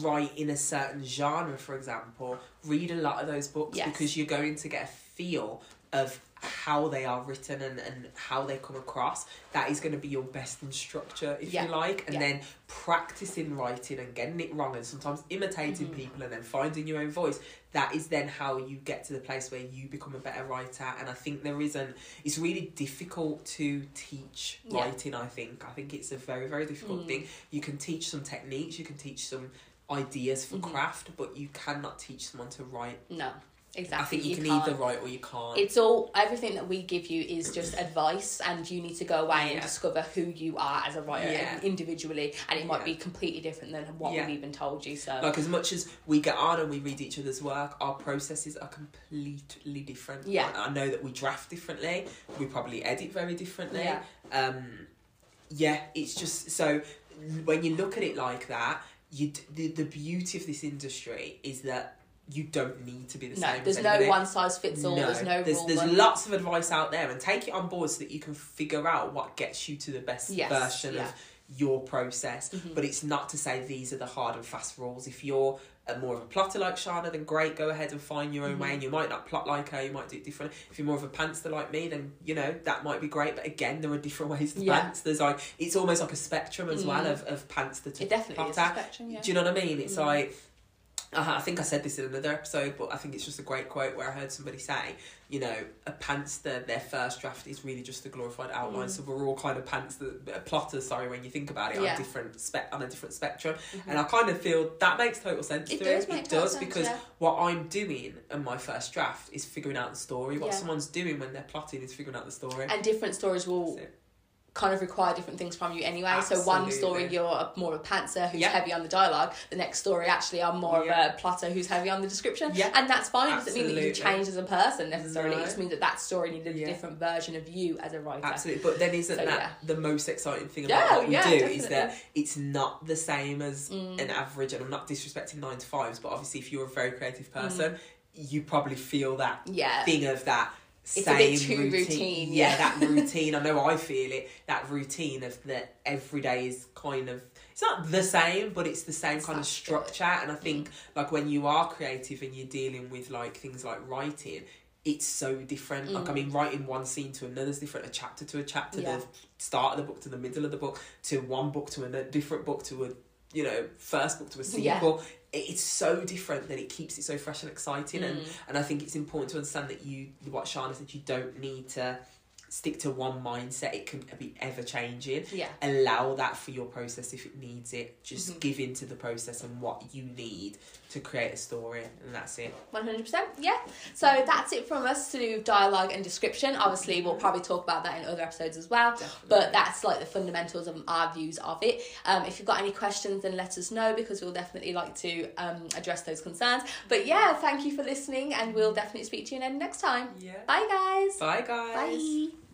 write 0.00 0.38
in 0.38 0.50
a 0.50 0.56
certain 0.56 1.04
genre, 1.04 1.58
for 1.58 1.76
example, 1.76 2.38
read 2.64 2.92
a 2.92 2.94
lot 2.94 3.20
of 3.20 3.26
those 3.26 3.48
books 3.48 3.76
Yes. 3.76 3.88
because 3.90 4.16
you're 4.16 4.26
going 4.26 4.54
to 4.54 4.68
get 4.68 4.84
a 4.84 4.86
feel 4.86 5.62
of 5.92 6.20
how 6.40 6.88
they 6.88 7.04
are 7.04 7.22
written 7.22 7.60
and, 7.62 7.78
and 7.80 8.06
how 8.14 8.44
they 8.44 8.58
come 8.58 8.76
across 8.76 9.26
that 9.52 9.70
is 9.70 9.80
going 9.80 9.92
to 9.92 9.98
be 9.98 10.08
your 10.08 10.22
best 10.22 10.62
instructor 10.62 11.36
if 11.40 11.52
Yeah. 11.52 11.64
you 11.64 11.70
like 11.70 12.04
and 12.06 12.14
Yeah. 12.14 12.20
then 12.20 12.40
practicing 12.66 13.56
writing 13.56 13.98
and 13.98 14.14
getting 14.14 14.38
it 14.40 14.54
wrong 14.54 14.76
and 14.76 14.84
sometimes 14.84 15.22
imitating 15.30 15.88
Mhm. 15.88 15.96
people 15.96 16.22
and 16.22 16.32
then 16.32 16.42
finding 16.42 16.86
your 16.86 17.00
own 17.00 17.10
voice 17.10 17.40
that 17.72 17.94
is 17.94 18.06
then 18.08 18.28
how 18.28 18.56
you 18.58 18.76
get 18.76 19.04
to 19.04 19.12
the 19.12 19.20
place 19.20 19.50
where 19.50 19.60
you 19.60 19.88
become 19.88 20.14
a 20.14 20.18
better 20.18 20.44
writer 20.44 20.84
and 20.98 21.08
i 21.08 21.12
think 21.12 21.42
there 21.42 21.60
isn't 21.60 21.96
it's 22.24 22.38
really 22.38 22.72
difficult 22.76 23.44
to 23.44 23.82
teach 23.94 24.60
Yeah. 24.64 24.80
writing 24.84 25.14
i 25.14 25.26
think 25.26 25.64
i 25.66 25.70
think 25.72 25.92
it's 25.92 26.12
a 26.12 26.16
very 26.16 26.46
very 26.46 26.66
difficult 26.66 27.00
Mm. 27.02 27.06
thing 27.08 27.28
you 27.50 27.60
can 27.60 27.76
teach 27.78 28.08
some 28.08 28.22
techniques 28.22 28.78
you 28.78 28.84
can 28.84 28.96
teach 28.96 29.26
some 29.26 29.50
ideas 29.90 30.44
for 30.44 30.56
Mhm. 30.56 30.62
craft 30.72 31.16
but 31.16 31.36
you 31.36 31.48
cannot 31.52 31.98
teach 31.98 32.28
someone 32.28 32.50
to 32.50 32.62
write 32.64 32.98
No, 33.10 33.32
exactly. 33.78 34.18
i 34.18 34.20
think 34.20 34.24
you, 34.24 34.36
can 34.36 34.44
can't. 34.44 34.62
either 34.68 34.74
write 34.74 35.00
or 35.02 35.08
you 35.08 35.18
can't 35.18 35.56
It's 35.58 35.76
all 35.76 36.10
everything 36.14 36.54
that 36.56 36.66
we 36.68 36.82
give 36.82 37.06
you 37.06 37.22
is 37.22 37.52
just 37.52 37.74
advice, 37.78 38.40
and 38.44 38.68
you 38.70 38.80
need 38.82 38.96
to 38.96 39.04
go 39.04 39.24
away 39.26 39.52
and 39.52 39.62
discover 39.62 40.02
who 40.14 40.22
you 40.22 40.56
are 40.58 40.82
as 40.86 40.96
a 40.96 41.02
writer 41.02 41.30
Yeah. 41.32 41.60
individually, 41.62 42.34
and 42.48 42.58
it 42.60 42.66
might 42.66 42.80
Yeah. 42.80 42.84
be 42.92 42.96
completely 42.96 43.40
different 43.40 43.72
than 43.72 43.84
what 43.98 44.12
Yeah. 44.12 44.26
we've 44.26 44.36
even 44.38 44.52
told 44.52 44.84
you. 44.86 44.96
So 44.96 45.18
like 45.22 45.38
as 45.38 45.48
much 45.48 45.72
as 45.72 45.88
we 46.06 46.20
get 46.20 46.36
on 46.36 46.60
and 46.60 46.68
we 46.70 46.78
read 46.78 47.00
each 47.00 47.18
other's 47.18 47.42
work 47.42 47.76
our 47.80 47.94
processes 47.94 48.56
are 48.56 48.68
completely 48.68 49.80
different 49.80 50.26
Yeah. 50.26 50.50
i, 50.54 50.66
I 50.66 50.70
know 50.70 50.88
that 50.88 51.02
we 51.02 51.10
draft 51.12 51.50
differently 51.50 52.06
we 52.38 52.46
probably 52.46 52.82
edit 52.84 53.12
very 53.12 53.34
differently 53.34 53.80
yeah, 53.80 54.02
um 54.32 54.86
yeah 55.50 55.80
it's 55.94 56.14
just 56.14 56.50
so 56.50 56.80
when 57.44 57.62
you 57.64 57.76
look 57.76 57.96
at 57.96 58.02
it 58.02 58.16
like 58.16 58.46
that 58.48 58.82
you 59.10 59.32
the, 59.54 59.68
the 59.68 59.84
beauty 59.84 60.36
of 60.38 60.46
this 60.46 60.62
industry 60.64 61.38
is 61.42 61.62
that 61.62 61.97
you 62.30 62.44
don't 62.44 62.84
need 62.84 63.08
to 63.08 63.16
be 63.18 63.28
the 63.28 63.40
no, 63.40 63.46
same 63.54 63.64
there's 63.64 63.82
no 63.82 64.06
one 64.08 64.26
size 64.26 64.58
fits 64.58 64.84
all. 64.84 64.94
there's 64.94 65.22
no 65.22 65.42
there's, 65.42 65.64
there's 65.66 65.84
lots 65.92 66.26
of 66.26 66.32
advice 66.34 66.70
out 66.70 66.90
there 66.92 67.10
and 67.10 67.18
take 67.20 67.48
it 67.48 67.54
on 67.54 67.68
board 67.68 67.88
so 67.90 68.00
that 68.00 68.10
you 68.10 68.20
can 68.20 68.34
figure 68.34 68.86
out 68.86 69.14
what 69.14 69.36
gets 69.36 69.68
you 69.68 69.76
to 69.76 69.90
the 69.92 70.00
best 70.00 70.30
Yes, 70.30 70.50
version 70.50 70.94
yeah. 70.94 71.04
of 71.08 71.14
your 71.56 71.80
process 71.80 72.50
Mhm. 72.50 72.74
but 72.74 72.84
it's 72.84 73.02
not 73.02 73.30
to 73.30 73.38
say 73.38 73.64
these 73.64 73.94
are 73.94 73.96
the 73.96 74.04
hard 74.04 74.36
and 74.36 74.44
fast 74.44 74.76
rules 74.76 75.06
if 75.06 75.24
you're 75.24 75.58
a, 75.86 75.98
more 75.98 76.14
of 76.16 76.20
a 76.20 76.26
plotter 76.26 76.58
like 76.58 76.76
Shana 76.76 77.10
then 77.10 77.24
great 77.24 77.56
go 77.56 77.70
ahead 77.70 77.90
and 77.92 77.98
find 78.02 78.34
your 78.34 78.44
own 78.44 78.58
way 78.58 78.68
Mhm. 78.68 78.72
and 78.74 78.82
you 78.82 78.90
might 78.90 79.08
not 79.08 79.26
plot 79.26 79.46
like 79.46 79.70
her 79.70 79.80
you 79.82 79.90
might 79.90 80.10
do 80.10 80.16
it 80.18 80.24
different 80.24 80.52
if 80.70 80.78
you're 80.78 80.84
more 80.84 80.96
of 80.96 81.02
a 81.04 81.08
pantser 81.08 81.50
like 81.50 81.72
me 81.72 81.88
then 81.88 82.12
you 82.22 82.34
know 82.34 82.54
that 82.64 82.84
might 82.84 83.00
be 83.00 83.08
great 83.08 83.34
but 83.34 83.46
again 83.46 83.80
there 83.80 83.90
are 83.90 83.96
different 83.96 84.30
ways 84.38 84.52
to 84.52 84.60
Yeah. 84.62 84.78
pants 84.78 85.00
there's 85.00 85.20
like 85.20 85.38
it's 85.58 85.74
almost 85.74 86.02
like 86.02 86.12
a 86.12 86.16
spectrum 86.16 86.68
as 86.68 86.84
well 86.84 87.02
Mm. 87.04 87.12
of, 87.12 87.22
of 87.22 87.48
pantser 87.48 87.94
to 87.94 88.02
It 88.02 88.10
definitely 88.10 88.44
is 88.50 88.58
a 88.58 88.66
spectrum. 88.66 89.10
Yeah. 89.10 89.20
do 89.22 89.28
you 89.30 89.34
know 89.34 89.42
what 89.44 89.56
I 89.56 89.64
mean? 89.64 89.80
It's 89.80 89.96
Mm. 89.96 90.04
like 90.04 90.36
uh, 91.12 91.24
I 91.36 91.40
think 91.40 91.58
I 91.58 91.62
said 91.62 91.82
this 91.82 91.98
in 91.98 92.04
another 92.06 92.30
episode, 92.32 92.74
but 92.78 92.92
I 92.92 92.96
think 92.96 93.14
it's 93.14 93.24
just 93.24 93.38
a 93.38 93.42
great 93.42 93.68
quote 93.68 93.96
where 93.96 94.08
I 94.08 94.12
heard 94.12 94.30
somebody 94.30 94.58
say, 94.58 94.94
you 95.30 95.40
know, 95.40 95.54
a 95.86 95.90
pantster, 95.92 96.60
their 96.60 96.80
first 96.80 97.20
draft 97.20 97.46
is 97.46 97.64
really 97.64 97.82
just 97.82 98.04
a 98.06 98.08
glorified 98.08 98.50
outline. 98.52 98.86
Mm. 98.88 98.90
So 98.90 99.02
we're 99.02 99.26
all 99.26 99.36
kind 99.36 99.58
of 99.58 99.66
pantster, 99.66 100.12
uh, 100.34 100.38
plotters. 100.40 100.86
Sorry, 100.86 101.08
when 101.08 101.22
you 101.24 101.30
think 101.30 101.50
about 101.50 101.74
it, 101.74 101.82
Yeah. 101.82 101.92
on 101.92 101.98
different 101.98 102.40
spec 102.40 102.68
on 102.72 102.82
a 102.82 102.88
different 102.88 103.14
spectrum. 103.14 103.54
Mhm. 103.72 103.80
And 103.88 103.98
I 103.98 104.04
kind 104.04 104.28
of 104.30 104.40
feel 104.40 104.70
that 104.80 104.96
makes 104.98 105.18
total 105.18 105.42
sense. 105.42 105.70
It 105.70 105.78
to 105.78 105.84
does 105.84 106.04
it. 106.04 106.10
make 106.10 106.24
it 106.24 106.30
does 106.30 106.52
sense, 106.52 106.64
because 106.64 106.86
yeah. 106.86 106.98
what 107.18 107.36
I'm 107.38 107.68
doing 107.68 108.14
in 108.30 108.44
my 108.44 108.56
first 108.56 108.92
draft 108.94 109.28
is 109.32 109.44
figuring 109.44 109.76
out 109.76 109.90
the 109.90 109.98
story. 109.98 110.38
What 110.38 110.52
Yeah. 110.52 110.56
someone's 110.58 110.86
doing 110.86 111.18
when 111.18 111.32
they're 111.34 111.42
plotting 111.48 111.82
is 111.82 111.92
figuring 111.94 112.16
out 112.16 112.24
the 112.24 112.32
story. 112.32 112.66
and 112.70 112.82
different 112.82 113.14
stories 113.14 113.46
will. 113.46 113.78
Kind 114.58 114.74
of 114.74 114.80
require 114.80 115.14
different 115.14 115.38
things 115.38 115.54
from 115.54 115.72
you 115.72 115.84
anyway. 115.84 116.18
So 116.24 116.40
one 116.42 116.68
story 116.72 117.06
you're 117.06 117.24
a, 117.24 117.52
more 117.54 117.74
of 117.74 117.80
a 117.80 117.84
pantser 117.84 118.28
who's 118.28 118.40
Yeah. 118.40 118.48
heavy 118.48 118.72
on 118.72 118.82
the 118.82 118.88
dialogue. 118.88 119.32
The 119.50 119.56
next 119.56 119.78
story 119.78 120.06
actually 120.06 120.42
I'm 120.42 120.58
more 120.58 120.84
Yeah. 120.84 121.06
of 121.10 121.14
a 121.14 121.16
plotter 121.16 121.48
who's 121.48 121.68
heavy 121.68 121.88
on 121.90 122.02
the 122.02 122.08
description. 122.08 122.50
Yeah. 122.54 122.70
And 122.74 122.90
that's 122.90 123.08
fine. 123.08 123.30
Absolutely. 123.34 123.60
It 123.60 123.64
doesn't 123.64 123.74
mean 123.76 123.92
that 123.92 123.98
you 123.98 124.04
change 124.04 124.26
as 124.28 124.36
a 124.36 124.42
person 124.42 124.90
necessarily. 124.90 125.36
No. 125.36 125.42
It 125.42 125.44
just 125.44 125.58
means 125.58 125.70
that 125.70 125.80
that 125.80 126.00
story 126.00 126.32
needed 126.32 126.56
a 126.56 126.66
different 126.66 126.98
version 126.98 127.36
of 127.36 127.48
you 127.48 127.78
as 127.78 127.92
a 127.92 128.00
writer. 128.00 128.26
Absolutely, 128.26 128.62
but 128.64 128.80
then 128.80 128.94
isn't 128.94 129.16
So, 129.16 129.24
that 129.24 129.38
yeah. 129.38 129.50
the 129.62 129.76
most 129.80 130.08
exciting 130.08 130.48
thing 130.48 130.68
Yeah, 130.68 130.84
about 130.84 130.98
what 130.98 131.06
we 131.08 131.12
yeah, 131.14 131.22
do? 131.22 131.30
definitely. 131.30 131.56
Is 131.58 131.68
that 131.68 131.94
it's 132.16 132.36
not 132.36 132.84
the 132.84 132.96
same 132.96 133.40
as 133.42 133.70
Mm. 133.70 134.00
an 134.02 134.10
average, 134.10 134.52
and 134.54 134.64
I'm 134.64 134.70
not 134.70 134.88
disrespecting 134.88 135.36
nine 135.36 135.58
to 135.58 135.66
fives, 135.66 136.00
but 136.00 136.10
obviously, 136.10 136.40
if 136.40 136.50
you're 136.52 136.64
a 136.64 136.68
very 136.68 136.90
creative 136.90 137.32
person, 137.32 137.72
Mm. 137.74 137.78
you 138.32 138.42
probably 138.42 138.74
feel 138.74 139.16
that 139.18 139.42
Yeah. 139.46 139.84
thing 139.84 140.04
of 140.06 140.24
that. 140.24 140.52
It's 140.96 141.06
a 141.06 141.10
same 141.10 141.18
bit 141.18 141.40
too 141.40 141.70
routine, 141.78 142.32
yeah. 142.32 142.56
that 142.56 142.80
routine. 142.88 143.34
I 143.34 143.40
know 143.42 143.64
I 143.64 143.76
feel 143.76 144.10
it. 144.12 144.30
That 144.46 144.68
routine 144.70 145.22
of 145.22 145.42
that 145.44 145.74
every 145.84 146.20
day 146.20 146.46
is 146.46 146.66
kind 146.74 147.08
of 147.08 147.22
it's 147.52 147.62
not 147.62 147.90
the 147.90 148.02
same, 148.02 148.52
but 148.52 148.66
it's 148.66 148.84
the 148.84 148.92
same 148.92 149.18
It's 149.18 149.26
kind 149.26 149.38
of 149.38 149.44
good. 149.44 149.48
structure. 149.50 150.04
And 150.04 150.30
I 150.30 150.36
think 150.36 150.70
like 150.94 151.10
when 151.12 151.28
you 151.28 151.46
are 151.46 151.68
creative 151.68 152.22
and 152.22 152.34
you're 152.34 152.46
dealing 152.46 152.88
with 152.90 153.10
like 153.10 153.36
things 153.36 153.64
like 153.64 153.86
writing, 153.88 154.42
it's 154.84 155.04
so 155.06 155.34
different. 155.36 155.90
Like 155.92 156.08
I 156.08 156.12
Mm. 156.12 156.14
mean, 156.14 156.30
writing 156.30 156.66
one 156.66 156.86
scene 156.86 157.12
to 157.12 157.26
another 157.26 157.50
is 157.50 157.58
different. 157.58 157.86
A 157.86 157.90
chapter 157.90 158.24
to 158.24 158.38
a 158.38 158.42
chapter, 158.44 158.80
Yeah. 158.80 158.96
the 158.98 159.06
start 159.38 159.72
of 159.72 159.78
the 159.78 159.92
book 159.92 160.00
to 160.02 160.08
the 160.08 160.16
middle 160.16 160.44
of 160.44 160.50
the 160.52 160.56
book, 160.56 160.80
to 161.04 161.18
one 161.20 161.50
book 161.50 161.68
to 161.70 161.84
a 161.84 162.04
different 162.04 162.44
book 162.44 162.62
to 162.64 162.84
a 162.84 162.90
you 163.34 163.42
know 163.44 163.66
first 163.76 164.18
book 164.20 164.30
to 164.30 164.40
a 164.40 164.44
sequel. 164.54 165.00
It- 165.00 165.17
It's 165.32 165.62
so 165.62 166.04
different 166.04 166.48
that 166.48 166.58
it 166.58 166.68
keeps 166.70 166.96
it 166.98 167.02
so 167.04 167.18
fresh 167.18 167.42
and 167.42 167.52
exciting. 167.52 168.02
And 168.02 168.20
Mm. 168.20 168.28
and 168.48 168.58
I 168.58 168.62
think 168.62 168.82
it's 168.82 168.94
important 168.96 169.30
to 169.32 169.36
understand 169.36 169.68
that 169.68 169.84
you, 169.84 170.08
what 170.30 170.46
Shana 170.46 170.74
said, 170.74 170.92
you 170.94 171.00
don't 171.04 171.38
need 171.38 171.68
to 171.70 171.98
stick 172.50 172.78
to 172.80 172.90
one 172.90 173.22
mindset. 173.22 173.74
It 173.74 173.84
can 173.84 174.02
be 174.18 174.34
ever 174.40 174.62
changing. 174.62 175.26
Yeah. 175.30 175.48
Allow 175.60 176.14
that 176.14 176.34
for 176.34 176.50
your 176.50 176.64
process 176.64 177.12
if 177.12 177.26
it 177.26 177.36
needs 177.36 177.74
it. 177.74 178.02
Just 178.02 178.30
Mhm. 178.32 178.40
give 178.40 178.58
into 178.60 178.86
the 178.86 178.94
process 178.94 179.42
and 179.42 179.60
what 179.60 179.94
you 179.94 180.04
need 180.04 180.56
to 180.90 181.00
create 181.00 181.32
a 181.34 181.36
story, 181.36 181.84
and 182.04 182.14
that's 182.14 182.38
it. 182.38 182.54
100%. 182.72 183.14
Yeah. 183.38 183.58
So 183.94 184.06
that's 184.26 184.52
it 184.52 184.66
from 184.66 184.86
us 184.86 185.12
to 185.12 185.18
do 185.18 185.42
dialogue 185.42 185.92
and 185.92 186.02
description. 186.02 186.56
Obviously, 186.56 187.02
we'll 187.02 187.14
probably 187.14 187.42
talk 187.42 187.64
about 187.64 187.84
that 187.84 187.98
in 188.00 188.06
other 188.06 188.22
episodes 188.22 188.56
as 188.56 188.70
well. 188.70 188.98
But 189.28 189.52
that's 189.52 189.84
like 189.84 190.00
the 190.00 190.06
fundamentals 190.06 190.66
of 190.66 190.82
our 190.88 191.12
views 191.12 191.38
of 191.38 191.58
it. 191.62 191.82
Um, 192.06 192.24
if 192.24 192.38
you've 192.38 192.46
got 192.46 192.60
any 192.60 192.72
questions, 192.72 193.22
then 193.22 193.36
let 193.36 193.58
us 193.58 193.70
know 193.70 193.94
because 193.94 194.22
we'll 194.22 194.32
definitely 194.32 194.72
like 194.72 194.94
to 194.96 195.30
um, 195.36 195.68
address 195.76 196.02
those 196.02 196.20
concerns. 196.20 196.62
But 196.88 197.06
yeah, 197.06 197.34
thank 197.34 197.64
you 197.64 197.76
for 197.76 197.82
listening, 197.82 198.34
and 198.34 198.54
we'll 198.54 198.72
definitely 198.72 199.04
speak 199.04 199.26
to 199.26 199.34
you 199.34 199.40
again 199.40 199.58
next 199.58 199.80
time. 199.80 200.08
yeah. 200.18 200.32
Bye, 200.46 200.66
guys. 200.70 201.18
Bye, 201.18 201.44
guys. 201.46 202.02
Bye. 202.02 202.47